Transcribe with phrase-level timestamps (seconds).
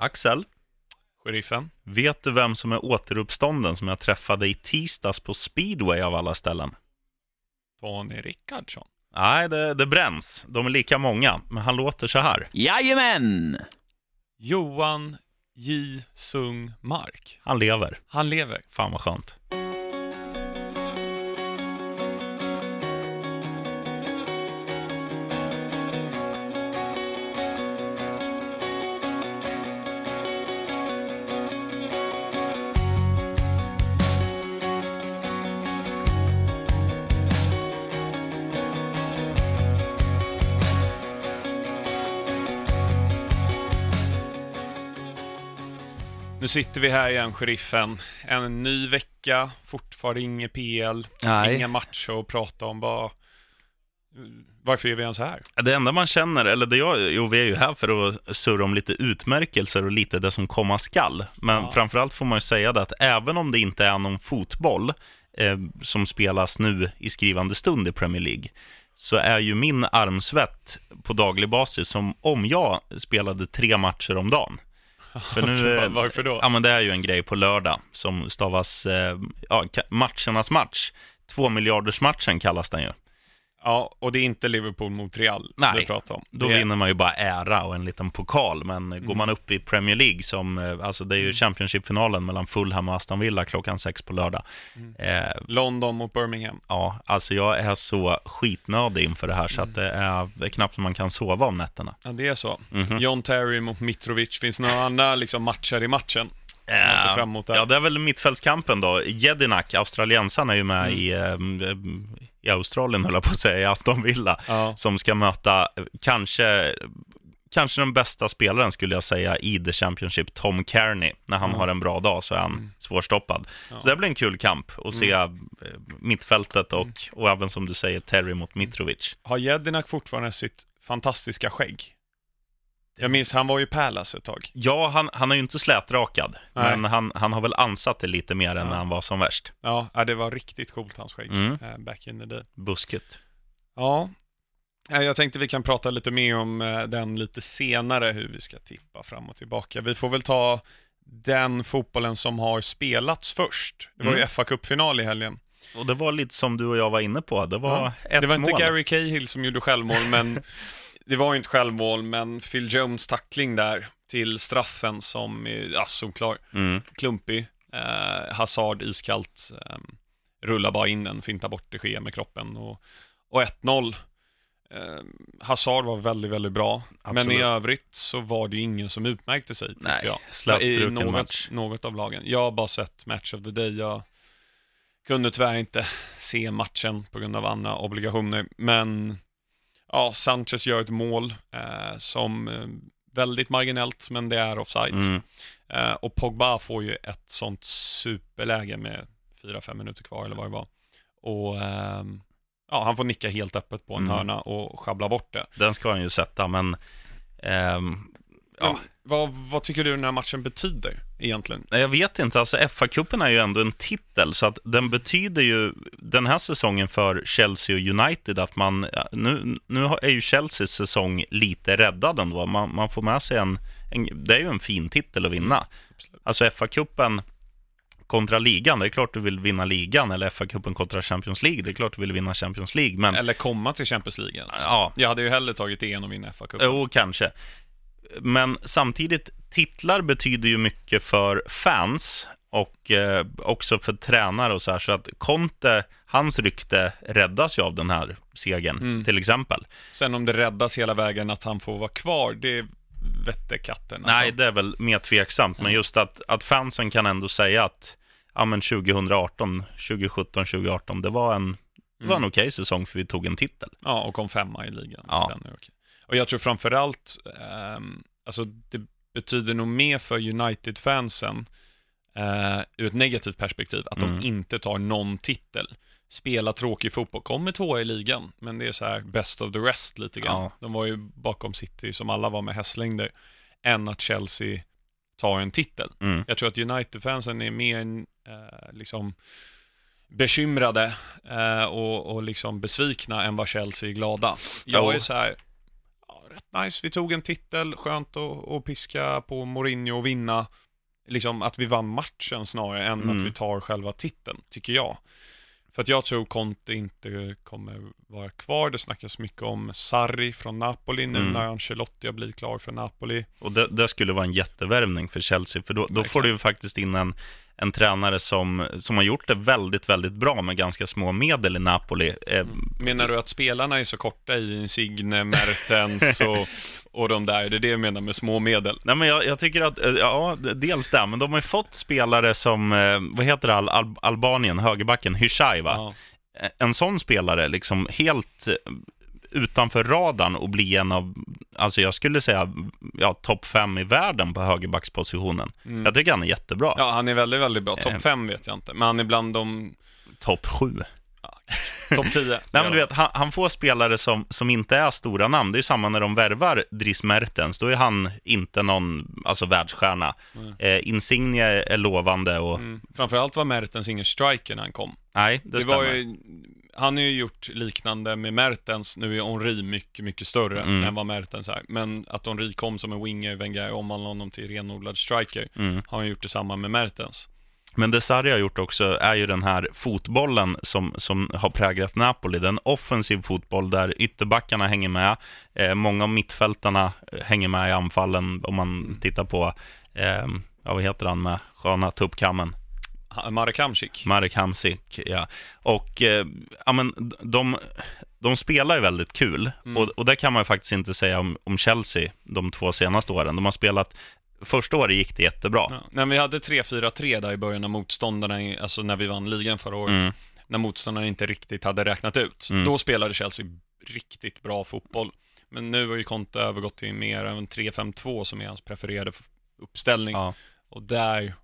[0.00, 0.44] Axel,
[1.24, 1.70] Sheriffen.
[1.84, 6.34] vet du vem som är återuppstånden som jag träffade i tisdags på speedway av alla
[6.34, 6.74] ställen?
[7.80, 8.86] Tony Rickardsson.
[9.16, 10.44] Nej, det, det bränns.
[10.48, 12.48] De är lika många, men han låter så här.
[12.52, 13.56] Jajamän!
[14.38, 15.16] Johan
[15.54, 16.02] J.
[16.14, 17.40] Sung Mark.
[17.42, 17.98] Han lever.
[18.06, 18.60] Han lever.
[18.70, 19.34] Fan vad skönt.
[46.50, 47.98] Sitter vi här igen, Sheriffen.
[48.24, 51.56] En ny vecka, fortfarande inget PL, Nej.
[51.56, 52.80] inga matcher att prata om.
[52.80, 53.10] Vad...
[54.62, 55.42] Varför är vi ens här?
[55.62, 58.64] Det enda man känner, eller det jag, jo vi är ju här för att surra
[58.64, 61.24] om lite utmärkelser och lite det som komma skall.
[61.36, 61.70] Men Ja.
[61.74, 64.92] framförallt får man ju säga det att även om det inte är någon fotboll
[65.38, 68.48] eh, som spelas nu i skrivande stund i Premier League,
[68.94, 74.30] så är ju min armsvett på daglig basis som om jag spelade tre matcher om
[74.30, 74.60] dagen.
[75.34, 76.38] För nu, Varför då?
[76.42, 80.92] Ja, men det är ju en grej på lördag som stavas eh, ja, matchernas match.
[81.34, 82.92] Två miljarders matchen kallas den ju.
[83.64, 86.24] Ja, och det är inte Liverpool mot Real Nej, vi pratar om.
[86.30, 89.50] Då det vinner man ju bara ära och en liten pokal, men går man upp
[89.50, 93.44] i Premier League som, eh, alltså det är ju Championship-finalen mellan Fulham och Aston Villa
[93.44, 94.42] klockan sex på lördag.
[94.98, 96.60] Eh, London mot Birmingham.
[96.68, 100.50] ja, alltså jag är så skitnödig inför det här så att det är, det är
[100.50, 101.94] knappt man kan sova om nätterna.
[102.04, 102.60] Ja, det är så.
[102.70, 102.98] Mhm.
[102.98, 104.38] John Terry mot Mitrovic.
[104.38, 106.30] Finns det några andra liksom, matcher i matchen?
[107.46, 107.54] Där.
[107.54, 109.02] Ja, det är väl mittfältskampen då.
[109.06, 111.36] Jedinak, australiensaren, är ju med i, eh,
[112.42, 114.40] i Australien, höll jag på att säga, i Aston Villa.
[114.48, 114.76] Ja.
[114.76, 116.74] som ska möta eh, kanske,
[117.50, 121.12] kanske den bästa spelaren skulle jag säga i The Championship, Tom Kearney.
[121.26, 121.60] När han Mm.
[121.60, 123.46] har en bra dag så är han svårstoppad.
[123.78, 125.48] Så det blir en kul kamp att se Mm.
[125.62, 125.68] eh,
[125.98, 129.16] mittfältet och, och även som du säger Terry mot Mitrovic.
[129.22, 131.94] Har Jedinak fortfarande sitt fantastiska skägg?
[133.00, 134.50] Jag minns, han var ju Palace ett tag.
[134.52, 136.76] Ja, han, han är ju inte slätrakad, Nej.
[136.76, 138.64] men han, han har väl ansatt det lite mer än Ja.
[138.64, 139.52] när han var som värst.
[139.60, 141.30] Ja, det var riktigt coolt hans skägg.
[141.30, 141.52] Mm.
[141.62, 142.42] eh, Back in the day.
[142.54, 143.18] Busket.
[143.76, 144.08] Ja,
[144.90, 148.40] Eh, jag tänkte vi kan prata lite mer om eh, den lite senare, hur vi
[148.40, 149.80] ska tippa fram och tillbaka.
[149.80, 150.60] Vi får väl ta
[151.06, 153.88] den fotbollen som har spelats först.
[153.96, 154.28] Det var ju Mm.
[154.28, 155.38] fa Cup-final i helgen.
[155.76, 158.20] Och det var lite som du och jag var inne på, det var Ja, ett
[158.20, 158.60] det var inte mål.
[158.60, 160.34] Gary Cahill som gjorde självmål, men
[161.06, 165.86] det var ju inte självmål, men Phil Jones tackling där till straffen som är ja,
[165.88, 166.38] solklar.
[166.54, 166.82] Mm.
[166.94, 167.46] Klumpig.
[167.72, 169.50] Eh, Hazard iskallt.
[169.66, 169.76] Eh,
[170.42, 172.56] rullar bara in den, fintar bort det sker med kroppen.
[172.56, 172.82] Och,
[173.30, 173.94] och 1-0.
[174.70, 175.00] Eh,
[175.40, 176.82] Hazard var väldigt, väldigt bra.
[177.04, 177.42] Men i Absolut.
[177.42, 180.18] övrigt så var det ju ingen som utmärkte sig, tyckte Nej, jag.
[180.30, 181.48] slätstruken I något, match.
[181.50, 182.22] något av lagen.
[182.26, 183.78] Jag har bara sett Match of the Day.
[183.78, 184.02] Jag
[185.06, 185.86] kunde tyvärr inte
[186.18, 188.46] se matchen på grund av andra obligationer.
[188.56, 189.18] Men
[189.92, 192.66] ja, Sanchez gör ett mål eh, som eh,
[193.12, 194.94] väldigt marginellt, men det är offside.
[194.94, 195.22] Mm.
[195.68, 199.06] Eh, och Pogba får ju ett sånt superläge med
[199.42, 200.66] 4-5 minuter kvar eller vad det var.
[201.22, 202.20] Och ehm,
[202.70, 204.16] ja, han får nicka helt öppet på en Mm.
[204.16, 205.46] hörna och schabbla bort det.
[205.54, 206.76] Den ska han ju sätta, men
[207.42, 208.14] ehm,
[208.60, 208.78] ja.
[209.02, 211.66] Vad, vad tycker du den här matchen betyder egentligen?
[211.70, 215.72] Jag vet inte, alltså FA-cupen är ju ändå en titel, så att den betyder ju
[215.98, 221.24] den här säsongen för Chelsea och United att man, nu, nu är ju Chelseas säsong
[221.30, 222.46] lite räddad ändå.
[222.46, 223.58] Man, man får med sig en,
[223.90, 225.66] en, det är ju en fin titel att vinna.
[225.96, 226.20] Absolut.
[226.24, 227.22] Alltså FA-cupen
[228.06, 231.70] kontra ligan, det är klart du vill vinna ligan, eller FA-cupen kontra Champions League, det
[231.70, 234.64] är klart du vill vinna Champions League, men Eller komma till Champions League alltså.
[234.64, 236.60] ja, Jag hade ju hellre tagit det än att vinna FA-cupen.
[236.62, 237.30] Jo, kanske.
[238.20, 244.72] Men samtidigt, titlar betyder ju mycket för fans och eh, också för tränare och så
[244.72, 244.78] här.
[244.78, 249.04] Så att Conte, hans rykte räddas ju av den här segern, Mm.
[249.04, 249.66] till exempel.
[249.92, 252.66] Sen om det räddas hela vägen att han får vara kvar, det
[253.26, 253.96] vette katten.
[254.04, 254.10] Alltså.
[254.18, 257.96] Nej, det är väl mer tveksamt, men just att, att fansen kan ändå säga att
[258.34, 261.56] ja, men 2018, 2017, 2018, det var en,
[262.00, 262.28] det var en Mm.
[262.28, 263.68] okej säsong för vi tog en titel.
[263.84, 265.04] Ja, och kom femma i ligan.
[265.08, 265.26] Ja.
[265.28, 265.70] Den är okej.
[266.10, 267.16] Och jag tror framförallt,
[267.76, 268.80] um, alltså det
[269.14, 271.46] betyder nog mer för United-fansen
[272.16, 274.20] eh, ur ett negativt perspektiv, att Mm.
[274.20, 275.66] de inte tar någon titel.
[276.08, 279.58] Spela tråkig fotboll, kommer tvåa i ligan, men det är så här best of the
[279.58, 280.42] rest lite grann.
[280.42, 280.52] Ja.
[280.60, 283.10] De var ju bakom City som alla var med hästlängder,
[283.62, 284.60] än att Chelsea
[285.16, 285.90] tar en titel.
[286.00, 286.24] Mm.
[286.28, 289.14] Jag tror att United-fansen är mer eh, liksom
[290.08, 290.94] bekymrade
[291.30, 294.36] eh, och, och liksom besvikna än vad Chelsea är glada.
[294.64, 295.34] Jag är så här,
[296.30, 296.80] rätt nice.
[296.82, 300.46] Vi tog en titel, skönt att, att piska på Mourinho och vinna.
[301.08, 303.16] Liksom att vi vann matchen snarare än Mm.
[303.18, 304.96] att vi tar själva titeln, tycker jag.
[305.74, 308.70] För att jag tror Conte inte kommer vara kvar.
[308.70, 311.32] Det snackas mycket om Sarri från Napoli nu Mm.
[311.32, 313.24] när Ancelotti har blivit klar för Napoli.
[313.38, 316.38] Och det, det skulle vara en jättevärvning för Chelsea, för då, då får du ju
[316.38, 317.14] faktiskt in en,
[317.60, 321.58] en tränare som, som har gjort det väldigt, väldigt bra med ganska små medel i
[321.58, 322.14] Napoli.
[322.26, 322.46] Eh,
[322.78, 326.48] Menar du att spelarna är så korta i Insigne, Mertens och,
[326.92, 327.48] och de där?
[327.48, 328.78] Det är det jag menar med små medel.
[328.84, 331.74] Nej, men jag, jag tycker att, eh, ja, dels det, men de har ju fått
[331.74, 335.74] spelare som, eh, vad heter det, Al Al Albanien, högerbacken, Hyshai, va?
[335.76, 335.94] Ja.
[336.58, 338.48] En sån spelare, liksom helt
[339.30, 341.14] utanför radarn och bli en av,
[341.56, 342.52] alltså jag skulle säga,
[342.94, 345.52] ja, topp fem i världen på högerbackspositionen.
[345.64, 345.84] Mm.
[345.84, 346.74] Jag tycker han är jättebra.
[346.76, 347.76] Ja, han är väldigt, väldigt bra.
[347.78, 347.82] Eh.
[347.82, 349.74] Topp fem vet jag inte, men han är bland de
[350.18, 350.76] Topp sju.
[351.96, 352.40] topp tio.
[352.52, 355.52] Nej, men du vet, han, han får spelare som, som inte är stora namn.
[355.52, 357.58] Det är ju samma när de värvar Dries Mertens.
[357.58, 360.14] Då är han inte någon alltså, världsstjärna.
[360.36, 360.54] Mm.
[360.58, 362.80] Eh, Insigne är lovande och Mm.
[362.96, 364.96] Framförallt var Mertens ingen striker när han kom.
[365.14, 365.76] nej, det, Det, stämmer.
[365.76, 366.16] var ju,
[366.74, 370.84] han har ju gjort liknande med Mertens, nu är Henri mycket, mycket större Mm.
[370.84, 371.62] än vad Mertens är.
[371.68, 375.82] Men att Henri kom som en winger, Wenger omvandlade honom till renodlad striker, Mm.
[375.88, 377.28] har han gjort detsamma med Mertens.
[377.74, 381.96] Men det Sarri har gjort också är ju den här fotbollen som, som har präglat
[381.96, 382.38] Napoli.
[382.38, 385.16] Den offensiv fotboll där ytterbackarna hänger med.
[385.54, 388.40] Eh, många av mittfältarna eh, hänger med i anfallen.
[388.44, 389.54] Om man tittar på,
[389.94, 390.26] eh,
[390.64, 392.54] ja, vad heter han med sköna tuppkammen?
[393.30, 394.06] Marek Hamsik.
[394.06, 395.28] Marek Hamsik, ja.
[395.62, 396.26] Och eh,
[396.66, 397.56] ja, men de,
[398.18, 399.50] de spelar ju väldigt kul.
[399.64, 399.76] Mm.
[399.76, 403.12] Och, och det kan man ju faktiskt inte säga om, om Chelsea de två senaste
[403.12, 403.36] åren.
[403.36, 403.94] De har spelat,
[404.42, 405.66] första året gick det jättebra.
[405.70, 405.82] Ja.
[405.90, 409.76] När vi hade 3-4-3 där i början av motståndarna, alltså när vi vann ligan förra
[409.76, 410.12] året, Mm.
[410.46, 412.48] när motståndarna inte riktigt hade räknat ut.
[412.50, 412.64] Mm.
[412.64, 413.46] Då spelade Chelsea
[413.86, 415.10] riktigt bra fotboll.
[415.48, 419.12] Men nu har ju Conte övergått till mer än 3-5-2 som är hans prefererade
[419.62, 420.14] uppställning.
[420.14, 420.34] Ja.
[420.68, 421.34] Och där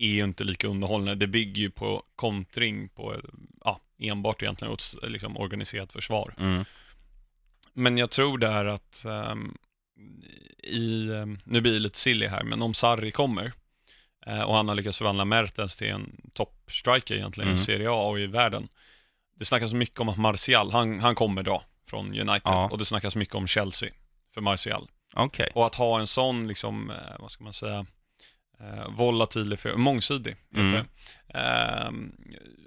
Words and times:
är 0.00 0.14
ju 0.14 0.24
inte 0.24 0.44
lika 0.44 0.68
underhållande. 0.68 1.14
Det 1.14 1.26
bygger 1.26 1.62
ju 1.62 1.70
på 1.70 2.02
kontring 2.16 2.88
på, 2.88 3.20
ja, 3.64 3.80
enbart 3.98 4.42
egentligen 4.42 4.72
åt 4.74 4.94
liksom 5.02 5.36
organiserat 5.36 5.92
försvar. 5.92 6.34
Mm. 6.38 6.64
Men 7.72 7.98
jag 7.98 8.10
tror 8.10 8.38
där 8.38 8.64
att 8.64 9.04
ehm, 9.04 9.54
i, 10.62 11.10
ehm, 11.12 11.38
nu 11.44 11.60
blir 11.60 11.72
det 11.72 11.78
lite 11.78 11.98
silly 11.98 12.26
här, 12.26 12.42
men 12.42 12.62
om 12.62 12.74
Sarri 12.74 13.10
kommer 13.10 13.52
eh, 14.26 14.40
och 14.40 14.54
han 14.54 14.68
har 14.68 14.74
lyckats 14.76 14.98
förvandla 14.98 15.24
Mertens 15.24 15.76
till 15.76 15.88
en 15.88 16.20
toppstriker 16.32 17.14
egentligen 17.14 17.48
Mm. 17.48 17.60
i 17.60 17.64
Serie 17.64 17.90
A 17.90 18.02
och 18.08 18.20
i 18.20 18.26
världen. 18.26 18.68
Det 19.36 19.44
snackas 19.44 19.72
mycket 19.72 20.00
om 20.00 20.08
att 20.08 20.18
Martial, 20.18 20.72
han, 20.72 21.00
han 21.00 21.14
kommer 21.14 21.42
dra 21.42 21.62
från 21.86 22.06
United 22.06 22.40
Ja. 22.44 22.68
och 22.68 22.78
det 22.78 22.84
snackas 22.84 23.16
mycket 23.16 23.34
om 23.34 23.46
Chelsea 23.46 23.90
för 24.34 24.40
Martial. 24.40 24.88
Okej. 25.14 25.50
Och 25.54 25.66
att 25.66 25.74
ha 25.74 26.00
en 26.00 26.06
sån, 26.06 26.48
liksom, 26.48 26.90
eh, 26.90 26.96
vad 27.18 27.30
ska 27.30 27.44
man 27.44 27.52
säga, 27.52 27.86
eh, 28.60 28.88
volatil, 28.90 29.58
mångsidig, 29.76 30.36
Mm. 30.54 30.72
det. 30.72 30.84
Eh, 31.38 31.90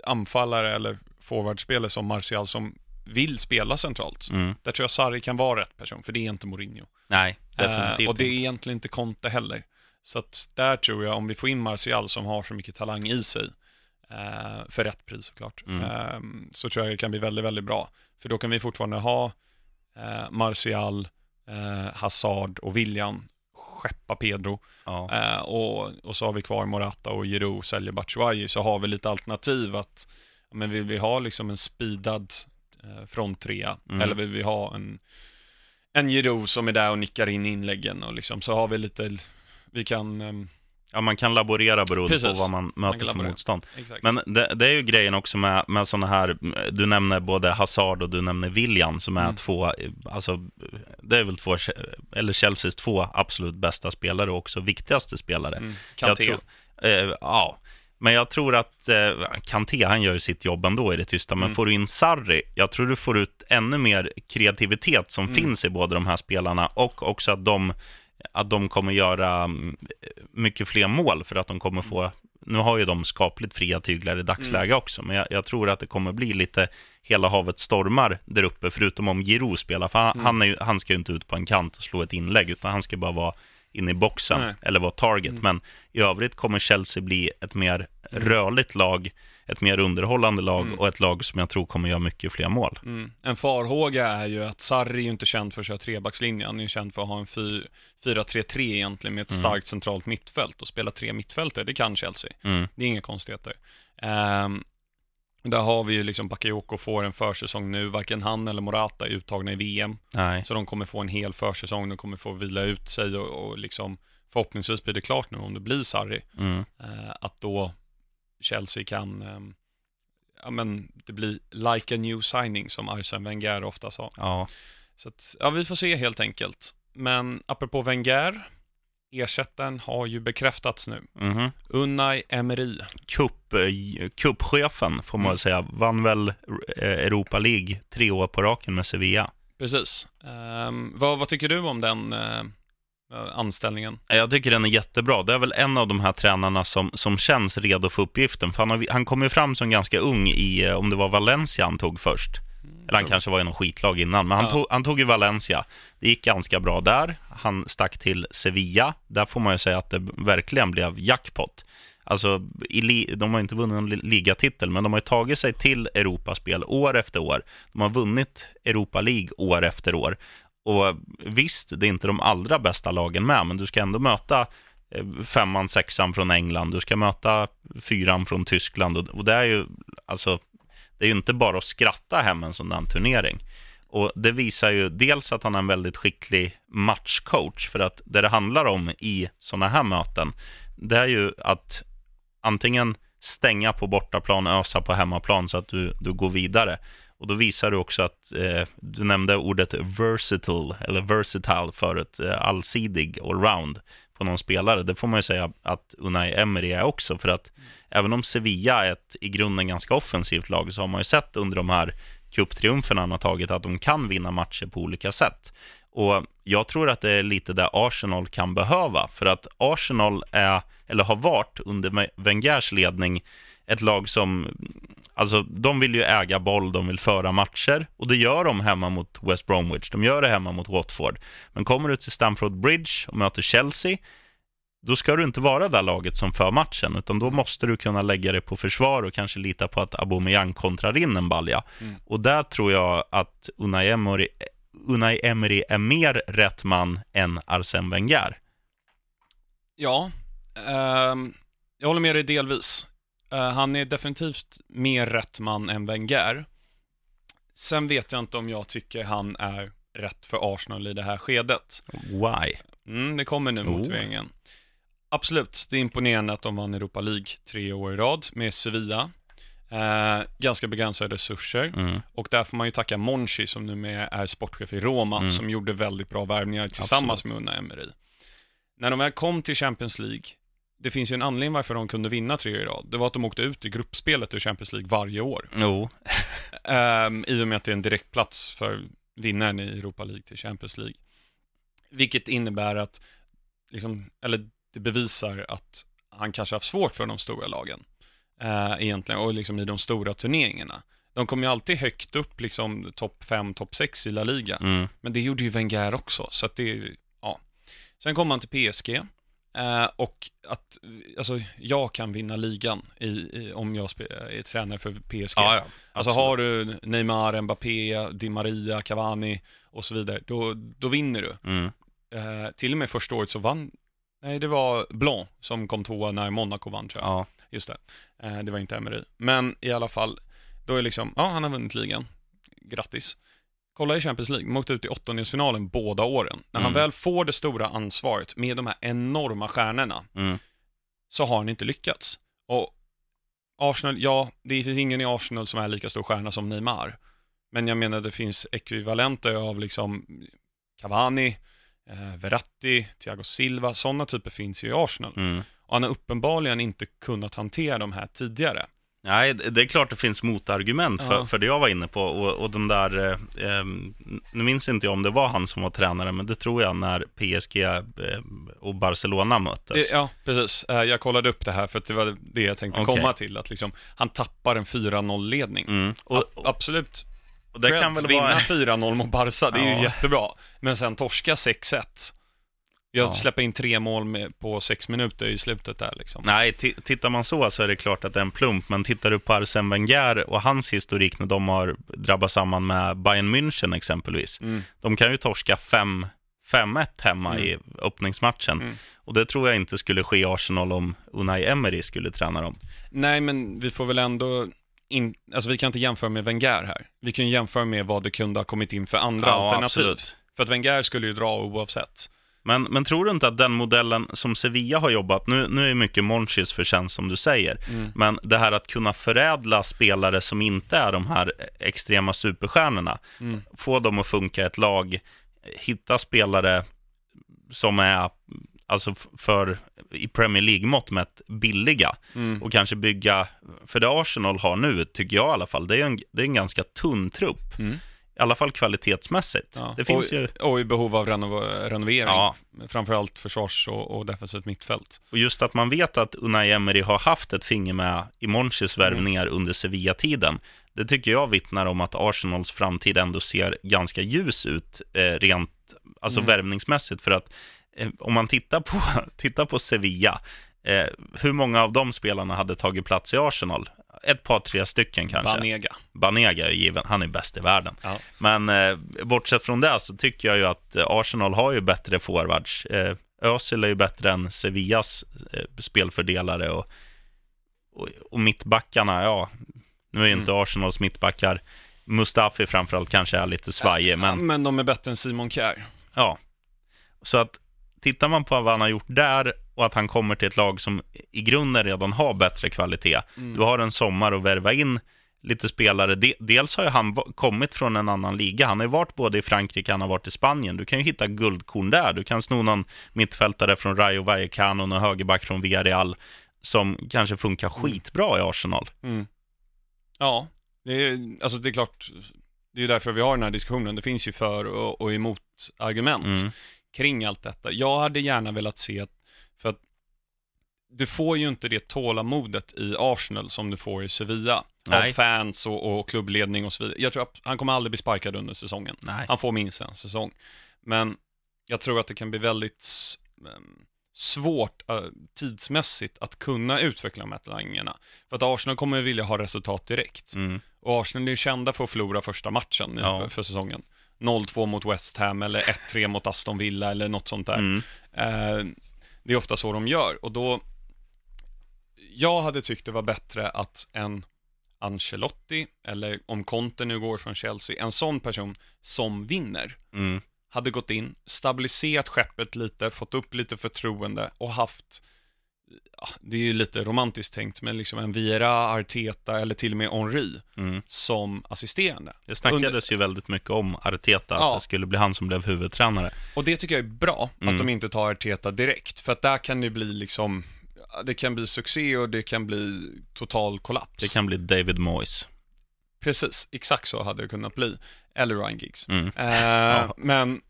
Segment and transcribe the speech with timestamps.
[0.04, 2.76] anfallare eller forwardspelare som Martial som
[3.06, 4.30] vill spela centralt.
[4.32, 4.56] Mm.
[4.64, 6.86] Där tror jag Sarri kan vara rätt person, för det är inte Mourinho.
[7.08, 8.36] Nej, definitivt Eh, och det är inte.
[8.40, 9.64] egentligen inte Conte heller.
[10.04, 13.08] Så att där tror jag, om vi får in Martial som har så mycket talang
[13.08, 13.50] i sig,
[14.10, 15.82] eh, för rätt pris såklart, Mm.
[15.84, 16.20] eh,
[16.52, 17.90] så tror jag det kan bli väldigt, väldigt bra.
[18.22, 19.32] För då kan vi fortfarande ha
[19.96, 21.08] eh, Martial,
[21.48, 23.28] eh, Hazard och William
[23.84, 24.60] skeppa Pedro.
[24.86, 25.10] Ja.
[25.14, 28.88] Eh, och, och så har vi kvar Morata och Giroud, säljer Batshuayi, så har vi
[28.88, 30.08] lite alternativ att,
[30.52, 32.34] men vill vi ha liksom en speedad
[32.84, 34.02] eh, fronttrea, Mm.
[34.02, 35.00] eller vill vi ha en,
[35.94, 39.18] en Giroud som är där och nickar in inläggen och liksom, så har vi lite,
[39.72, 40.48] vi kan, ehm,
[40.94, 42.34] ja, man kan laborera beroende Precis.
[42.34, 43.30] på vad man möter för laborera.
[43.30, 43.66] motstånd.
[43.78, 44.04] exakt.
[44.04, 46.38] Men det, det är ju grejen också med, med sådana här,
[46.72, 49.36] du nämner både Hazard och du nämner William som är Mm.
[49.36, 49.72] två,
[50.12, 50.40] alltså
[51.02, 51.58] det är väl två,
[52.16, 55.56] eller Chelseas två absolut bästa spelare och också viktigaste spelare.
[55.56, 56.26] mm, Kanté.
[56.26, 56.40] tror,
[56.82, 57.60] eh, ja,
[58.00, 61.36] men jag tror att eh, Kanté, han gör ju sitt jobb ändå i det tysta.
[61.36, 61.56] Men Mm.
[61.56, 65.36] får du in Sarri, jag tror du får ut ännu mer kreativitet som Mm.
[65.36, 67.74] finns i båda de här spelarna och också att de,
[68.32, 69.76] att de kommer göra mm,
[70.32, 72.12] mycket fler mål för att de kommer få,
[72.46, 74.78] nu har ju de skapligt fria tyglar i dagsläge Mm.
[74.78, 76.68] också, men jag, jag tror att det kommer bli lite
[77.04, 80.26] hela havet stormar där uppe, förutom om Giroud spelar, för han, Mm.
[80.26, 82.50] han, är ju, han ska ju inte ut på en kant och slå ett inlägg,
[82.50, 83.34] utan han ska bara vara
[83.72, 84.54] inne i boxen Nej.
[84.62, 85.32] eller vara target.
[85.32, 85.42] Mm.
[85.42, 89.10] Men i övrigt kommer Chelsea bli ett mer rörligt lag,
[89.48, 90.80] ett mer underhållande lag Mm.
[90.80, 92.80] och ett lag som jag tror kommer göra mycket fler mål.
[92.86, 93.12] Mm.
[93.24, 96.60] En farhåga är ju att Sarri är ju inte känd för att köra trebackslinje, han
[96.60, 97.64] är ju känd för att ha en fy-
[98.04, 99.40] 4-3-3 egentligen med ett Mm.
[99.40, 102.32] starkt centralt mittfält och spela tre mittfältare, det kan Chelsea.
[102.44, 102.68] Mm.
[102.76, 103.54] Det är inga konstigheter.
[104.02, 104.64] Ehm,
[105.44, 109.10] där har vi ju liksom Bakayoko får en försäsong nu, varken han eller Morata är
[109.10, 110.46] uttagna i VM, Nej.
[110.46, 113.58] så de kommer få en hel försäsong, de kommer få vila ut sig och, och
[113.58, 113.98] liksom
[114.34, 116.60] förhoppningsvis blir det klart nu om det blir Sarri, Mm.
[116.80, 117.72] eh, att då
[118.44, 119.54] Chelsea kan, ehm,
[120.44, 124.12] ja men det blir like a new signing som Arsene Wenger ofta sa.
[124.18, 124.48] Ja.
[124.96, 126.76] Så att, ja vi får se helt enkelt.
[126.94, 128.50] Men apropå Wenger,
[129.12, 131.04] ersättaren har ju bekräftats nu.
[131.14, 131.50] Mhm.
[131.70, 132.78] Unai Emery.
[133.08, 133.60] Cup, eh,
[135.04, 135.30] får man Mm.
[135.30, 136.34] väl säga, vann väl eh,
[136.78, 139.32] Europa League tre år på raken med Sevilla.
[139.58, 140.08] Precis.
[140.24, 142.44] Ehm, vad, vad tycker du om den eh,
[143.36, 144.00] anställningen?
[144.08, 145.24] Jag tycker den är jättebra.
[145.24, 148.54] Det är väl en av de här tränarna som, som känns redo för uppgiften.
[148.54, 151.10] För han, har, han kom ju fram som ganska ung i, eh, om det var
[151.10, 152.32] Valencia han tog först.
[152.88, 154.52] Eller han kanske var i någon skitlag innan, men han, Ja.
[154.52, 155.66] tog, han tog ju Valencia.
[156.00, 157.16] Det gick ganska bra där.
[157.30, 158.94] Han stack till Sevilla.
[159.08, 161.66] Där får man ju säga att det verkligen blev jackpot.
[162.06, 162.38] Alltså,
[163.18, 166.98] de har inte vunnit någon li- ligatitel, men de har tagit sig till Europaspel år
[166.98, 167.42] efter år.
[167.74, 170.18] De har vunnit Europa League år efter år.
[170.64, 174.48] Och visst, det är inte de allra bästa lagen med, men du ska ändå möta
[174.92, 176.72] eh, femman, sexan från England.
[176.72, 177.48] Du ska möta
[177.82, 178.98] fyran från Tyskland.
[178.98, 179.66] Och, och det är ju,
[180.06, 180.40] alltså,
[180.98, 183.40] det är ju inte bara att skratta hem en sån där turnering.
[183.88, 188.22] Och det visar ju dels att han är en väldigt skicklig matchcoach, för att det
[188.22, 190.34] det handlar om i sådana här möten,
[190.76, 191.84] det är ju att
[192.42, 196.80] antingen stänga på bortaplan, ösa på hemmaplan så att du, du går vidare.
[197.24, 202.42] Och då visar du också att, eh, du nämnde ordet versatile, eller versatile förut, eh,
[202.42, 203.80] allsidig allround
[204.18, 204.84] på någon spelare.
[204.84, 207.52] Det får man ju säga att Unai Emery är också, för att
[207.90, 211.36] även om Sevilla är ett i grunden ganska offensivt lag, så har man ju sett
[211.36, 211.94] under de här
[212.32, 215.54] cuptriumferna han har tagit att de kan vinna matcher på olika sätt.
[215.92, 220.62] Och jag tror att det är lite där Arsenal kan behöva, för att Arsenal är,
[220.88, 223.22] eller har varit under Wengers ledning,
[223.68, 224.58] ett lag som,
[225.14, 228.90] alltså de vill ju äga boll, de vill föra matcher och det gör de hemma
[228.90, 231.20] mot West Bromwich, de gör det hemma mot Watford.
[231.54, 233.98] Men kommer du till Stamford Bridge och möter Chelsea,
[234.86, 238.02] då ska du inte vara det laget som för matchen, utan då måste du kunna
[238.02, 241.64] lägga dig på försvar och kanske lita på att Aubameyang kontrar in en balja.
[241.82, 241.96] Mm.
[242.06, 244.28] Och där tror jag att Unai Emery,
[244.88, 248.38] Unai Emery är mer rätt man än Arsène Wenger.
[249.76, 250.12] Ja,
[250.68, 251.34] ehm,
[251.78, 252.88] jag håller med dig delvis.
[253.34, 256.46] Eh, han är definitivt mer rätt man än Wenger.
[257.54, 261.18] Sen vet jag inte om jag tycker han är rätt för Arsenal i det här
[261.18, 261.84] skedet.
[261.94, 262.54] Why?
[262.88, 263.78] Mm, det kommer nu Oh.
[263.78, 264.30] motiveringen.
[265.10, 269.10] Absolut, det är imponerande att de vann Europa League tre år i rad med Sevilla.
[269.70, 271.64] Eh, ganska begränsade resurser.
[271.78, 272.00] Mm.
[272.14, 275.32] Och där får man ju tacka Monchi som nu är sportchef i Roma, Mm.
[275.32, 277.44] som gjorde väldigt bra värvningar tillsammans Absolut.
[277.44, 277.90] med Unai Emery.
[278.78, 280.24] När de väl kom till Champions League,
[280.84, 282.86] det finns ju en anledning varför de kunde vinna tre i rad.
[282.90, 285.50] Det var att de åkte ut i gruppspelet ur Champions League varje år.
[285.58, 285.90] Jo,
[286.64, 288.82] Ehm, I och med att det är en direktplats för
[289.16, 290.96] vinnaren i Europa League till Champions League.
[291.90, 293.02] Vilket innebär att,
[293.72, 297.84] liksom, eller det bevisar att han kanske har haft svårt för de stora lagen.
[298.42, 300.84] Eh, egentligen, och liksom i de stora turneringarna.
[301.14, 304.56] De kom ju alltid högt upp, liksom topp 5, topp 6 i La Liga.
[304.56, 304.88] mm.
[305.02, 306.82] Men det gjorde ju Wenger också, så att det,
[307.22, 307.40] ja.
[308.04, 309.02] Sen kom han till PSG.
[309.54, 310.78] Eh, och att,
[311.18, 315.38] alltså, jag kan vinna ligan i, i, om jag är tränare för PSG.
[315.38, 315.66] ja, ja.
[315.94, 321.38] Alltså har du Neymar, Mbappé, Di Maria, Cavani och så vidare, då, då vinner du.
[321.44, 321.72] Mm.
[322.16, 323.72] Eh, till och med första året så vann,
[324.22, 327.12] nej det var Blanc som kom tvåa när Monaco vann tror jag.
[327.12, 327.26] ja.
[327.52, 327.78] Just det.
[328.24, 329.04] Eh, det var inte Emery.
[329.18, 330.20] Men i alla fall,
[330.66, 332.08] då är liksom, ja han har vunnit ligan.
[332.62, 333.18] Grattis.
[333.74, 336.44] Kolla i Champions League, de åkte ut i åttondelsfinalen båda åren.
[336.52, 336.82] När han Mm.
[336.82, 340.38] väl får det stora ansvaret med de här enorma stjärnorna, Mm.
[341.10, 342.20] så har han inte lyckats.
[342.48, 342.70] Och
[343.58, 346.98] Arsenal, ja, det finns ingen i Arsenal som är lika stor stjärna som Neymar.
[347.52, 350.06] Men jag menar, det finns ekvivalenter av liksom
[350.82, 351.38] Cavani,
[351.90, 355.14] eh, Verratti, Thiago Silva, sådana typer finns ju i Arsenal.
[355.18, 355.44] Mm.
[355.62, 358.66] Och han har uppenbarligen inte kunnat hantera de här tidigare.
[359.06, 361.26] Nej, det är klart det finns motargument för, Ja.
[361.26, 362.02] för det jag var inne på.
[362.02, 363.12] Och, och den där, eh,
[363.58, 363.66] eh,
[364.32, 366.76] nu minns inte jag om det var han som var tränare, men det tror jag
[366.76, 367.82] när PSG eh,
[368.60, 369.92] och Barcelona möttes.
[369.92, 370.64] Ja, precis.
[370.64, 372.96] Eh, Jag kollade upp det här för att det var det jag tänkte Okej.
[372.96, 375.66] komma till, att liksom, han tappar en 4-0-ledning.
[375.68, 375.94] Mm.
[376.04, 377.06] Och, och, absolut,
[377.54, 378.36] och det kan väl vinna vara...
[378.36, 379.78] 4-0 mot Barca, det är Ja.
[379.78, 380.28] ju jättebra.
[380.60, 382.14] Men sen torska 6-1.
[382.96, 383.14] Jag Ja.
[383.14, 386.24] släpper in tre mål med, på sex minuter i slutet där liksom.
[386.26, 388.84] Nej, ti- tittar man så så är det klart att det är en plump, men
[388.84, 393.36] tittar du på Arsène Wenger och hans historik när de har drabbat samman med Bayern
[393.36, 394.42] München exempelvis.
[394.42, 394.62] Mm.
[394.82, 396.08] De kan ju torska 5
[396.52, 397.44] 5-1 hemma Mm.
[397.44, 398.62] i öppningsmatchen.
[398.62, 398.76] Mm.
[398.96, 402.58] Och det tror jag inte skulle ske i Arsenal om Unai Emery skulle träna dem.
[402.92, 404.48] Nej, men vi får väl ändå
[404.90, 406.88] in, alltså vi kan inte jämföra med Wenger här.
[407.02, 409.66] Vi kan jämföra med vad det kunde ha kommit in för andra alternativ.
[409.66, 410.16] absolut.
[410.36, 412.10] För att Wenger skulle ju dra oavsett.
[412.46, 415.74] Men, men tror du inte att den modellen som Sevilla har jobbat, nu, nu är
[415.74, 417.92] mycket Monchis förtjänst som du säger, Mm.
[417.96, 423.42] men det här att kunna förädla spelare som inte är de här extrema superstjärnorna, Mm.
[423.58, 425.00] få dem att funka i ett lag,
[425.60, 426.64] hitta spelare
[427.52, 428.10] som är,
[428.68, 429.58] alltså för
[429.92, 432.44] i Premier League-mått mätt, billiga Mm.
[432.44, 433.28] och kanske bygga,
[433.66, 436.26] för det Arsenal har nu, tycker jag i alla fall, det är en, det är
[436.26, 437.60] en ganska tunn trupp.
[437.60, 437.78] Mm.
[438.16, 439.48] I alla fall kvalitetsmässigt.
[439.56, 439.74] Ja.
[439.78, 442.36] Det finns och, ju, och i behov av renov- renovering, Ja.
[442.68, 445.02] framförallt försvars och, och defensivt mittfält.
[445.12, 448.78] och just att man vet att Unai Emery har haft ett finger med i Monchis
[448.78, 448.90] Mm.
[448.94, 450.40] värvningar under Sevilla-tiden.
[450.74, 455.50] Det tycker jag vittnar om att Arsenals framtid ändå ser ganska ljus ut, eh, rent
[456.02, 456.28] alltså Mm.
[456.28, 457.02] värvningsmässigt.
[457.02, 457.34] För att
[457.78, 458.82] eh, om man tittar på,
[459.18, 460.22] tittar på Sevilla,
[460.66, 460.86] eh,
[461.22, 463.70] hur många av de spelarna hade tagit plats i Arsenal?
[464.04, 465.34] Ett par, tre stycken kanske.
[465.34, 465.76] Banega.
[465.94, 467.76] Banega är given, han är bäst i världen.
[467.82, 467.98] Ja.
[468.18, 472.00] Men eh, bortsett från det så tycker jag ju att eh, Arsenal har ju bättre
[472.00, 472.66] forwards.
[472.66, 476.68] Eh, Özil är ju bättre än Sevillas eh, spelfördelare och,
[477.76, 479.30] och, och mittbackarna, ja,
[479.92, 481.42] nu är ju inte Arsenals mittbackar,
[481.86, 485.64] Mustafi framförallt kanske är lite svajig, Ja, men men de är bättre än Simon Kjær.
[485.96, 486.18] ja.
[487.02, 487.40] Så att
[487.82, 490.62] tittar man på vad han har gjort där och att han kommer till ett lag
[490.62, 490.82] som
[491.12, 493.02] i grunden redan har bättre kvalitet.
[493.18, 493.34] Mm.
[493.34, 494.80] Du har en sommar att värva in
[495.22, 495.96] lite spelare.
[495.96, 498.48] De, dels har ju han kommit från en annan liga.
[498.48, 500.58] Han har ju varit både i Frankrike, han har varit i Spanien.
[500.58, 501.94] Du kan ju hitta guldkorn där.
[501.94, 505.96] Du kan sno någon mittfältare från Rayo Vallecano och högerback från Villarreal
[506.42, 508.70] som kanske funkar skitbra i Arsenal.
[508.84, 509.08] Mm.
[509.98, 510.28] Ja,
[510.66, 511.92] det är, alltså det är klart,
[512.54, 513.76] det är därför vi har den här diskussionen.
[513.76, 515.20] Det finns ju för och, och emot
[515.58, 516.32] argument Mm.
[516.76, 517.52] kring allt detta.
[517.52, 518.90] Jag hade gärna velat se att,
[519.38, 519.60] för att
[520.70, 524.44] du får ju inte det tålamodet i Arsenal som du får i Sevilla.
[524.70, 524.90] Nej.
[524.90, 526.82] Av fans och, och klubbledning och så vidare.
[526.82, 528.76] Jag tror att han kommer aldrig bli sparkad under säsongen.
[528.80, 529.06] Nej.
[529.08, 530.12] Han får minst en säsong.
[530.62, 530.98] Men
[531.48, 532.66] jag tror att det kan bli väldigt
[533.22, 534.82] ehm, svårt eh,
[535.16, 537.78] tidsmässigt att kunna utveckla de här talangerna.
[538.10, 540.14] För att Arsenal kommer vilja ha resultat direkt.
[540.16, 540.42] Mm.
[540.62, 543.00] Och Arsenal är ju kända för att förlora första matchen Ja.
[543.00, 543.62] för, för säsongen.
[544.00, 547.38] 0-2 mot West Ham eller 1-3 mot Aston Villa eller något sånt där.
[547.38, 547.64] Mm.
[547.94, 548.46] Eh,
[549.04, 550.42] det är ofta så de gör och då
[551.96, 554.06] jag hade tyckt det var bättre att en
[554.60, 560.02] Ancelotti eller om Conte nu går från Chelsea, en sån person som vinner Mm.
[560.30, 564.84] hade gått in, stabiliserat skeppet lite, fått upp lite förtroende och haft
[566.02, 569.70] det är ju lite romantiskt tänkt, men liksom en Vieira, Arteta eller till och med
[569.70, 570.62] Henri Mm.
[570.68, 571.94] som assisterande.
[572.06, 574.34] Det snackades ju väldigt mycket om Arteta, att Ja.
[574.34, 575.94] det skulle bli han som blev huvudtränare.
[576.16, 577.34] Och det tycker jag är bra, Mm.
[577.34, 580.24] att de inte tar Arteta direkt, för att där kan det bli liksom,
[580.74, 583.78] ja, det kan bli succé och det kan bli total kollaps.
[583.80, 585.08] Det kan bli David Moyes.
[585.80, 587.58] Precis, exakt så hade det kunnat bli.
[587.96, 588.68] Eller Ryan Giggs.
[588.70, 588.88] Mm.
[588.96, 590.22] Eh, Men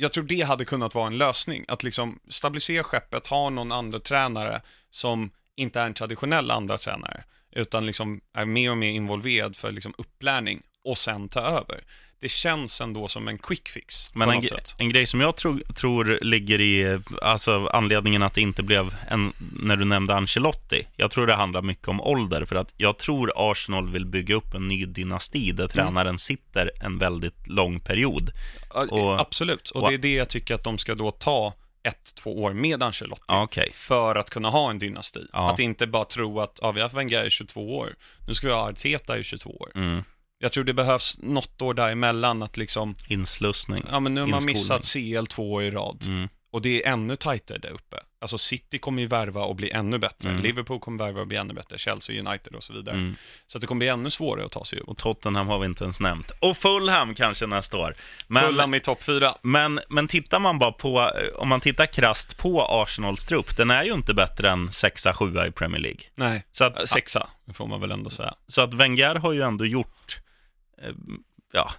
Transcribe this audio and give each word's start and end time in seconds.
jag 0.00 0.12
tror 0.12 0.24
det 0.24 0.42
hade 0.42 0.64
kunnat 0.64 0.94
vara 0.94 1.06
en 1.06 1.18
lösning, 1.18 1.64
att 1.68 1.82
liksom 1.82 2.20
stabilisera 2.28 2.82
skeppet, 2.82 3.26
ha 3.26 3.50
någon 3.50 3.72
andra 3.72 4.00
tränare 4.00 4.62
som 4.90 5.30
inte 5.56 5.80
är 5.80 5.86
en 5.86 5.94
traditionell 5.94 6.50
andra 6.50 6.78
tränare, 6.78 7.24
utan 7.50 7.86
liksom 7.86 8.20
är 8.34 8.44
mer 8.44 8.70
och 8.70 8.76
mer 8.76 8.90
involverad 8.90 9.56
för 9.56 9.72
liksom 9.72 9.94
upplärning 9.98 10.62
och 10.84 10.98
sen 10.98 11.28
ta 11.28 11.40
över. 11.40 11.84
Det 12.20 12.28
känns 12.28 12.80
ändå 12.80 13.08
som 13.08 13.28
en 13.28 13.38
quick 13.38 13.68
fix 13.68 14.10
Men 14.14 14.30
en, 14.30 14.42
en 14.78 14.88
grej 14.88 15.06
som 15.06 15.20
jag 15.20 15.36
tro, 15.36 15.58
tror 15.76 16.18
ligger 16.22 16.60
i, 16.60 17.00
alltså 17.22 17.66
anledningen 17.66 18.22
att 18.22 18.34
det 18.34 18.40
inte 18.40 18.62
blev 18.62 18.94
en, 19.08 19.32
när 19.62 19.76
du 19.76 19.84
nämnde 19.84 20.14
Ancelotti, 20.14 20.86
jag 20.96 21.10
tror 21.10 21.26
det 21.26 21.34
handlar 21.34 21.62
mycket 21.62 21.88
om 21.88 22.00
ålder, 22.00 22.44
för 22.44 22.56
att 22.56 22.72
jag 22.76 22.98
tror 22.98 23.32
Arsenal 23.36 23.88
vill 23.92 24.06
bygga 24.06 24.34
upp 24.34 24.54
en 24.54 24.68
ny 24.68 24.86
dynasti 24.86 25.44
Mm. 25.44 25.56
där 25.56 25.68
tränaren 25.68 26.18
sitter 26.18 26.70
en 26.80 26.98
väldigt 26.98 27.46
lång 27.48 27.80
period. 27.80 28.30
Och- 28.74 29.20
Absolut, 29.20 29.70
och 29.70 29.88
det 29.88 29.94
är 29.94 29.98
det 29.98 30.12
jag 30.14 30.28
tycker 30.28 30.54
att 30.54 30.64
de 30.64 30.78
ska 30.78 30.94
då 30.94 31.10
ta 31.10 31.54
ett, 31.82 32.14
två 32.14 32.42
år 32.42 32.52
med 32.52 32.82
Ancelotti. 32.82 33.22
Okej, 33.26 33.70
för 33.74 34.14
att 34.16 34.30
kunna 34.30 34.50
ha 34.50 34.70
en 34.70 34.78
dynasti. 34.78 35.20
Ja. 35.32 35.50
Att 35.52 35.58
inte 35.58 35.86
bara 35.86 36.04
tro 36.04 36.40
att, 36.40 36.58
ja 36.62 36.72
vi 36.72 36.80
har 36.80 36.84
haft 36.84 36.96
Wenger 36.96 37.24
i 37.24 37.30
22 37.30 37.76
år, 37.78 37.94
nu 38.28 38.34
ska 38.34 38.46
vi 38.46 38.52
ha 38.52 38.70
Arteta 38.70 39.18
i 39.18 39.24
22 39.24 39.50
år. 39.50 39.70
mm. 39.74 40.04
Jag 40.42 40.52
tror 40.52 40.64
det 40.64 40.74
behövs 40.74 41.18
något 41.22 41.62
år 41.62 41.74
däremellan 41.74 42.42
att 42.42 42.56
liksom, 42.56 42.94
inslussning. 43.08 43.84
ja 43.90 44.00
men 44.00 44.14
nu 44.14 44.20
har 44.20 44.28
man 44.28 44.44
missat 44.44 44.84
CL 44.84 45.26
två 45.26 45.52
år 45.52 45.62
i 45.62 45.70
rad. 45.70 46.04
Mm. 46.08 46.28
Och 46.52 46.62
det 46.62 46.84
är 46.84 46.92
ännu 46.92 47.16
tajtare 47.16 47.58
där 47.58 47.70
uppe. 47.70 47.96
Alltså 48.20 48.38
City 48.38 48.78
kommer 48.78 49.02
ju 49.02 49.08
värva 49.08 49.42
och 49.42 49.56
bli 49.56 49.70
ännu 49.70 49.98
bättre. 49.98 50.28
Mm. 50.28 50.42
Liverpool 50.42 50.80
kommer 50.80 51.04
värva 51.04 51.20
och 51.20 51.26
bli 51.26 51.36
ännu 51.36 51.54
bättre. 51.54 51.78
Chelsea, 51.78 52.20
United 52.20 52.54
och 52.54 52.62
så 52.62 52.72
vidare. 52.72 52.94
Mm. 52.96 53.16
Så 53.46 53.58
det 53.58 53.66
kommer 53.66 53.78
bli 53.78 53.88
ännu 53.88 54.10
svårare 54.10 54.46
att 54.46 54.52
ta 54.52 54.64
sig 54.64 54.80
upp. 54.80 54.88
Och 54.88 54.98
Tottenham 54.98 55.46
har 55.48 55.58
vi 55.58 55.66
inte 55.66 55.84
ens 55.84 56.00
nämnt. 56.00 56.30
Och 56.40 56.56
Fulham 56.56 57.14
kanske 57.14 57.46
nästa 57.46 57.76
år. 57.76 57.94
Men, 58.26 58.42
Fulham 58.42 58.74
i 58.74 58.80
topp 58.80 59.02
fyra. 59.02 59.34
Men, 59.42 59.80
men 59.88 60.08
tittar 60.08 60.38
man 60.38 60.58
bara 60.58 60.72
på, 60.72 61.00
eh, 61.00 61.34
om 61.36 61.48
man 61.48 61.60
tittar 61.60 61.86
krasst 61.86 62.36
på 62.38 62.62
Arsenals 62.62 63.24
trupp, 63.24 63.56
den 63.56 63.70
är 63.70 63.84
ju 63.84 63.92
inte 63.92 64.14
bättre 64.14 64.50
än 64.50 64.72
sexa, 64.72 65.14
sjua 65.14 65.46
i 65.46 65.50
Premier 65.50 65.80
League. 65.80 66.00
Nej, 66.14 66.44
Så 66.52 66.64
att, 66.64 66.80
äh, 66.80 66.84
sexa, 66.84 67.26
får 67.54 67.66
man 67.66 67.80
väl 67.80 67.90
ändå 67.90 68.10
säga. 68.10 68.34
så 68.46 68.60
att 68.60 68.74
Wenger 68.74 69.14
har 69.14 69.32
ju 69.32 69.42
ändå 69.42 69.66
gjort, 69.66 70.18
ja, 71.52 71.70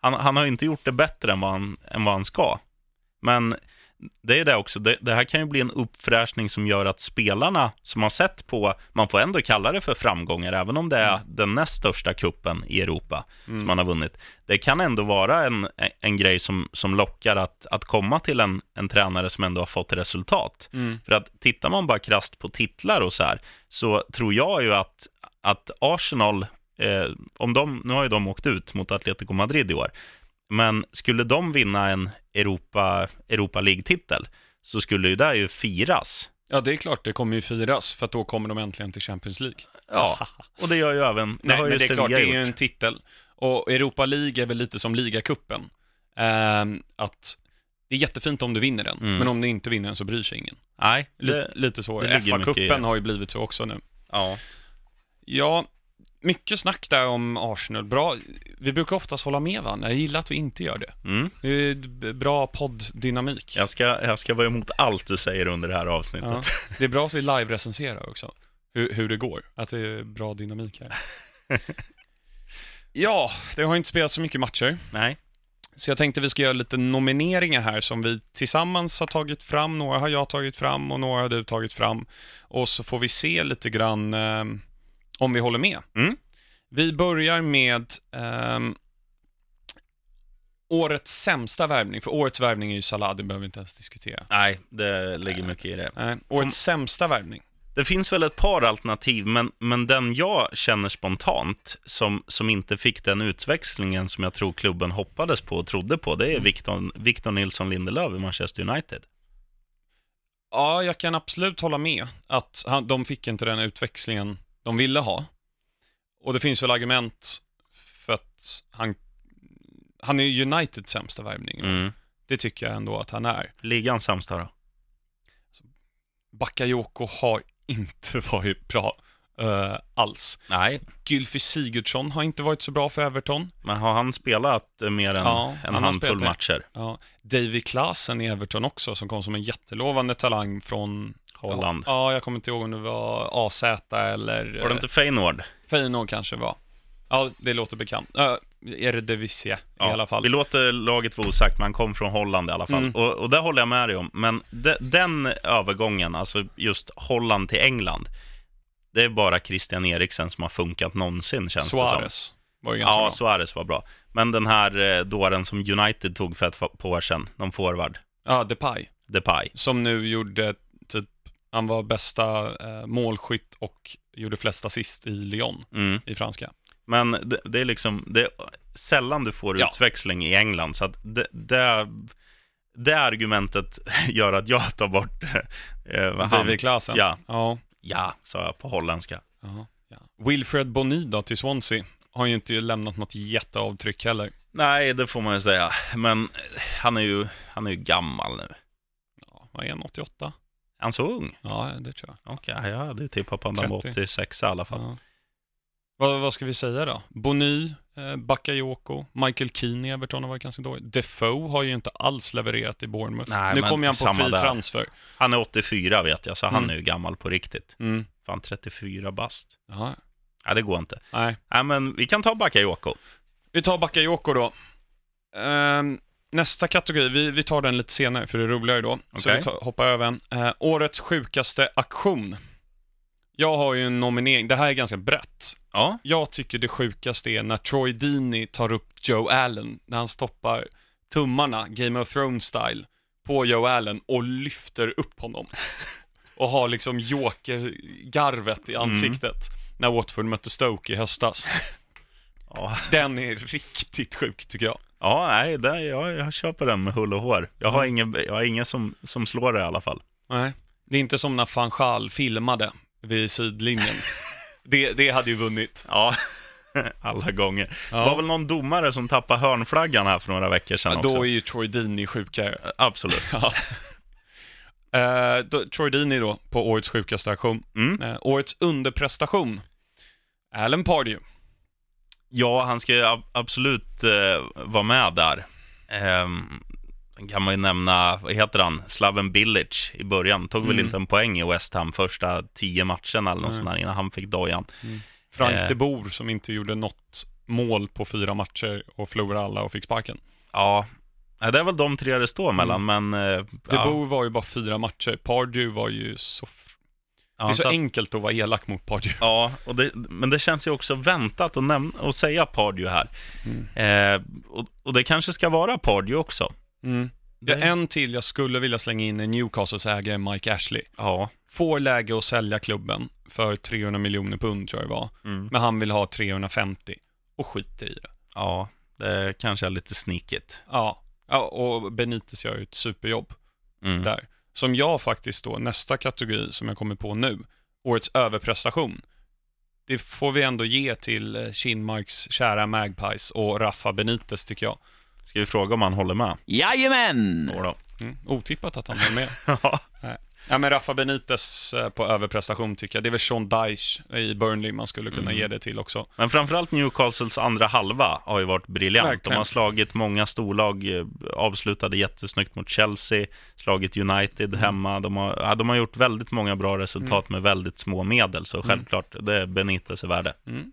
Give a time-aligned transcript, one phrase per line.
[0.00, 2.58] han, han har inte gjort det bättre än vad han, än vad han ska.
[3.22, 3.54] Men
[4.22, 7.00] det är det också, det, det här kan ju bli en uppfräschning som gör att
[7.00, 10.96] spelarna som har sett på, man får ändå kalla det för framgångar, även om det
[10.96, 14.16] är den näst största kuppen i Europa som man har vunnit.
[14.46, 15.68] Det kan ändå vara en,
[16.00, 19.66] en grej som, som lockar att, att komma till en, en tränare som ändå har
[19.66, 20.68] fått resultat.
[20.72, 20.98] Mm.
[21.04, 24.74] För att tittar man bara krasst på titlar och så här, så tror jag ju
[24.74, 25.06] att,
[25.40, 26.46] att Arsenal,
[26.78, 27.04] eh,
[27.38, 29.90] om de, nu har ju de åkt ut mot Atletico Madrid i år,
[30.50, 34.26] men skulle de vinna en Europa, Europa League-titel
[34.62, 36.30] så skulle ju det ju firas.
[36.48, 39.02] Ja, det är klart, det kommer ju firas, för att då kommer de äntligen till
[39.02, 39.58] Champions League.
[39.92, 40.28] Ja,
[40.62, 42.22] och det gör ju även, det Nej, har ju men det är Sevilla klart, det
[42.22, 43.02] är ju en titel.
[43.36, 45.60] Och Europa League är väl lite som ligacupen.
[46.16, 47.38] Ehm, att
[47.88, 49.16] det är jättefint om du vinner den, Mm.
[49.16, 50.54] men om du inte vinner den så bryr sig ingen.
[50.80, 52.00] Nej, Lite, det, lite så.
[52.00, 53.80] mycket i FA-cupen har ju blivit så också nu.
[54.12, 54.38] ja.
[55.26, 55.64] Ja,
[56.24, 57.84] mycket snack där om Arsenal.
[57.84, 58.16] Bra.
[58.58, 59.88] Vi brukar oftast hålla med varandra.
[59.88, 60.92] Jag gillar att vi inte gör det.
[61.04, 61.30] Mm.
[61.42, 63.56] Det är bra podddynamik.
[63.56, 66.28] Jag, ska, jag ska vara emot allt du säger under det här avsnittet.
[66.30, 66.42] Ja.
[66.78, 68.32] Det är bra att vi live-recenserar också.
[68.74, 69.42] Hur, hur det går.
[69.54, 70.92] Att det är bra dynamik här.
[72.96, 74.78] Ja, det har inte spelat så mycket matcher.
[74.92, 75.16] Nej.
[75.76, 79.78] Så jag tänkte vi ska göra lite nomineringar här som vi tillsammans har tagit fram.
[79.78, 82.06] Några har jag tagit fram och några har du tagit fram.
[82.40, 84.44] Och så får vi se lite grann eh,
[85.18, 85.78] om vi håller med.
[85.96, 86.16] Mm.
[86.70, 88.60] Vi börjar med eh,
[90.68, 92.00] årets sämsta värvning.
[92.00, 94.26] För årets värvning är ju Salah, det behöver vi inte ens diskutera.
[94.30, 95.90] Nej, det ligger mycket i det.
[95.96, 97.42] Nej, årets sämsta värvning.
[97.74, 102.76] Det finns väl ett par alternativ, men, men den jag känner spontant, som, som inte
[102.76, 106.92] fick den utväxlingen som jag tror klubben hoppades på och trodde på, det är Victor,
[106.94, 109.02] Victor Nilsson Lindelöf i Manchester United.
[110.50, 115.00] Ja, jag kan absolut hålla med att han, de fick inte den utväxlingen de ville
[115.00, 115.24] ha.
[116.20, 117.42] Och det finns väl argument
[118.06, 118.94] för att han,
[120.00, 121.60] han är ju Uniteds sämsta värvning.
[121.60, 121.92] Mm.
[122.26, 123.52] Det tycker jag ändå att han är.
[123.60, 124.48] Ligans sämsta då?
[126.32, 128.96] Bakayoko har inte varit bra
[129.42, 130.38] uh, alls.
[130.50, 133.50] Nej, Gylfi Sigurdsson har inte varit så bra för Everton.
[133.62, 136.66] men har han spelat eh, mer än Ja, en handfull matcher?
[136.72, 136.98] Ja.
[137.22, 141.14] David Klaasen i Everton också, som kom som en jättelovande talang från
[141.46, 141.84] Holland.
[141.86, 145.42] Ja, ja, jag kommer inte ihåg om det var AZ eller Var det inte Feyenoord?
[145.70, 146.56] Feyenoord kanske var.
[147.08, 148.08] Ja, det låter bekant.
[148.18, 150.22] Uh, Eredivisie i alla fall.
[150.22, 152.82] Vi låter laget vara osagt, men han kom från Holland i alla fall.
[152.82, 152.94] Mm.
[152.94, 154.10] Och, och det håller jag med dig om.
[154.12, 158.08] Men de, den övergången, alltså just Holland till England,
[158.94, 161.78] det är bara Christian Eriksen som har funkat någonsin, känns det som.
[161.78, 163.10] Suarez var ju ganska Ja, bra.
[163.10, 163.84] Suarez var bra.
[164.12, 167.98] Men den här eh, dåren som United tog för ett par år sedan, någon forward,
[168.24, 168.86] Ja, Depay.
[169.06, 169.48] Depay.
[169.54, 170.54] Som nu gjorde
[171.54, 176.00] han var bästa eh, målskytt och gjorde flest assist i Lyon Mm.
[176.06, 176.50] i franska.
[176.86, 178.28] Men det, det är liksom, det är
[178.74, 179.70] sällan du får Ja.
[179.72, 181.88] utväxling i England, så att det, det,
[182.76, 185.22] det argumentet gör att jag tar bort
[185.84, 186.96] eh, han, David Klaasen.
[186.98, 187.58] Ja, Ja.
[187.80, 189.20] ja, sa jag på holländska.
[189.42, 189.66] ja.
[189.88, 189.96] ja.
[190.24, 194.30] Wilfred Bonida till Swansea har ju inte lämnat något jätteavtryck heller.
[194.52, 195.70] Nej, det får man ju säga.
[195.96, 198.48] Men eh, han är ju, han är ju gammal nu.
[199.52, 200.26] Ja, är han, 88?
[200.26, 200.32] Är
[200.84, 201.38] han så ung?
[201.40, 202.34] Ja, det tror jag.
[202.34, 203.74] Okej, jag hade tippat på han 30.
[203.74, 204.80] 86 i alla fall.
[204.80, 204.96] Ja.
[205.96, 207.02] Vad, vad ska vi säga då?
[207.08, 210.84] Bony, eh, Bakayoko, Michael Keane i Everton har varit ganska dålig.
[210.84, 213.30] Defoe har ju inte alls levererat i Bournemouth.
[213.30, 214.40] Nej, nu kommer han på fri där.
[214.40, 214.84] transfer.
[215.16, 216.70] Han är 84 vet jag, så han Mm.
[216.70, 217.76] är ju gammal på riktigt.
[217.78, 218.06] Mm.
[218.26, 219.48] Fan, 34 bast.
[219.68, 219.94] Ja,
[220.44, 221.00] Ja, det går inte.
[221.12, 221.36] nej.
[221.54, 222.94] Nej, men vi kan ta Bakayoko.
[223.52, 224.52] Vi tar Bakayoko då.
[225.36, 226.00] Ehm,
[226.34, 228.98] nästa kategori, vi, vi tar den lite senare för det är roligare då.
[229.16, 229.36] Så Okej.
[229.36, 230.20] vi tar, hoppar över en.
[230.30, 232.36] Eh, årets sjukaste aktion.
[233.36, 235.56] Jag har ju en nominering, det här är ganska brett.
[235.72, 240.08] Ja, Jag tycker det sjukaste är när Troy Deeney tar upp Joe Allen, när han
[240.08, 240.66] stoppar
[241.12, 242.84] tummarna, Game of Thrones-style,
[243.26, 245.46] på Joe Allen och lyfter upp honom.
[246.36, 249.36] Och har liksom joker-garvet i ansiktet.
[249.78, 251.48] När Watford mötte Stoke i höstas.
[252.50, 252.78] ja.
[252.90, 254.78] Den är riktigt sjuk tycker jag.
[255.04, 257.50] Ja nej, det, jag, jag köper den med hull och hår.
[257.58, 260.02] Jag har ingen, jag har ingen som, som slår det i alla fall.
[260.30, 260.52] Nej.
[260.90, 262.70] Det är inte som när van Gaal filmade
[263.02, 263.94] vid sidlinjen.
[264.64, 265.86] det, det hade ju vunnit.
[265.88, 266.14] Ja,
[267.00, 267.66] alla gånger.
[267.90, 268.14] Det var Ja.
[268.16, 271.08] väl någon domare som tappade hörnflaggan här för några veckor sedan också.
[271.08, 272.58] Då är ju Troy Deeney sjukare.
[272.78, 273.22] Absolut.
[273.32, 273.52] Ja.
[274.92, 277.62] Eh, då, Troy Deeney då, på årets sjukaste aktion.
[277.76, 278.02] Mm.
[278.02, 279.60] Eh, årets underprestation.
[280.54, 281.24] Alan Pardew.
[282.36, 285.46] Ja, han ska ju ab- absolut eh, vara med där.
[287.16, 290.48] Sen kan man ju nämna, vad heter han, Slaven Bilic i början.
[290.48, 290.84] Tog väl Mm.
[290.84, 294.10] inte en poäng i West Ham första tio matcherna eller något sånt där innan han
[294.10, 294.64] fick dojan.
[295.34, 295.68] Frank Eh.
[295.68, 299.84] de Boer som inte gjorde något mål på fyra matcher och förlorade alla och fick
[299.84, 300.18] sparken.
[300.52, 300.86] Ja,
[301.40, 303.14] ja, det är väl de tre det står mellan, men...
[303.14, 305.16] Eh, De ja, Boer var ju bara fyra matcher.
[305.24, 306.46] Pardew var ju så...
[307.38, 309.16] ja, det är så så att- enkelt att vara elak mot Pardew.
[309.20, 313.08] Ja, och det, men det känns ju också väntat att, näm- att säga Pardew här.
[313.46, 313.68] Mm.
[314.14, 316.52] Eh, och, och det kanske ska vara Pardew också.
[316.84, 317.10] Mm.
[317.40, 320.82] Det- Ja, en till jag skulle vilja slänga in är Newcastles ägare Mike Ashley.
[320.96, 321.30] Ja.
[321.50, 325.08] Får läge att sälja klubben för 300 miljoner pund tror jag det var.
[325.24, 325.48] Mm.
[325.52, 326.94] Men han vill ha 350
[327.36, 328.08] och skiter i det.
[328.34, 328.68] Ja,
[328.98, 330.62] det kanske är lite sneakigt.
[330.72, 333.32] Ja, ja och Benitez gör ju ett superjobb
[333.84, 334.02] Mm.
[334.02, 334.28] där.
[334.54, 337.38] Som jag faktiskt då, nästa kategori som jag kommer på nu,
[337.84, 339.00] årets överprestation.
[339.86, 344.78] Det får vi ändå ge till eh, Kinmarks kära Magpies och Rafa Benitez tycker jag.
[345.24, 346.36] Ska vi fråga om han håller med?
[346.44, 347.50] Jajamän!
[347.54, 347.76] Jodå.
[348.00, 349.28] Mm, otippat att han är med.
[349.62, 349.80] Ja.
[350.48, 353.02] Ja men Rafa Benitez eh, på överprestation tycker jag.
[353.04, 355.36] Det är väl Sean Dyche i Burnley man skulle kunna Mm.
[355.38, 356.06] ge det till också.
[356.16, 359.08] Men framförallt Newcastles andra halva har ju varit briljant.
[359.08, 359.34] Verkligen.
[359.34, 363.26] De har slagit många storlag, eh, avslutade jättesnyggt mot Chelsea,
[363.56, 364.60] slagit United Mm.
[364.60, 365.00] hemma.
[365.00, 368.56] De har, ja, de har gjort väldigt många bra resultat med väldigt små medel, så
[368.56, 368.68] Mm.
[368.68, 370.34] självklart, det är Benitez är värde.
[370.46, 370.72] Mm.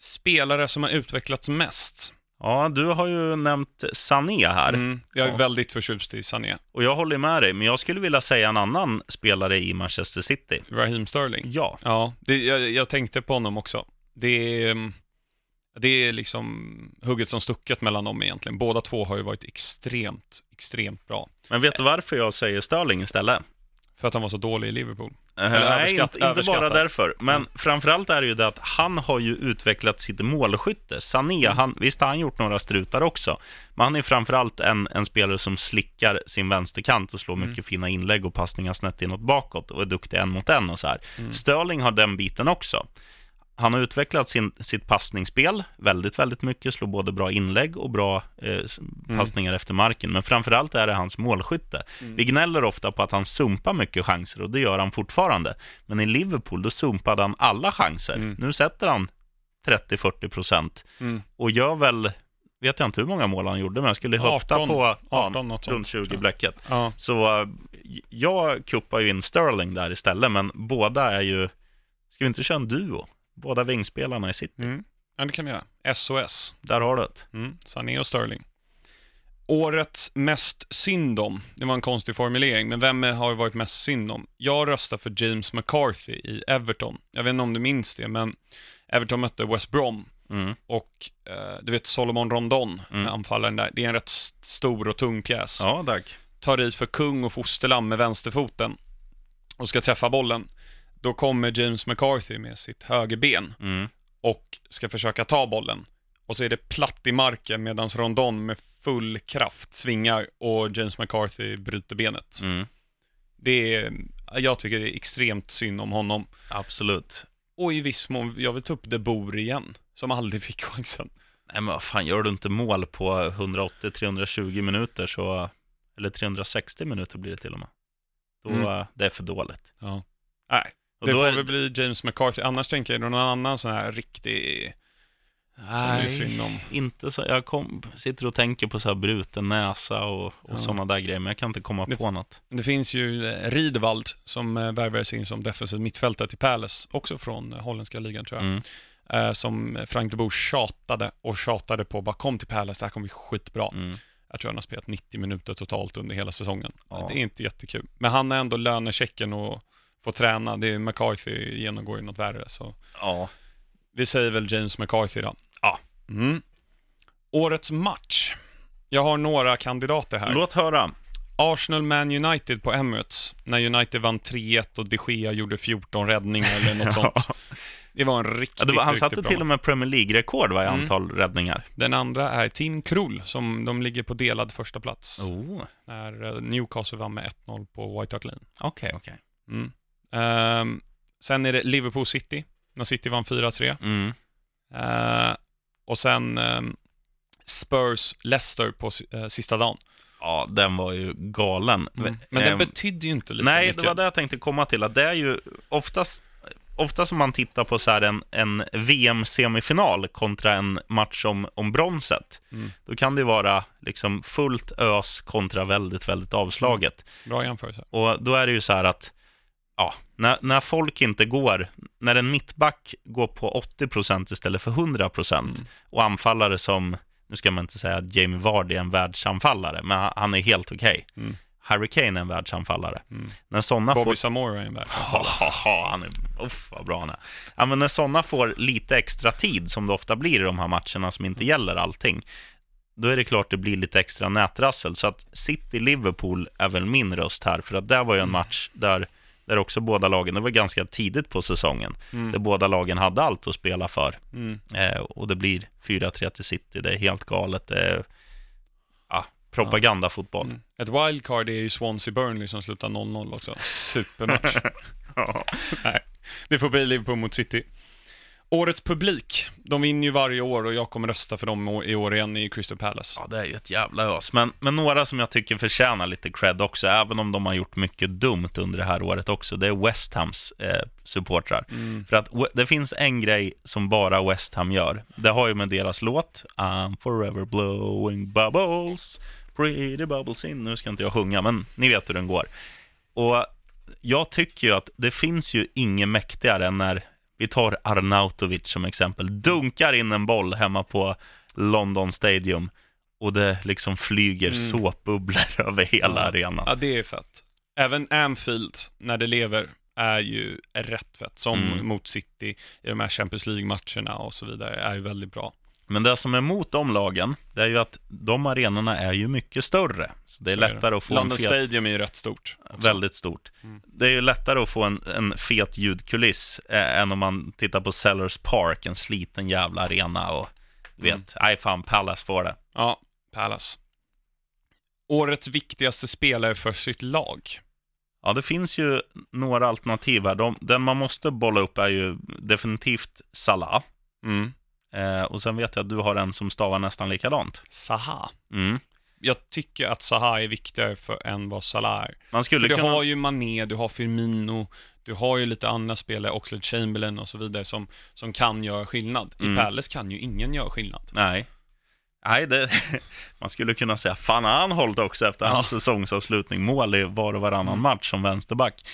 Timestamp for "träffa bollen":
99.80-100.48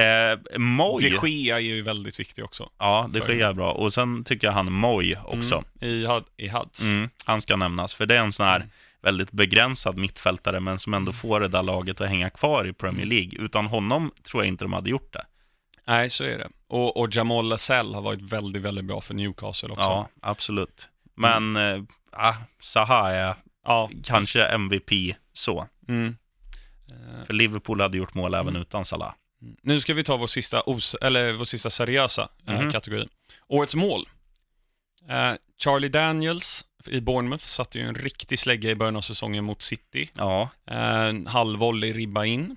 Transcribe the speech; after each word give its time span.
Eh, 0.00 0.58
Moj. 0.58 1.18
De 1.22 1.28
Gea 1.30 1.56
är 1.56 1.60
ju 1.60 1.82
väldigt 1.82 2.20
viktig 2.20 2.44
också. 2.44 2.70
Ja, 2.78 3.08
det 3.12 3.20
sker 3.20 3.52
bra. 3.52 3.72
Och 3.72 3.92
sen 3.92 4.24
tycker 4.24 4.46
jag 4.46 4.54
han 4.54 4.72
Moj 4.72 5.16
också. 5.24 5.54
Mm, 5.80 5.94
I, 5.94 6.06
Hud- 6.06 6.24
I 6.36 6.48
Huds. 6.48 6.82
Mm, 6.82 7.08
han 7.24 7.40
ska 7.42 7.56
nämnas, 7.56 7.94
för 7.94 8.06
det 8.06 8.16
är 8.16 8.20
en 8.20 8.32
sån 8.32 8.46
här 8.46 8.56
Mm. 8.56 8.68
väldigt 9.02 9.32
begränsad 9.32 9.96
mittfältare, 9.98 10.60
men 10.60 10.78
som 10.78 10.94
ändå 10.94 11.12
får 11.12 11.40
det 11.40 11.48
där 11.48 11.62
laget 11.62 12.00
att 12.00 12.08
hänga 12.08 12.30
kvar 12.30 12.64
i 12.68 12.72
Premier 12.72 13.06
Mm. 13.06 13.08
League. 13.16 13.44
Utan 13.44 13.66
honom 13.66 14.10
tror 14.24 14.42
jag 14.42 14.48
inte 14.48 14.64
de 14.64 14.72
hade 14.72 14.90
gjort 14.90 15.12
det. 15.12 15.24
Nej, 15.86 16.10
så 16.10 16.24
är 16.24 16.38
det. 16.38 16.48
Och, 16.68 16.96
och 16.96 17.08
Jamal 17.16 17.48
Lascelles 17.48 17.94
har 17.94 18.02
varit 18.02 18.20
väldigt, 18.22 18.62
väldigt 18.62 18.84
bra 18.84 19.00
för 19.00 19.14
Newcastle 19.14 19.68
också. 19.68 19.82
Ja, 19.82 20.08
absolut. 20.20 20.88
Men 21.14 21.56
mm. 21.56 21.86
äh, 22.22 22.34
Zaha 22.60 23.10
är 23.10 23.34
ja. 23.64 23.90
kanske 24.04 24.44
MVP 24.46 25.14
så. 25.32 25.66
Mm. 25.88 26.16
Eh, 26.90 27.26
För 27.26 27.34
Liverpool 27.34 27.80
hade 27.80 27.98
gjort 27.98 28.14
mål 28.14 28.34
även 28.34 28.48
Mm. 28.48 28.62
utan 28.62 28.84
Salah. 28.84 29.12
Nu 29.62 29.80
ska 29.80 29.94
vi 29.94 30.04
ta 30.04 30.16
vår 30.16 30.26
sista, 30.26 30.62
os- 30.66 30.94
eller 31.00 31.32
vår 31.32 31.44
sista 31.44 31.70
seriösa 31.70 32.28
eh, 32.46 32.60
Mhm. 32.60 32.70
kategori. 32.72 33.08
Årets 33.48 33.74
mål. 33.74 34.08
Eh, 35.08 35.32
Charlie 35.62 35.88
Daniels 35.88 36.64
i 36.86 37.00
Bournemouth 37.00 37.44
satte 37.44 37.78
ju 37.78 37.84
en 37.84 37.94
riktig 37.94 38.38
slägga 38.38 38.70
i 38.70 38.74
början 38.74 38.96
av 38.96 39.00
säsongen 39.00 39.44
mot 39.44 39.62
City. 39.62 40.10
Ja, 40.14 40.50
Eh, 40.66 41.12
halvvolley 41.26 41.92
ribba 41.92 42.24
in. 42.24 42.56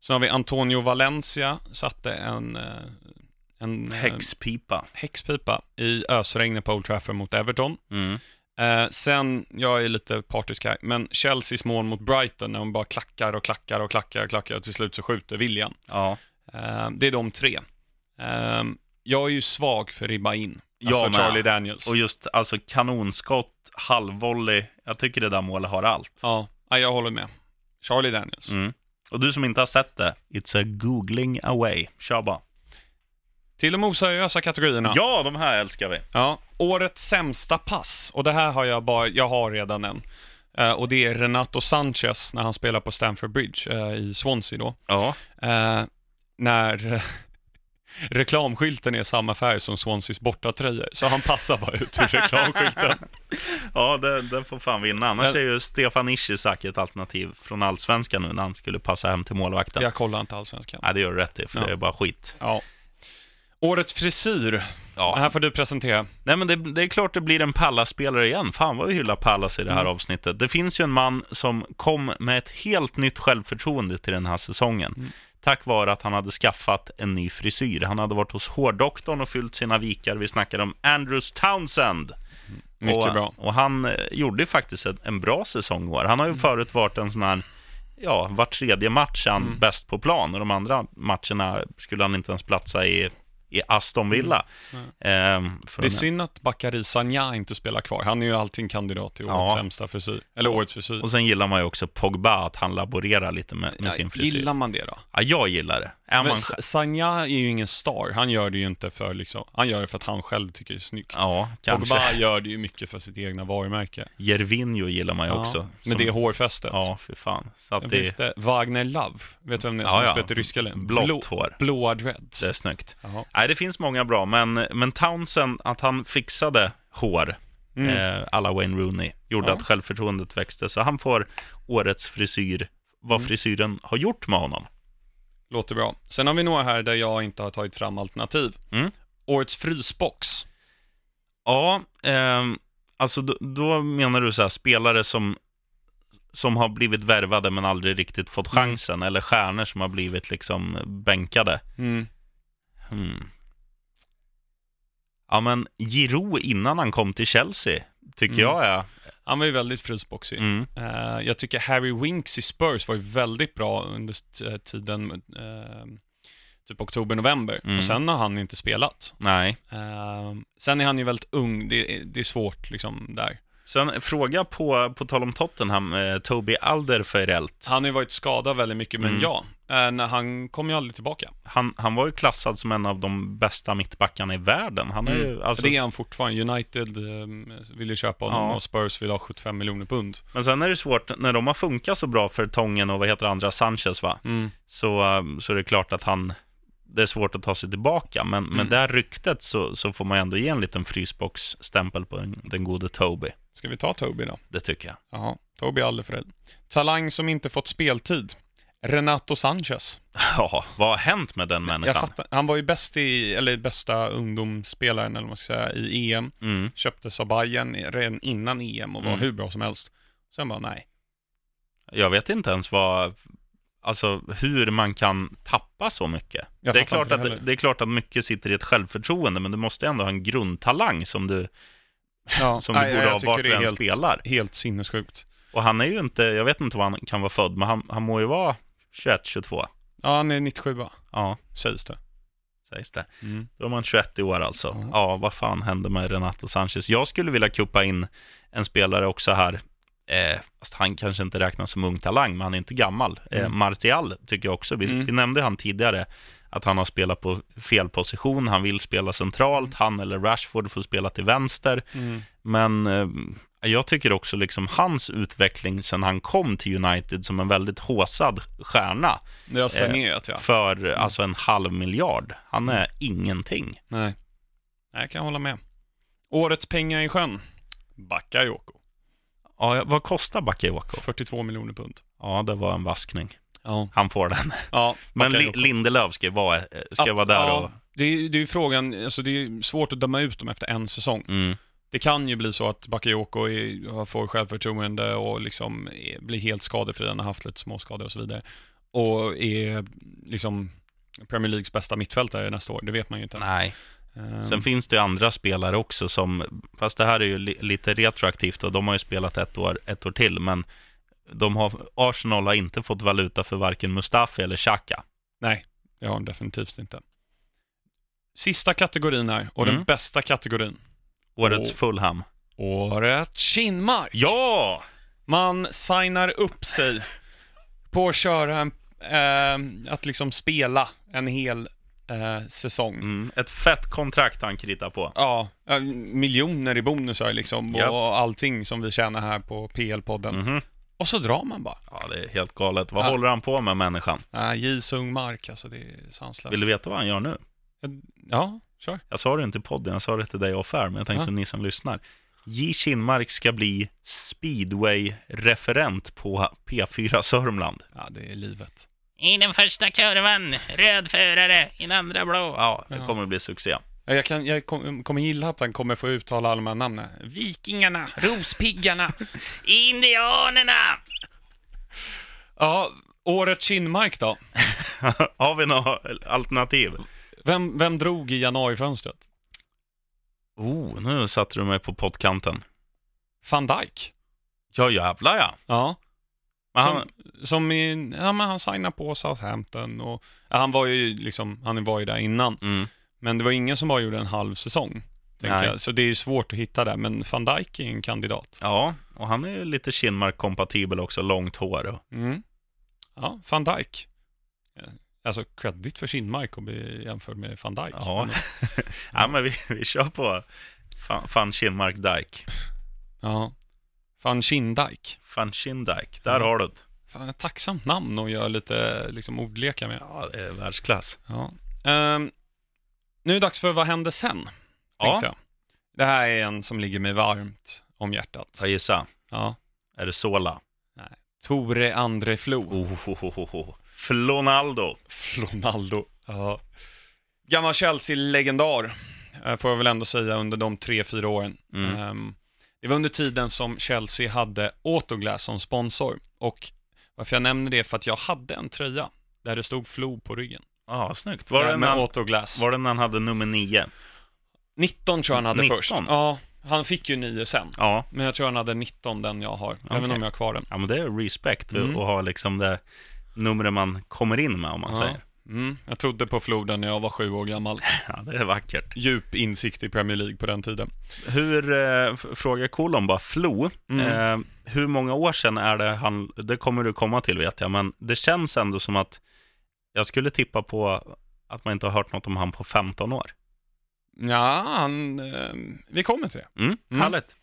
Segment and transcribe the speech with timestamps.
[0.00, 2.62] Sen har vi Antonio Valencia, satte en, eh,
[3.58, 4.86] en eh, häxpipa.
[4.92, 7.76] häxpipa i ösregnet på Old Trafford mot Everton.
[7.90, 8.18] Mm.
[8.58, 12.84] Eh, sen, jag är lite partisk här, men Chelseas mål mot Brighton när de bara
[12.84, 15.74] klackar och klackar och klackar och klackar och till slut så skjuter William.
[15.86, 16.16] Ja,
[16.52, 17.58] Eh, det är de tre.
[18.20, 18.62] Eh,
[19.02, 20.60] jag är ju svag för ribba in.
[20.78, 21.14] Jag Alltså med.
[21.14, 21.86] Charlie Daniels.
[21.86, 24.64] och just alltså kanonskott, halvvolley.
[24.84, 26.12] Jag tycker det där målet har allt.
[26.22, 27.28] Ja, ja, jag håller med.
[27.82, 28.50] Charlie Daniels.
[28.50, 28.72] Mm.
[29.10, 31.86] Och du som inte har sett det, it's a googling away.
[31.98, 32.40] Kör bara.
[33.64, 34.92] Till de oseriösa kategorierna.
[34.94, 35.98] Ja, de här älskar vi.
[36.12, 38.10] Ja, årets sämsta pass.
[38.14, 40.02] Och det här har jag bara, jag har redan en.
[40.58, 44.58] Eh, och det är Renato Sanchez när han spelar på Stamford Bridge eh, i Swansea
[44.58, 44.74] då.
[44.86, 45.82] Ja, Eh,
[46.38, 47.02] när
[48.10, 50.88] reklamskylten är samma färg som Swanseas bortatröjor.
[50.92, 52.98] Så han passar bara ut ur reklamskylten.
[53.74, 55.08] ja det, det får fan vinna.
[55.08, 59.08] Annars Men- är ju Stefan Ishizak ett alternativ från allsvenskan nu när han skulle passa
[59.10, 59.82] hem till målvakten.
[59.82, 60.80] Jag kollar inte allsvenskan.
[60.82, 61.66] Nej, det gör du rätt i, för Ja.
[61.66, 62.36] det är bara skit.
[62.38, 62.60] Ja.
[63.64, 64.62] Årets frisyr.
[64.96, 65.14] Ja.
[65.18, 66.06] här får du presentera.
[66.24, 68.52] Nej, men det, det är klart det blir en Pallas-spelare igen.
[68.52, 69.92] Fan vad vi hyllar Pallas i det här Mm.
[69.92, 70.38] avsnittet.
[70.38, 74.36] Det finns ju en man som kom med ett helt nytt självförtroende till den här
[74.36, 74.94] säsongen.
[74.96, 75.10] Mm.
[75.44, 77.80] Tack vare att han hade skaffat en ny frisyr.
[77.80, 80.16] Han hade varit hos hårdoktorn och fyllt sina vikar.
[80.16, 82.12] Vi snackar om Andrews Townsend.
[82.78, 83.32] Mycket och, bra.
[83.36, 86.04] Och han eh, gjorde faktiskt en, en bra säsong i år.
[86.04, 86.40] Han har ju Mm.
[86.40, 87.42] förut varit en sån här,
[88.00, 89.58] ja, var tredje match är han Mm.
[89.58, 90.34] bäst på plan.
[90.34, 93.10] Och de andra matcherna skulle han inte ens platsa i,
[93.54, 94.44] i Aston Villa.
[94.72, 94.84] Mm.
[95.00, 98.02] Ehm, Det är synd att Bakary Sagna inte spelar kvar.
[98.04, 99.56] Han är ju alltid en kandidat till årets Ja.
[99.58, 100.20] sämsta frisyr.
[100.36, 101.02] Eller årets frisyr.
[101.02, 104.10] Och sen gillar man ju också Pogba, att han laborerar lite med, med sin Ja,
[104.10, 104.36] frisyr.
[104.38, 104.98] Gillar man det då?
[105.12, 105.90] Ja, jag gillar det.
[106.06, 106.36] Är Men man.
[106.62, 108.12] Sagna är ju ingen star.
[108.14, 110.74] Han gör det ju inte för liksom, han gör det för att han själv tycker
[110.74, 111.12] det är snyggt.
[111.16, 111.94] Ja, kanske.
[111.94, 114.08] Pogba gör det ju mycket för sitt egna varumärke.
[114.16, 115.68] Jervinho gillar man ju Ja, också.
[115.82, 116.70] Som- det hårfästet.
[116.72, 117.50] Ja, för fan.
[117.56, 119.18] Så att det, det Wagner Love.
[119.42, 120.12] Vet du vem det är som Ja, ja.
[120.12, 120.86] spelat i ryska ligan?
[120.86, 121.56] Blått Blå, hår.
[121.58, 122.40] blåa dreads.
[122.40, 122.96] det är snyggt.
[123.02, 123.24] Jaha.
[123.44, 127.36] Nej, det finns många bra, men, men Townsend, att han fixade hår,
[127.76, 127.88] Mm.
[127.96, 129.54] eh, alla Wayne Rooney, gjorde Ja.
[129.54, 130.68] att självförtroendet växte.
[130.68, 131.26] Så han får
[131.66, 132.68] årets frisyr,
[133.00, 133.28] vad Mm.
[133.28, 134.66] frisyren har gjort med honom.
[135.50, 135.94] Låter bra.
[136.08, 138.56] Sen har vi några här där jag inte har tagit fram alternativ.
[138.72, 138.90] Mm.
[139.26, 140.46] Årets frysbox.
[141.44, 142.58] Ja, ehm,
[142.96, 145.36] alltså då, då menar du så här, spelare som,
[146.32, 148.64] som har blivit värvade men aldrig riktigt fått Mm.
[148.68, 151.60] chansen, eller stjärnor som har blivit liksom bänkade.
[151.78, 152.06] Mm.
[152.88, 153.30] Hmm.
[155.30, 157.82] Ja, men Giroud innan han kom till Chelsea,
[158.16, 158.44] tycker Mm.
[158.44, 158.84] jag är...
[159.26, 160.38] Han var ju väldigt frysboxig.
[160.38, 160.66] Mm.
[160.76, 164.14] Eh, jag tycker Harry Winks i Spurs var ju väldigt bra under
[164.46, 165.84] eh, tiden, eh,
[166.68, 167.60] typ oktober-november.
[167.64, 167.78] Mm.
[167.78, 169.14] Och sen har han inte spelat.
[169.18, 173.38] Nej, Eh, sen är han ju väldigt ung, det, det är svårt liksom där.
[173.66, 177.50] Sen fråga på, på tal om Tottenham, eh, Toby Alderweireld.
[177.66, 179.22] Han har ju varit skadad väldigt mycket, men Mm.
[179.22, 181.30] ja, eh, när han kom ju aldrig tillbaka.
[181.44, 184.90] Han, han var ju klassad som en av de bästa mittbackarna i världen.
[184.90, 186.40] Han är ju, alltså, det är han fortfarande.
[186.42, 187.26] United eh,
[187.76, 188.54] vill ju köpa honom Ja.
[188.54, 190.18] och Spurs vill ha 75 miljoner pund.
[190.34, 193.08] Men sen är det svårt, när de har funkat så bra för Tången och vad
[193.08, 194.18] heter andra, Sanchez va?
[194.24, 194.50] Mm.
[194.66, 196.32] Så, eh, så är det klart att han,
[196.86, 198.24] det är svårt att ta sig tillbaka.
[198.24, 198.56] Men Mm.
[198.56, 202.40] med det här ryktet så, så får man ändå ge en liten frysbox-stämpel på den,
[202.44, 203.28] den gode Toby.
[203.54, 204.38] Ska vi ta Toby då?
[204.48, 204.96] Det tycker jag.
[205.10, 206.32] Jaha, Toby Alderweireld.
[206.68, 208.32] Talang som inte fått speltid.
[208.82, 210.00] Renato Sanchez.
[210.36, 211.94] Ja, vad har hänt med den människan?
[212.08, 216.12] fattar, han var ju bäst i, eller bästa ungdomsspelaren, eller vad man ska säga, i
[216.12, 216.30] EM.
[216.40, 216.70] Mm.
[216.74, 219.20] Köptes av Bayern redan innan EM och var Mm.
[219.20, 219.90] hur bra som helst.
[220.36, 220.86] Sen bara, nej.
[221.92, 223.14] Jag vet inte ens vad,
[223.82, 226.46] alltså hur man kan tappa så mycket.
[226.60, 229.50] Jag Det är, klart att, det är klart att mycket sitter i ett självförtroende, men
[229.50, 231.48] du måste ändå ha en grundtalang som du,
[232.40, 234.20] Ja, som du nej, borde jag ha vart du än helt, spelar.
[234.24, 235.26] Helt sinnessjukt.
[235.52, 237.82] Och han är ju inte, jag vet inte vad han kan vara född, men han,
[237.88, 238.56] han må ju vara
[238.92, 239.66] 21, 22.
[240.02, 240.76] Ja, han är 97
[241.12, 241.98] Ja, sägs det.
[242.68, 243.06] sägs det.
[243.22, 243.48] Mm.
[243.58, 244.76] Då är man 21 i år alltså.
[244.80, 244.88] Ja.
[244.92, 246.90] Ja, vad fan hände med Renato Sanchez?
[246.90, 248.06] Jag skulle vilja kuppa in
[248.50, 249.60] en spelare också här.
[250.06, 253.20] Eh, fast han kanske inte räknas som ung talang, men han är inte gammal.
[253.30, 253.58] Eh, Mm.
[253.58, 254.76] Martial tycker jag också.
[254.76, 255.06] Vi, Mm.
[255.06, 256.06] vi nämnde han tidigare,
[256.54, 258.48] att han har spelat på fel position.
[258.48, 259.74] Han vill spela centralt.
[259.74, 261.82] Han eller Rashford får spela till vänster.
[261.92, 262.22] Mm.
[262.42, 263.08] Men eh,
[263.70, 268.40] jag tycker också liksom hans utveckling sen han kom till United som en väldigt håsad
[268.58, 270.38] stjärna Det har stagnerat, ja.
[270.38, 272.34] för alltså en halv miljard.
[272.46, 273.80] Han är ingenting.
[273.88, 274.14] Nej.
[274.92, 275.58] Nej, jag kan hålla med.
[276.30, 277.40] Årets pengar i sjön.
[277.94, 278.72] Bakayoko.
[279.58, 281.00] Ja, vad kostar Bakayoko?
[281.00, 282.00] 42 miljoner pund.
[282.20, 283.38] Ja, det var en vaskning.
[283.64, 283.88] Ja.
[283.92, 284.52] Han får den.
[284.72, 285.58] ja Men Li- Bakayoko.
[285.58, 286.60] Lindelöf ska, vara,
[286.92, 287.70] ska vara där och...
[287.96, 290.66] Det är, det är ju frågan, alltså det är svårt att döma ut dem efter
[290.70, 291.24] en säsong.
[291.28, 291.56] Mm,
[291.90, 296.62] Det kan ju bli så att Bakayoko är, får självförtroende och liksom är, blir helt
[296.62, 298.42] skadefri, han har haft lite småskador och så vidare.
[298.90, 299.84] Och är
[300.26, 300.70] liksom
[301.28, 303.38] Premier Leagues bästa mittfältare nästa år, det vet man ju inte.
[303.38, 303.74] nej.
[304.16, 307.56] Ehm, Sen finns det ju andra spelare också som, fast det här är ju li,
[307.60, 310.64] lite retroaktivt och de har ju spelat ett år, ett år till, men
[311.32, 315.02] de har, Arsenal har inte fått valuta för varken Mustafi eller Xhaka.
[315.40, 315.64] Nej,
[316.00, 317.00] det har de definitivt inte.
[318.36, 319.84] Sista kategorin här, och den Mm.
[319.84, 320.76] bästa kategorin.
[321.36, 322.22] Årets Och- Fulham.
[322.56, 324.10] Året Kinmark.
[324.12, 324.82] Ja!
[325.24, 327.00] Man signar upp sig
[327.90, 331.68] på att köra en, eh, att liksom spela en hel
[332.08, 332.94] eh, säsong.
[332.94, 335.12] Mm, ett fett kontrakt han kritar på.
[335.14, 340.32] Ja, eh, miljoner i bonusar liksom och allting som vi tjänar här på PL-podden.
[340.32, 340.60] Mhm.
[340.96, 341.78] Och så drar man bara.
[341.90, 342.92] Ja, det är helt galet.
[342.92, 343.10] Vad Ja.
[343.10, 344.22] håller han på med, människan?
[344.30, 344.80] Nej, J.
[344.80, 346.52] Sungmark, alltså det är sanslöst.
[346.52, 347.38] Vill du veta vad han gör nu?
[348.30, 349.00] Ja, kör.
[349.08, 351.06] Jag sa det inte i podden, jag sa det till dig off air, men jag
[351.06, 351.30] tänkte Ja.
[351.30, 352.00] ni som lyssnar.
[352.46, 352.72] J.
[352.74, 357.82] Kinmark ska bli speedway-referent på P4 Sörmland.
[357.94, 358.88] Ja, det är livet.
[359.18, 362.54] I den första kurvan, röd förare, i den andra blå.
[362.58, 363.06] Ja, det Ja.
[363.06, 363.76] kommer att bli succé.
[364.04, 366.74] Ja, Jag, kan, jag kom, kommer gilla att han kommer få uttala alla de här
[366.74, 367.08] namnen.
[367.20, 369.08] Vikingarna, Rospiggarna.
[369.64, 370.98] Indianerna!
[372.58, 372.90] ja,
[373.24, 374.36] året Kinmark då?
[375.36, 376.92] Har vi några alternativ?
[377.44, 379.28] Vem, vem drog i januarifönstret?
[380.56, 382.64] Oh, nu satte du mig på pottkanten.
[383.50, 384.12] Van Dijk.
[384.76, 385.54] Ja, jävlar ja.
[385.66, 385.96] Ja.
[386.74, 387.08] Men Som, han,
[387.46, 391.84] som i, ja men han signade på Southampton och, ja, han var ju liksom, han
[391.84, 392.58] var ju där innan.
[392.62, 392.88] mm,
[393.24, 395.02] Men det var ingen som bara gjorde en halv säsong.
[395.76, 398.58] Så det är ju svårt att hitta där, men van Dijk är en kandidat.
[398.60, 401.86] ja, och han är ju lite Kinmark-kompatibel också, långt hår.
[401.86, 402.42] Och, Mm.
[403.16, 404.08] Ja, van Dijk.
[404.80, 404.88] Eh,
[405.26, 407.94] Alltså credit för Kinmark om vi jämför med van Dijk.
[407.94, 408.24] ja.
[408.24, 408.34] Men,
[409.12, 410.42] ja, men vi, vi kör på
[411.28, 412.44] fan Kinmark Dijk.
[413.20, 413.52] ja.
[414.22, 415.18] Van Kindijk.
[415.24, 416.46] Fan Kindijk, där Ja.
[416.46, 416.72] har du det.
[417.08, 419.98] Fan, ett tacksamt namn att göra lite liksom, ordlekar med.
[420.00, 421.18] Ja, det är världsklass.
[421.26, 421.50] Ja.
[421.90, 422.30] Ehm,
[423.24, 424.48] nu är det dags för Vad hände sen?
[424.98, 425.20] Ja.
[425.22, 425.34] Jag.
[425.96, 428.58] Det här är en som ligger mig varmt om hjärtat.
[428.60, 429.06] Jag gissar.
[429.30, 429.56] Ja.
[429.96, 430.60] Är det Sola?
[431.44, 432.56] Tore Andre Flo.
[432.56, 433.74] Oh, oh, oh, oh.
[433.84, 434.96] Flonaldo.
[435.36, 436.04] Ronaldo.
[436.26, 436.60] Ja.
[437.48, 438.94] Gammal Chelsea-legendar,
[439.44, 441.56] eh, får jag väl ändå säga, under de tre, fyra åren.
[441.72, 441.96] Mm.
[441.96, 442.34] Ehm,
[442.80, 446.18] det var under tiden som Chelsea hade Autoglass som sponsor.
[446.38, 446.72] Och
[447.14, 449.10] varför jag nämner det är för att jag hade en tröja
[449.42, 450.62] där det stod Flo på ryggen.
[450.86, 451.50] Ja, snyggt.
[451.50, 452.62] Var det, med han, Autoglass.
[452.62, 453.86] var det när han hade nummer nio?
[454.76, 455.76] 19 tror jag han hade 19?
[455.78, 455.92] först.
[456.08, 457.74] Ja, han fick ju 9 sen.
[457.76, 458.04] Ja.
[458.10, 459.68] Men jag tror han hade 19, den jag har.
[459.68, 460.14] Jag vet inte Okej.
[460.14, 460.64] om jag har kvar den.
[460.70, 461.90] ja, men det är respect Mm.
[461.90, 462.78] att ha liksom det
[463.34, 464.98] numret man kommer in med, om man Ja.
[464.98, 465.20] säger.
[465.48, 467.80] Mm, jag trodde på floden när jag var sju år gammal.
[468.08, 468.96] Ja, det är vackert.
[468.96, 470.90] Djup insikt i Premier League på den tiden.
[471.28, 474.06] Hur, eh, f- frågar Kolon bara, Flo, Mm.
[474.06, 477.70] eh, hur många år sedan är det han, det kommer du komma till vet jag,
[477.70, 479.20] men det känns ändå som att
[479.96, 480.88] jag skulle tippa på
[481.48, 483.30] att man inte har hört något om han på 15 år.
[484.16, 485.52] Ja, han, eh,
[485.88, 486.60] vi kommer till det.
[486.62, 487.02] Mm, Mm.
[487.02, 487.36] Härligt.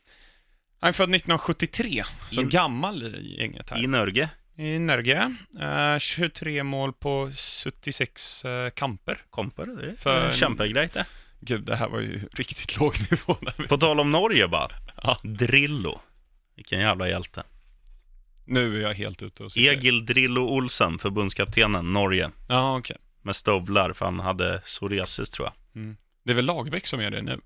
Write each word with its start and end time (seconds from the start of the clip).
Han 0.79 0.87
är 0.87 0.93
född 0.93 1.09
1973, 1.09 2.03
så 2.31 2.41
In- 2.41 2.49
gammal 2.49 3.03
i 3.15 3.37
gänget 3.39 3.69
här. 3.69 3.83
I 3.83 3.87
Norge. 3.87 4.29
I 4.57 4.79
Norge. 4.79 5.35
Eh, 5.61 5.97
23 5.99 6.63
mål 6.63 6.93
på 6.93 7.31
76 7.63 8.45
eh, 8.45 8.69
kamper. 8.69 9.17
Komper, 9.29 9.65
det 9.65 9.91
är 9.91 9.95
För- 9.95 10.25
en 10.27 10.33
kämpegrej 10.33 10.89
det. 10.93 11.05
Gud, 11.39 11.63
det 11.63 11.75
här 11.75 11.89
var 11.89 11.99
ju 11.99 12.27
riktigt 12.33 12.77
låg 12.79 12.93
nivå. 13.11 13.37
På 13.69 13.77
tal 13.77 13.99
om 13.99 14.11
Norge 14.11 14.47
bara. 14.47 14.71
Ja. 15.03 15.17
Drillo. 15.23 15.99
Vilken 16.55 16.79
jävla 16.79 17.07
hjälte. 17.09 17.43
Nu 18.45 18.77
är 18.77 18.81
jag 18.81 18.93
helt 18.93 19.23
ute 19.23 19.43
och 19.43 19.51
cyklar. 19.51 19.73
Egil 19.73 20.05
Drillo 20.05 20.41
Olsen, 20.41 20.99
förbundskaptenen, 20.99 21.93
Norge. 21.93 22.31
Ja, 22.47 22.77
okej. 22.77 22.97
Med 23.21 23.35
stövlar, 23.35 23.93
för 23.93 24.05
han 24.05 24.19
hade 24.19 24.61
psoriasis 24.65 25.29
tror 25.29 25.47
jag. 25.47 25.95
Det 26.23 26.31
är 26.31 26.35
väl 26.35 26.45
Lagerbäck 26.45 26.87
som 26.87 26.99
är 26.99 27.11
det 27.11 27.21
nu? 27.21 27.39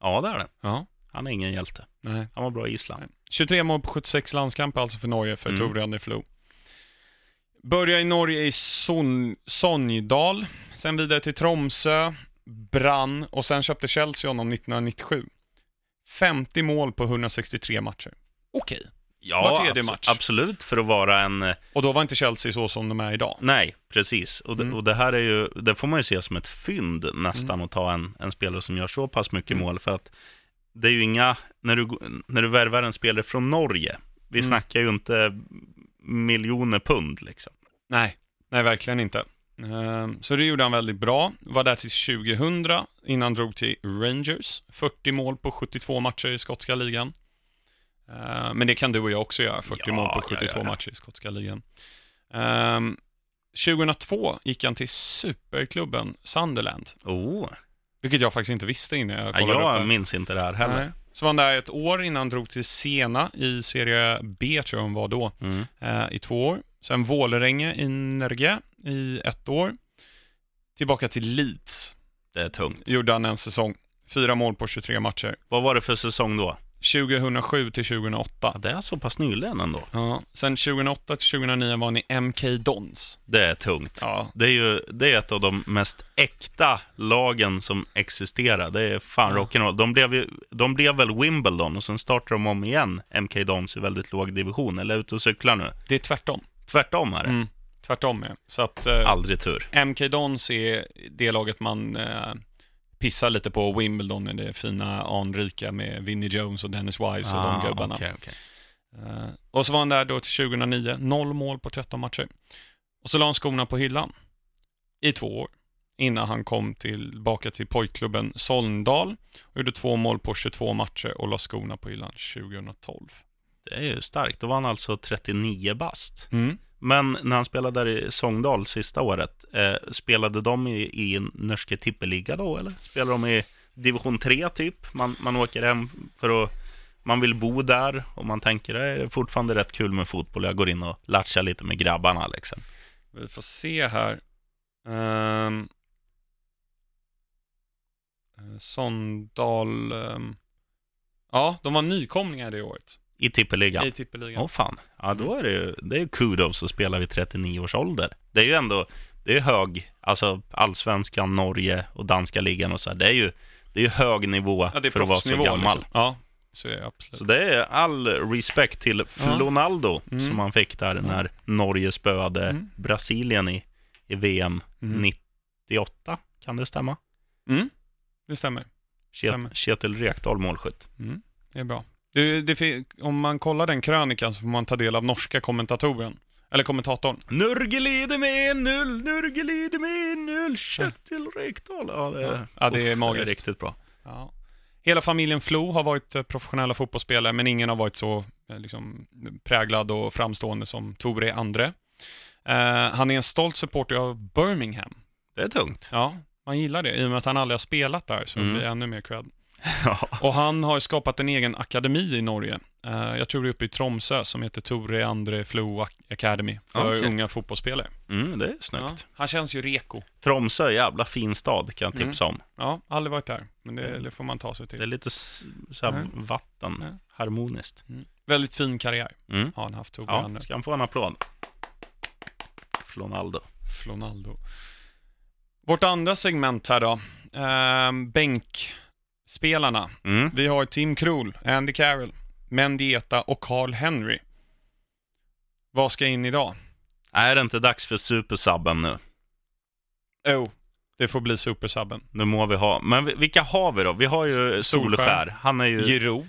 Ja, 0.00 0.20
det 0.20 0.28
är 0.28 0.38
det. 0.38 0.48
Ja. 0.60 0.86
Han 1.12 1.26
är 1.26 1.30
ingen 1.30 1.52
hjälte. 1.52 1.86
Nej. 2.00 2.26
Han 2.34 2.44
var 2.44 2.50
bra 2.50 2.68
i 2.68 2.72
Island. 2.72 3.02
23 3.30 3.62
mål 3.62 3.80
på 3.80 3.88
76 3.88 4.34
landskamper 4.34 4.80
alltså 4.80 4.98
för 4.98 5.08
Norge, 5.08 5.36
för 5.36 5.50
Mm. 5.50 5.82
André 5.82 5.98
Flo. 5.98 6.24
Börjar 7.62 7.98
i 7.98 8.04
Norge 8.04 8.42
i 8.46 8.52
Son 8.52 9.36
Sonjdal, 9.46 10.46
sen 10.76 10.96
vidare 10.96 11.20
till 11.20 11.34
Tromsö, 11.34 12.14
Brann 12.44 13.24
och 13.24 13.44
sen 13.44 13.62
köpte 13.62 13.88
Chelsea 13.88 14.30
honom 14.30 14.52
1997. 14.52 15.26
50 16.08 16.62
mål 16.62 16.92
på 16.92 17.04
163 17.04 17.80
matcher. 17.80 18.12
Okej. 18.52 18.82
Ja, 19.24 19.42
Var 19.42 19.64
tredje 19.64 19.82
abso- 19.82 19.86
match. 19.86 20.08
absolut 20.08 20.62
för 20.62 20.76
att 20.76 20.86
vara 20.86 21.20
en... 21.20 21.42
eh, 21.42 21.54
Och 21.72 21.82
då 21.82 21.92
var 21.92 22.02
inte 22.02 22.14
Chelsea 22.14 22.52
så 22.52 22.68
som 22.68 22.88
de 22.88 23.00
är 23.00 23.12
idag. 23.12 23.38
Nej, 23.40 23.74
precis. 23.92 24.40
Och 24.40 24.56
det, 24.56 24.62
Mm. 24.62 24.74
och 24.74 24.84
det 24.84 24.94
här 24.94 25.12
är 25.12 25.18
ju, 25.20 25.48
det 25.48 25.74
får 25.74 25.88
man 25.88 25.98
ju 25.98 26.02
se 26.02 26.22
som 26.22 26.36
ett 26.36 26.48
fynd 26.48 27.06
nästan 27.14 27.60
att 27.60 27.70
ta 27.70 27.92
en, 27.92 28.14
en 28.20 28.32
spelare 28.32 28.62
som 28.62 28.76
gör 28.76 28.86
så 28.86 29.08
pass 29.08 29.32
mycket 29.32 29.50
Mm. 29.50 29.64
mål. 29.64 29.78
För 29.78 29.90
att 29.94 30.10
det 30.74 30.88
är 30.88 30.92
ju 30.92 31.02
inga, 31.02 31.36
när 31.62 31.76
du, 31.76 31.88
när 32.26 32.42
du 32.42 32.48
värvar 32.48 32.82
en 32.82 32.92
spelare 32.92 33.22
från 33.22 33.50
Norge, 33.50 33.96
vi 34.28 34.38
Mm. 34.38 34.48
snackar 34.48 34.80
ju 34.80 34.88
inte 34.88 35.40
miljoner 36.02 36.78
pund 36.78 37.22
liksom. 37.22 37.52
Nej, 37.88 38.16
nej 38.50 38.62
verkligen 38.62 39.00
inte. 39.00 39.24
Ehm, 39.58 40.22
Så 40.22 40.36
det 40.36 40.44
gjorde 40.44 40.62
han 40.62 40.72
väldigt 40.72 40.96
bra. 40.96 41.32
Var 41.40 41.64
där 41.64 41.76
till 41.76 41.90
2000 41.90 42.86
innan 43.06 43.34
drog 43.34 43.56
till 43.56 43.76
Rangers. 43.82 44.62
40 44.68 45.12
mål 45.12 45.36
på 45.36 45.50
72 45.50 46.00
matcher 46.00 46.28
i 46.28 46.38
skotska 46.38 46.74
ligan. 46.74 47.12
Ehm, 48.08 48.58
Men 48.58 48.66
det 48.66 48.74
kan 48.74 48.92
du 48.92 49.00
och 49.00 49.10
jag 49.10 49.20
också 49.20 49.42
göra, 49.42 49.62
40 49.62 49.82
Ja, 49.86 49.92
mål 49.92 50.08
på 50.08 50.14
ja, 50.16 50.20
72 50.36 50.52
ja, 50.54 50.62
ja. 50.64 50.70
matcher 50.70 50.90
i 50.90 50.94
skotska 50.94 51.30
ligan. 51.30 51.62
Ehm, 52.34 52.96
2002 53.64 54.38
gick 54.44 54.64
han 54.64 54.74
till 54.74 54.88
superklubben 54.88 56.14
Sunderland, 56.24 56.90
Oh, 57.04 57.48
vilket 58.02 58.20
jag 58.20 58.32
faktiskt 58.32 58.50
inte 58.50 58.66
visste 58.66 58.96
innan 58.96 59.16
jag 59.16 59.28
ja, 59.28 59.32
kollade 59.32 59.52
upp 59.52 59.64
jag 59.64 59.80
det. 59.80 59.86
minns 59.86 60.14
inte 60.14 60.34
det 60.34 60.40
här 60.40 60.52
heller. 60.52 60.74
Nej. 60.74 60.90
Så 61.12 61.24
var 61.24 61.28
han 61.28 61.36
där 61.36 61.58
ett 61.58 61.70
år 61.70 62.02
innan 62.02 62.16
han 62.20 62.28
drog 62.28 62.50
till 62.50 62.64
Siena 62.64 63.30
i 63.34 63.62
Serie 63.62 64.18
B, 64.22 64.62
tror 64.66 64.78
jag 64.80 64.84
hon 64.84 64.94
var 64.94 65.08
då 65.08 65.32
Mm. 65.40 65.64
eh, 65.80 66.06
i 66.12 66.18
två 66.18 66.46
år. 66.48 66.62
Sen 66.80 67.04
Vålerenga 67.04 67.74
i 67.74 67.88
Norge 67.88 68.58
i 68.84 69.20
ett 69.24 69.48
år. 69.48 69.72
Tillbaka 70.78 71.08
till 71.08 71.34
Leeds. 71.34 71.96
Det 72.34 72.40
är 72.40 72.48
tungt. 72.48 72.88
Gjorde 72.88 73.12
han 73.12 73.24
en 73.24 73.36
säsong. 73.36 73.74
Fyra 74.08 74.34
mål 74.34 74.54
på 74.54 74.66
23 74.66 75.00
matcher. 75.00 75.36
Vad 75.48 75.62
var 75.62 75.74
det 75.74 75.80
för 75.80 75.94
säsong 75.96 76.36
då? 76.36 76.56
2007 76.82 77.70
till 77.70 77.84
2008. 77.84 78.28
Ja, 78.40 78.54
det 78.58 78.70
är 78.70 78.80
så 78.80 78.96
pass 78.96 79.18
nyligen 79.18 79.60
ändå. 79.60 79.80
Ja. 79.90 80.22
Sen 80.34 80.56
2008 80.56 81.16
till 81.16 81.30
2009 81.30 81.76
var 81.76 81.86
han 81.86 81.96
i 81.96 82.20
MK 82.20 82.42
Dons. 82.60 83.18
Det 83.24 83.46
är 83.46 83.54
tungt. 83.54 83.98
Ja. 84.00 84.30
Det 84.34 84.44
är 84.44 84.50
ju 84.50 84.80
det 84.92 85.12
är 85.12 85.18
ett 85.18 85.32
av 85.32 85.40
de 85.40 85.64
mest 85.66 86.04
äkta 86.16 86.80
lagen 86.96 87.60
som 87.60 87.86
existerar. 87.94 88.70
Det 88.70 88.82
är 88.82 88.98
fan 88.98 89.34
Ja. 89.36 89.42
rock'n'roll. 89.42 89.76
De 89.76 89.92
blev, 89.92 90.14
ju, 90.14 90.28
de 90.50 90.74
blev 90.74 90.96
väl 90.96 91.14
Wimbledon 91.20 91.76
och 91.76 91.84
sen 91.84 91.98
startade 91.98 92.34
de 92.34 92.46
om 92.46 92.64
igen 92.64 93.02
MK 93.20 93.34
Dons 93.46 93.76
i 93.76 93.80
väldigt 93.80 94.12
låg 94.12 94.34
division. 94.34 94.78
Eller 94.78 94.98
ute 94.98 95.14
och 95.14 95.22
cyklar 95.22 95.56
nu. 95.56 95.70
Det 95.88 95.94
är 95.94 95.98
tvärtom. 95.98 96.40
Tvärtom 96.70 97.14
är 97.14 97.22
det. 97.22 97.28
Mm. 97.28 97.46
Tvärtom 97.86 98.22
är 98.22 98.34
Så 98.48 98.62
att 98.62 98.86
eh, 98.86 99.06
Aldrig 99.10 99.40
tur. 99.40 99.84
MK 99.84 99.98
Dons 100.10 100.50
är 100.50 100.86
det 101.10 101.32
laget 101.32 101.60
man 101.60 101.96
eh, 101.96 102.34
pissar 103.02 103.30
lite 103.30 103.50
på. 103.50 103.72
Wimbledon 103.72 104.24
det 104.24 104.52
fina 104.52 105.02
anrika 105.02 105.72
med 105.72 106.02
Vinnie 106.02 106.28
Jones 106.28 106.64
och 106.64 106.70
Dennis 106.70 107.00
Wise 107.00 107.36
och 107.36 107.42
de 107.42 107.60
gubbarna. 107.68 107.94
Ah, 107.94 107.96
okej, 107.96 108.12
okej. 108.14 108.34
Eh, 108.98 109.28
och 109.50 109.66
så 109.66 109.72
var 109.72 109.78
han 109.78 109.88
där 109.88 110.04
då 110.04 110.20
till 110.20 110.32
2009, 110.32 110.96
noll 110.98 111.32
mål 111.32 111.58
på 111.58 111.70
13 111.70 112.00
matcher. 112.00 112.28
Och 113.04 113.10
så 113.10 113.18
la 113.18 113.24
han 113.24 113.34
skorna 113.34 113.66
på 113.66 113.76
hyllan 113.76 114.12
i 115.00 115.12
två 115.12 115.40
år 115.40 115.48
innan 115.98 116.28
han 116.28 116.44
kom 116.44 116.74
tillbaka 116.74 117.50
till 117.50 117.66
pojkklubben 117.66 118.32
Solndal 118.36 119.16
och 119.42 119.56
gjorde 119.56 119.72
två 119.72 119.96
mål 119.96 120.18
på 120.18 120.34
22 120.34 120.72
matcher 120.72 121.20
och 121.20 121.28
la 121.28 121.38
skorna 121.38 121.76
på 121.76 121.88
hyllan 121.88 122.12
2012. 122.34 123.08
Det 123.64 123.74
är 123.74 123.82
ju 123.82 124.00
starkt. 124.00 124.40
Då 124.40 124.46
var 124.46 124.54
han 124.54 124.66
alltså 124.66 124.96
39 124.96 125.74
bast. 125.74 126.28
Mm. 126.32 126.58
Men 126.84 127.18
när 127.22 127.36
han 127.36 127.44
spelade 127.44 127.80
där 127.80 127.88
i 127.88 128.10
Sångdal 128.10 128.66
sista 128.66 129.02
året, 129.02 129.44
eh, 129.52 129.74
spelade 129.90 130.40
de 130.40 130.66
i, 130.66 130.82
i 130.82 131.28
norske 131.34 131.76
tippeliga 131.76 132.36
då 132.36 132.56
eller? 132.56 132.72
Spelade 132.80 133.10
de 133.10 133.26
i 133.26 133.44
division 133.74 134.18
3 134.18 134.48
typ? 134.48 134.94
Man, 134.94 135.16
man 135.20 135.36
åker 135.36 135.62
hem 135.62 135.90
för 136.16 136.44
att 136.44 136.50
man 137.02 137.20
vill 137.20 137.34
bo 137.34 137.62
där 137.62 138.04
och 138.14 138.24
man 138.24 138.40
tänker 138.40 138.74
det 138.74 138.84
är 138.84 139.08
fortfarande 139.08 139.54
rätt 139.54 139.72
kul 139.72 139.92
med 139.92 140.08
fotboll. 140.08 140.44
Jag 140.44 140.56
går 140.56 140.68
in 140.68 140.82
och 140.82 140.98
latchar 141.04 141.42
lite 141.42 141.64
med 141.64 141.78
grabbarna 141.78 142.26
liksom. 142.26 142.58
Vi 143.10 143.28
får 143.28 143.42
se 143.42 143.88
här. 143.88 144.20
Ehm, 144.86 145.68
eh, 148.38 148.44
um, 148.44 148.60
Sondal... 148.60 149.92
Um, 149.92 149.92
ehm, 149.92 150.36
ja, 151.32 151.56
de 151.62 151.74
var 151.74 151.82
nykomlingar 151.82 152.50
det 152.50 152.62
året 152.62 152.98
i 153.26 153.30
tippeligan. 153.30 153.86
i 153.86 153.90
tippeligan. 153.90 154.42
Åh 154.42 154.48
fan. 154.48 154.76
Ja, 155.02 155.14
då 155.14 155.34
är 155.34 155.42
det 155.42 155.50
ju 155.50 155.74
det 155.82 156.00
är 156.00 156.06
kudos 156.06 156.62
att 156.62 156.70
spela 156.70 156.98
vid 156.98 157.10
39 157.10 157.60
års 157.60 157.74
ålder. 157.74 158.12
Det 158.32 158.40
är 158.40 158.44
ju 158.44 158.52
ändå, 158.54 158.86
det 159.24 159.36
är 159.36 159.40
hög, 159.40 159.92
alltså 160.00 160.42
allsvenskan, 160.50 161.34
Norge 161.36 161.84
och 161.92 162.06
danska 162.06 162.40
ligan 162.40 162.72
och 162.72 162.80
så 162.80 162.90
här. 162.90 162.96
Det 162.96 163.06
är 163.06 163.12
ju, 163.12 163.32
det 163.72 163.80
är 163.80 163.84
ju 163.84 163.88
hög 163.88 164.28
nivå 164.28 164.70
Ja, 164.74 164.80
för 164.90 165.00
att 165.02 165.08
vara 165.08 165.18
så 165.18 165.36
gammal. 165.36 165.76
liksom. 165.78 165.84
Ja, 166.00 166.16
så 166.52 166.68
är 166.68 166.72
det 166.72 166.86
absolut. 166.86 167.18
Så 167.18 167.24
det 167.24 167.54
är 167.54 167.60
all 167.62 168.06
respekt 168.08 168.80
till 168.80 169.04
Flonaldo 169.06 170.00
Mm. 170.10 170.26
som 170.26 170.38
han 170.38 170.52
fick 170.52 170.78
där 170.78 170.94
Ja. 170.94 171.00
när 171.02 171.30
Norge 171.44 171.92
spöade 171.92 172.48
Mm. 172.48 172.70
Brasilien 172.76 173.48
i, 173.48 173.64
i 174.06 174.14
VM 174.14 174.60
Mm. 174.82 175.02
98. 175.68 176.18
Kan 176.44 176.56
det 176.56 176.66
stämma? 176.66 176.96
Mm, 177.50 177.70
det 178.28 178.36
stämmer. 178.36 178.64
Stämmer. 179.14 179.48
Ket, 179.48 179.56
Kjetil 179.56 179.96
Rekdal 179.96 180.38
målskytt. 180.38 180.88
Mm, 180.98 181.22
det 181.52 181.58
är 181.60 181.64
bra. 181.64 181.84
Det, 182.12 182.40
det, 182.42 182.84
om 183.02 183.20
man 183.20 183.38
kollar 183.38 183.66
den 183.66 183.80
krönikan 183.80 184.34
så 184.34 184.40
får 184.40 184.48
man 184.48 184.66
ta 184.66 184.76
del 184.76 184.96
av 184.96 185.04
norska 185.04 185.40
kommentatoren. 185.40 186.18
Eller 186.50 186.64
kommentatorn. 186.64 187.16
Nurgelide 187.30 188.18
med 188.18 188.56
null, 188.56 189.04
Nurgelide 189.04 189.78
med 189.78 190.18
null, 190.18 190.56
Kjetil 190.56 191.28
Rekdal. 191.36 191.86
Ja, 191.88 192.10
det, 192.10 192.22
Ja. 192.22 192.38
Ja, 192.60 192.70
det 192.70 192.88
är 192.92 192.96
magiskt. 192.96 193.28
riktigt 193.28 193.58
bra. 193.58 193.74
Ja. 194.04 194.32
Hela 194.82 195.00
familjen 195.00 195.40
Flo 195.40 195.72
har 195.72 195.82
varit 195.82 196.14
eh, 196.14 196.22
professionella 196.22 196.74
fotbollsspelare, 196.74 197.32
men 197.32 197.46
ingen 197.46 197.68
har 197.68 197.76
varit 197.76 197.96
så 197.96 198.24
eh, 198.50 198.58
liksom, 198.58 199.06
präglad 199.44 199.90
och 199.90 200.14
framstående 200.14 200.66
som 200.66 200.94
Tore 200.94 201.34
Andre. 201.34 201.72
Eh, 202.44 202.54
han 202.90 203.10
är 203.10 203.16
en 203.16 203.22
stolt 203.22 203.56
supporter 203.56 203.96
av 203.96 204.16
Birmingham. 204.16 204.94
Det 205.36 205.42
är 205.42 205.48
tungt. 205.48 205.88
Ja, 205.92 206.16
man 206.46 206.58
gillar 206.58 206.82
det. 206.82 206.94
I 206.94 207.04
och 207.04 207.08
med 207.10 207.18
att 207.18 207.24
han 207.24 207.36
aldrig 207.36 207.54
har 207.54 207.58
spelat 207.58 208.06
där 208.06 208.22
så 208.26 208.38
Mm. 208.38 208.52
det 208.52 208.58
blir 208.58 208.68
ännu 208.68 208.86
mer 208.86 209.00
cred. 209.00 209.26
Ja. 209.84 210.08
Och 210.20 210.34
han 210.34 210.64
har 210.64 210.80
skapat 210.80 211.20
en 211.20 211.28
egen 211.28 211.56
akademi 211.56 212.16
i 212.16 212.22
Norge. 212.22 212.58
Eh, 212.86 212.92
jag 213.16 213.28
tror 213.28 213.42
det 213.42 213.48
är 213.48 213.50
uppe 213.50 213.64
i 213.64 213.68
Tromsö 213.68 214.24
som 214.24 214.42
heter 214.42 214.60
Tore 214.60 215.06
Andre 215.06 215.44
Flo 215.44 215.80
Ac- 215.84 215.96
Academy 216.10 216.58
för 216.66 216.94
Okej. 216.96 217.06
unga 217.08 217.28
fotbollsspelare. 217.28 217.88
Mm, 218.08 218.38
det 218.38 218.44
är 218.46 218.50
Ja, 218.50 218.56
snyggt. 218.60 219.06
han 219.14 219.28
känns 219.28 219.54
ju 219.54 219.62
reko. 219.62 220.02
Tromsö, 220.20 220.70
jävla 220.72 221.04
fin 221.04 221.34
stad 221.34 221.74
kan 221.74 221.86
jag 221.86 221.94
Mm. 221.94 222.08
tipsa 222.08 222.24
om. 222.24 222.42
Ja, 222.56 222.80
aldrig 222.88 223.10
varit 223.10 223.26
där, 223.26 223.44
men 223.62 223.74
det, 223.76 223.98
det 223.98 224.10
får 224.10 224.24
man 224.24 224.38
ta 224.38 224.54
sig 224.54 224.66
Det 224.66 224.76
är 224.76 224.80
till. 224.80 224.88
lite 224.88 225.10
så 225.10 225.46
här 225.82 225.88
Mm. 225.88 226.08
vatten, 226.14 226.76
Ja. 226.80 226.98
harmoniskt. 227.16 227.84
Väldigt 228.26 228.54
fin 228.54 228.78
karriär 228.78 229.12
Mm. 229.28 229.52
har 229.56 229.62
han 229.62 229.74
haft, 229.74 229.94
Tore 229.94 230.06
Ja, 230.08 230.24
Andre. 230.24 230.42
ska 230.42 230.54
han 230.54 230.62
få 230.62 230.72
en 230.72 230.80
applåd? 230.80 231.14
Flonaldo. 232.84 233.40
Flonaldo. 233.82 234.36
Vårt 235.66 235.82
andra 235.82 236.16
segment 236.16 236.68
här 236.68 236.80
då. 236.80 237.00
Ehm, 237.40 238.10
bänkspelarna. 239.32 239.90
Mm. 240.04 240.30
Vi 240.34 240.46
har 240.46 240.64
Tim 240.66 240.94
Krul, 240.94 241.38
Andy 241.44 241.72
Carroll, 241.72 242.12
Mendieta 242.48 243.22
och 243.22 243.40
Carl 243.40 243.72
Henry. 243.72 244.18
Vad 245.72 245.92
ska 245.92 246.06
in 246.06 246.24
idag? 246.24 246.54
Är 247.12 247.34
det 247.34 247.40
inte 247.40 247.58
dags 247.58 247.86
för 247.86 247.96
supersubben 247.96 248.82
nu? 248.82 248.98
Jo, 250.28 250.50
det 250.98 251.08
får 251.08 251.20
bli 251.20 251.36
supersubben. 251.36 252.00
Det 252.10 252.24
må 252.24 252.46
vi 252.46 252.56
ha. 252.56 252.80
Men 252.82 253.04
vi- 253.04 253.14
vilka 253.14 253.42
har 253.42 253.72
vi 253.72 253.82
då? 253.82 253.92
Vi 253.92 254.06
har 254.06 254.26
ju 254.26 254.62
Solskär. 254.62 254.62
Solskär. 254.62 255.34
Han 255.40 255.60
är 255.60 255.66
ju... 255.66 255.82
Giro. 255.82 256.26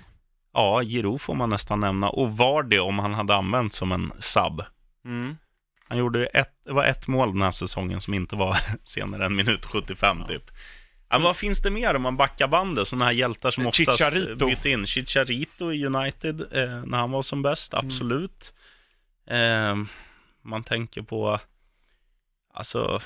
Ja, 0.53 0.81
Giroud 0.83 1.21
får 1.21 1.35
man 1.35 1.49
nästan 1.49 1.79
nämna. 1.79 2.09
Och 2.09 2.37
var 2.37 2.63
det 2.63 2.79
om 2.79 2.99
han 2.99 3.13
hade 3.13 3.35
använt 3.35 3.73
som 3.73 3.91
en 3.91 4.11
sub. 4.19 4.61
Mm. 5.05 5.37
Han 5.87 5.97
gjorde 5.97 6.19
ju 6.19 6.25
ett, 6.25 6.53
det 6.65 6.73
var 6.73 6.83
ett 6.85 7.07
mål 7.07 7.31
den 7.33 7.41
här 7.41 7.51
säsongen 7.51 8.01
som 8.01 8.13
inte 8.13 8.35
var 8.35 8.57
senare 8.83 9.25
än 9.25 9.35
minut 9.35 9.65
75 9.65 10.17
Ja. 10.19 10.25
typ. 10.27 10.51
Ja, 11.09 11.19
vad 11.19 11.37
finns 11.37 11.61
det 11.61 11.69
mer 11.69 11.93
om 11.95 12.01
man 12.01 12.17
backar 12.17 12.47
bandet? 12.47 12.87
Sådana 12.87 13.05
här 13.05 13.11
hjältar 13.11 13.51
som 13.51 13.67
oftast 13.67 13.97
Chicharito. 13.97 14.45
byter 14.45 14.67
in. 14.67 14.87
Chicharito 14.87 15.71
i 15.73 15.85
United 15.85 16.41
eh, 16.41 16.83
när 16.85 16.97
han 16.97 17.11
var 17.11 17.21
som 17.21 17.41
bäst, 17.41 17.73
Mm. 17.73 17.85
absolut. 17.85 18.53
Eh, 19.27 19.75
man 20.41 20.63
tänker 20.63 21.01
på, 21.01 21.39
alltså, 22.53 23.01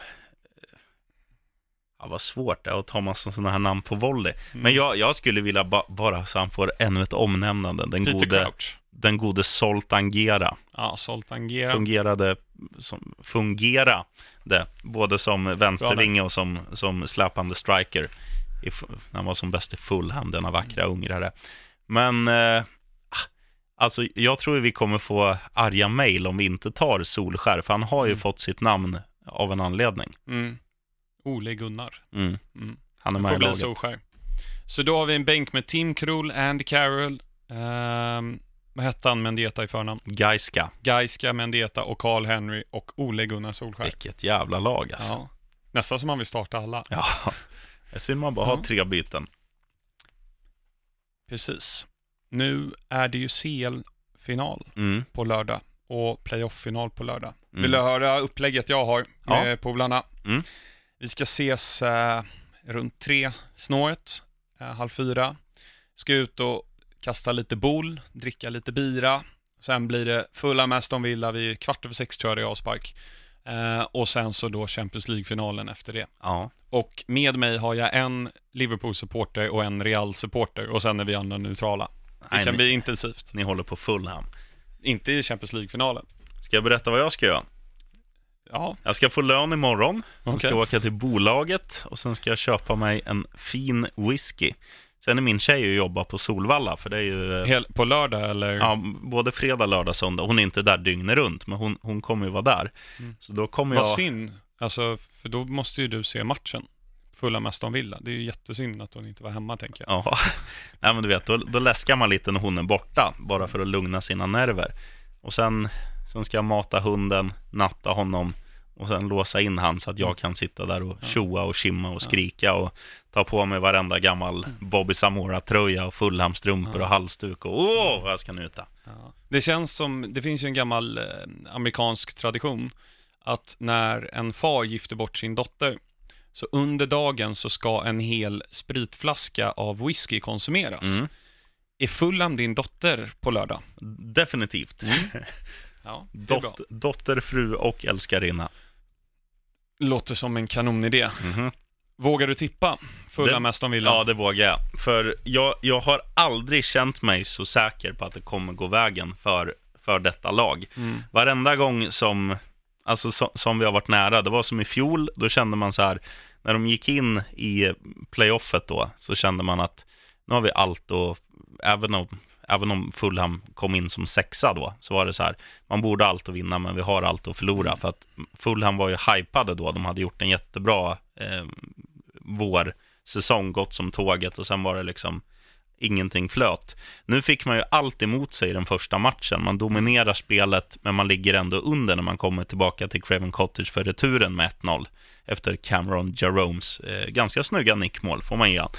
ja, 2.00 2.08
vad 2.08 2.22
svårt 2.22 2.64
det 2.64 2.70
är 2.70 2.80
att 2.80 2.88
ta 2.88 3.02
massa 3.02 3.32
sådana 3.32 3.52
här 3.52 3.60
namn 3.60 3.82
på 3.82 3.96
volley. 3.96 4.34
Mm. 4.52 4.64
Men 4.64 4.74
jag, 4.74 4.98
jag 4.98 5.16
skulle 5.16 5.42
vilja 5.42 5.64
ba, 5.64 5.84
bara 5.90 6.26
så 6.26 6.40
han 6.40 6.50
får 6.50 6.72
ännu 6.80 7.04
ett 7.04 7.14
omnämnande. 7.14 7.86
Den 7.88 8.06
Peter 8.06 8.20
gode, 8.20 8.44
Crouch. 8.44 8.78
den 8.92 9.18
gode 9.18 9.44
Zoltan 9.44 10.10
Gera 10.12 10.56
Ja, 10.78 10.98
Zoltan 10.98 11.48
Gera. 11.50 11.72
fungerade 11.72 12.36
som, 12.78 13.14
fungerade 13.24 14.68
både 14.84 15.18
som 15.18 15.58
vänstervinge 15.58 16.22
och 16.22 16.32
som, 16.32 16.60
som 16.74 17.08
släpande 17.08 17.56
striker. 17.56 18.04
I, 18.64 18.70
när 19.12 19.18
han 19.20 19.26
var 19.26 19.34
som 19.34 19.52
bäst 19.52 19.74
i 19.74 19.78
Fulham, 19.78 20.32
denna 20.32 20.52
vackra 20.52 20.84
ungrare. 20.86 21.32
Men 21.88 22.28
eh, 22.28 22.64
alltså, 23.78 24.04
jag 24.16 24.40
tror 24.40 24.60
vi 24.60 24.72
kommer 24.72 24.98
få 24.98 25.38
arga 25.54 25.88
mejl 25.88 26.28
om 26.28 26.38
vi 26.38 26.46
inte 26.46 26.72
tar 26.72 27.04
Solskär, 27.04 27.62
för 27.62 27.74
han 27.74 27.84
har 27.84 28.06
ju 28.06 28.12
Mm. 28.12 28.20
fått 28.20 28.40
sitt 28.40 28.62
namn 28.62 29.00
av 29.26 29.52
en 29.52 29.62
anledning. 29.62 30.14
Mm. 30.28 30.58
Ole 31.28 31.56
Gunnar. 31.56 32.02
Mm. 32.14 32.38
Mm. 32.56 32.78
Han 32.98 33.16
är 33.16 33.20
med 33.20 33.32
får 33.32 33.38
bli 33.38 33.46
laget. 33.46 33.60
Solskär. 33.60 34.00
Så 34.68 34.84
då 34.84 34.98
har 34.98 35.06
vi 35.06 35.16
en 35.16 35.26
bänk 35.26 35.54
med 35.54 35.68
Tim 35.68 35.96
Krul, 35.96 36.32
Andy 36.32 36.64
Carroll, 36.64 37.22
ehm, 37.50 38.40
vad 38.74 38.86
hette 38.86 39.10
han 39.10 39.22
Mendieta 39.22 39.64
i 39.64 39.68
förnamn? 39.68 40.00
Gaiska, 40.06 40.72
Gaiska, 40.82 41.34
Mendieta 41.34 41.84
och 41.84 41.98
Carl 41.98 42.26
Henry 42.26 42.64
och 42.70 42.92
Ole 43.00 43.26
Gunnar 43.26 43.52
Solskär. 43.52 43.84
vilket 43.84 44.24
jävla 44.24 44.60
lag 44.60 44.94
alltså. 44.94 45.14
Ja. 45.14 45.30
Nästan 45.72 46.00
som 46.00 46.08
man 46.08 46.18
vill 46.18 46.28
starta 46.28 46.58
alla. 46.58 46.84
Ja, 46.90 47.04
är 47.92 48.00
synd 48.00 48.20
man 48.20 48.34
bara 48.34 48.50
Ja. 48.50 48.56
har 48.56 48.64
tre 48.64 48.84
byten. 48.84 49.28
Precis. 51.30 51.88
Nu 52.30 52.72
är 52.90 53.08
det 53.08 53.18
ju 53.18 53.28
CL-final 53.28 54.68
Mm. 54.76 55.06
på 55.12 55.24
lördag 55.24 55.60
och 55.88 56.24
playoff-final 56.24 56.90
på 56.90 57.04
lördag. 57.04 57.34
Mm. 57.52 57.62
Vill 57.62 57.72
du 57.72 57.78
höra 57.78 58.20
upplägget 58.20 58.70
jag 58.70 58.86
har 58.86 59.06
med 59.24 59.52
Ja. 59.52 59.58
polarna? 59.58 60.04
Mm. 60.26 60.44
Vi 61.00 61.08
ska 61.10 61.24
ses 61.24 61.82
eh, 61.82 62.22
runt 62.66 63.00
tre 63.00 63.32
snåret, 63.56 64.24
eh, 64.60 64.68
halv 64.68 64.90
fyra. 64.90 65.36
Ska 65.96 66.14
ut 66.14 66.40
och 66.40 66.64
kasta 67.00 67.32
lite 67.32 67.56
boll, 67.56 68.02
dricka 68.14 68.50
lite 68.50 68.72
bira. 68.72 69.24
Sen 69.60 69.88
blir 69.88 70.06
det 70.06 70.26
fulla 70.34 70.68
med 70.68 70.78
Aston 70.78 71.02
Villa 71.02 71.32
vid 71.32 71.60
kvart 71.60 71.86
över 71.86 71.94
sex 71.96 72.18
tror 72.18 72.32
jag 72.32 72.38
det 72.38 72.42
är 72.42 72.46
avspark. 72.46 72.96
Eh, 73.46 73.82
och 73.82 74.08
sen 74.08 74.34
så 74.34 74.50
då 74.50 74.68
Champions 74.68 75.08
League-finalen 75.08 75.70
efter 75.70 75.94
det. 75.94 76.06
Ja, 76.22 76.52
Och 76.70 77.04
med 77.08 77.36
mig 77.38 77.58
har 77.58 77.74
jag 77.74 77.96
en 77.96 78.30
Liverpool-supporter 78.52 79.50
och 79.50 79.64
en 79.64 79.84
Real-supporter 79.84 80.68
och 80.70 80.82
sen 80.82 81.00
är 81.00 81.06
vi 81.06 81.16
andra 81.16 81.38
neutrala. 81.38 81.90
Det 82.20 82.26
Nej, 82.32 82.44
kan 82.46 82.54
ni- 82.54 82.58
bli 82.58 82.72
intensivt. 82.72 83.34
ni 83.34 83.44
håller 83.44 83.64
på 83.64 83.76
Fulham. 83.76 84.26
Inte 84.84 85.12
i 85.12 85.24
Champions 85.24 85.54
League-finalen. 85.54 86.06
Ska 86.46 86.56
jag 86.58 86.64
berätta 86.64 86.92
vad 86.92 87.00
jag 87.00 87.12
ska 87.12 87.26
göra? 87.26 87.44
Ja, 88.52 88.78
Jag 88.84 88.96
ska 88.96 89.10
få 89.10 89.22
lön 89.22 89.54
imorgon. 89.54 90.04
Jag 90.24 90.34
okej. 90.36 90.50
ska 90.50 90.60
åka 90.60 90.80
till 90.80 90.92
bolaget 90.92 91.84
och 91.86 92.00
sen 92.00 92.16
ska 92.16 92.30
jag 92.30 92.38
köpa 92.40 92.76
mig 92.76 93.02
en 93.06 93.26
fin 93.38 93.88
whisky. 93.96 94.54
Sen 95.00 95.18
är 95.18 95.22
min 95.22 95.40
tjej 95.40 95.70
och 95.70 95.76
jobbar 95.76 96.04
på 96.04 96.18
Solvalla, 96.18 96.78
för 96.78 96.90
det 96.90 96.98
är 96.98 97.02
ju 97.02 97.40
eh, 97.42 97.46
Hel- 97.46 97.68
på 97.76 97.86
lördag 97.86 98.30
eller? 98.30 98.58
ja, 98.58 98.82
både 99.02 99.32
fredag, 99.32 99.66
lördag, 99.66 99.96
söndag. 99.96 100.24
Hon 100.24 100.40
är 100.40 100.44
inte 100.44 100.62
där 100.62 100.78
dygnet 100.78 101.16
runt, 101.16 101.48
men 101.48 101.58
hon, 101.58 101.78
hon 101.82 102.02
kommer 102.02 102.26
ju 102.26 102.32
vara 102.32 102.42
där. 102.42 102.72
Mm. 103.00 103.16
Så 103.20 103.34
då 103.34 103.48
kommer 103.48 103.76
Vad 103.76 103.86
jag... 103.86 103.96
synd. 103.96 104.32
Alltså, 104.60 104.98
för 105.22 105.30
då 105.30 105.46
måste 105.46 105.82
ju 105.82 105.88
du 105.88 106.04
se 106.04 106.24
matchen. 106.24 106.66
Fulla 107.20 107.50
Aston 107.50 107.74
Villa. 107.74 107.98
Det 108.02 108.12
är 108.12 108.16
ju 108.16 108.24
jättesynd 108.24 108.82
att 108.82 108.94
hon 108.94 109.08
inte 109.08 109.24
var 109.24 109.30
hemma, 109.32 109.58
tänker 109.58 109.86
jag. 109.88 110.02
Ja, 110.06 110.18
Nej, 110.80 110.94
men 110.94 111.04
du 111.04 111.10
vet, 111.10 111.26
då, 111.26 111.38
då 111.38 111.60
läskar 111.60 111.96
man 111.96 112.10
lite 112.10 112.32
när 112.32 112.40
hon 112.40 112.58
är 112.58 112.64
borta, 112.64 113.14
bara 113.20 113.48
för 113.48 113.60
att 113.60 113.68
lugna 113.68 114.02
sina 114.02 114.26
nerver. 114.26 114.72
Och 115.22 115.34
sen, 115.34 115.70
sen 116.14 116.26
ska 116.26 116.42
mata 116.42 116.80
hunden, 116.80 117.34
natta 117.52 117.90
honom 117.90 118.34
och 118.76 118.88
sen 118.88 119.08
låsa 119.08 119.42
in 119.42 119.58
han 119.58 119.80
så 119.80 119.92
att 119.92 120.00
jag 120.00 120.18
kan 120.18 120.36
sitta 120.36 120.66
där 120.66 120.84
och 120.84 120.98
tjoa 121.04 121.44
och 121.44 121.56
kimma 121.56 121.90
och 121.90 122.02
skrika 122.02 122.54
och 122.54 122.74
ta 123.14 123.24
på 123.24 123.46
mig 123.46 123.60
varenda 123.60 124.00
gammal 124.00 124.46
Bobby 124.60 124.94
Samora-tröja 124.94 125.86
och 125.86 125.94
Fulham-strumpor 125.94 126.82
och 126.82 126.88
halsduk 126.88 127.46
och 127.46 127.60
åh, 127.60 128.04
vad 128.04 128.12
jag 128.12 128.20
ska 128.20 128.34
njuta. 128.34 128.68
Det 129.30 129.42
känns 129.42 129.76
som, 129.76 130.14
det 130.14 130.22
finns 130.22 130.44
ju 130.44 130.48
en 130.48 130.54
gammal 130.54 130.98
eh, 130.98 131.04
amerikansk 131.52 132.14
tradition 132.14 132.70
att 133.24 133.56
när 133.60 134.10
en 134.14 134.34
far 134.34 134.64
gifter 134.64 134.96
bort 134.96 135.18
sin 135.18 135.36
dotter 135.36 135.78
så 136.34 136.48
under 136.52 136.86
dagen 136.86 137.36
så 137.36 137.50
ska 137.50 137.84
en 137.86 138.00
hel 138.00 138.44
spritflaska 138.52 139.52
av 139.52 139.86
whisky 139.86 140.20
konsumeras. 140.20 140.84
Mm. 140.84 141.08
Är 141.80 141.88
Fulham 141.88 142.36
din 142.36 142.56
dotter 142.56 143.12
på 143.20 143.32
lördag? 143.32 143.62
Definitivt. 144.00 144.84
Ja. 145.88 146.08
Dot, 146.12 146.62
dotter, 146.70 147.20
fru 147.20 147.54
och 147.54 147.86
älskarinna. 147.86 148.50
Låter 149.80 150.16
som 150.16 150.38
en 150.38 150.48
kanonidé. 150.48 151.10
Mhm. 151.24 151.52
Vågar 151.96 152.28
du 152.28 152.36
tippa 152.36 152.78
med 153.40 153.50
Aston 153.50 153.72
Villa? 153.72 153.90
Ja, 153.90 154.04
det 154.04 154.14
vågar 154.14 154.46
jag. 154.46 154.60
För 154.80 155.16
jag, 155.24 155.56
jag 155.62 155.80
har 155.80 156.02
aldrig 156.14 156.66
känt 156.66 157.02
mig 157.02 157.26
så 157.26 157.46
säker 157.46 157.94
på 157.94 158.06
att 158.06 158.14
det 158.14 158.22
kommer 158.22 158.54
gå 158.54 158.68
vägen 158.68 159.16
för, 159.22 159.56
för 159.86 160.00
detta 160.00 160.32
lag. 160.32 160.66
Mm. 160.78 161.04
Varenda 161.12 161.56
gång 161.56 161.92
som, 161.92 162.36
alltså, 162.86 163.12
som, 163.12 163.30
som 163.36 163.60
vi 163.60 163.66
har 163.66 163.72
varit 163.72 163.88
nära, 163.88 164.22
det 164.22 164.30
var 164.30 164.44
som 164.44 164.62
i 164.62 164.66
fjol, 164.66 165.10
då 165.16 165.30
kände 165.30 165.58
man 165.58 165.74
så 165.74 165.82
här, 165.82 166.00
när 166.42 166.54
de 166.54 166.68
gick 166.68 166.90
in 166.90 167.22
i 167.36 167.74
playoffet 168.10 168.68
då, 168.68 168.90
så 168.98 169.16
kände 169.16 169.44
man 169.44 169.60
att 169.60 169.86
nu 170.26 170.34
har 170.34 170.42
vi 170.42 170.52
allt 170.56 170.92
och 170.92 171.18
även 171.64 171.94
om, 171.94 172.08
även 172.48 172.72
om 172.72 172.92
Fulham 172.96 173.42
kom 173.54 173.76
in 173.76 173.90
som 173.90 174.06
sexa 174.06 174.54
då, 174.54 174.74
så 174.80 174.94
var 174.94 175.06
det 175.06 175.14
så 175.14 175.24
här, 175.24 175.36
man 175.68 175.82
borde 175.82 176.06
allt 176.06 176.30
att 176.30 176.36
vinna, 176.36 176.60
men 176.60 176.76
vi 176.76 176.82
har 176.82 177.02
allt 177.02 177.28
att 177.28 177.38
förlora. 177.38 177.78
För 177.78 177.90
att 177.90 178.08
Fulham 178.40 178.78
var 178.78 178.90
ju 178.90 178.98
hypade 179.14 179.56
då, 179.56 179.72
de 179.72 179.86
hade 179.86 180.02
gjort 180.02 180.22
en 180.22 180.30
jättebra 180.30 180.98
eh, 181.20 181.46
vårsäsong, 182.22 183.52
gått 183.52 183.74
som 183.74 183.92
tåget 183.92 184.40
och 184.40 184.48
sen 184.48 184.64
var 184.64 184.76
det 184.76 184.84
liksom 184.84 185.22
ingenting 185.80 186.30
flöt. 186.30 186.76
Nu 187.06 187.22
fick 187.22 187.46
man 187.46 187.58
ju 187.58 187.64
allt 187.72 188.04
emot 188.04 188.34
sig 188.34 188.50
i 188.50 188.54
den 188.54 188.66
första 188.66 188.98
matchen. 188.98 189.44
Man 189.44 189.58
dominerar 189.58 190.14
spelet, 190.14 190.78
men 190.82 190.96
man 190.96 191.08
ligger 191.08 191.34
ändå 191.34 191.58
under 191.58 191.96
när 191.96 192.04
man 192.04 192.18
kommer 192.18 192.44
tillbaka 192.44 192.88
till 192.88 193.02
Craven 193.04 193.32
Cottage 193.32 193.72
för 193.72 193.84
returen 193.84 194.36
med 194.36 194.52
1-0 194.62 194.86
efter 195.26 195.56
Cameron 195.56 196.14
Jeromes 196.18 196.80
eh, 196.80 197.08
ganska 197.08 197.44
snygga 197.44 197.76
nickmål, 197.76 198.22
får 198.24 198.38
man 198.38 198.52
ge 198.52 198.60
han. 198.60 198.70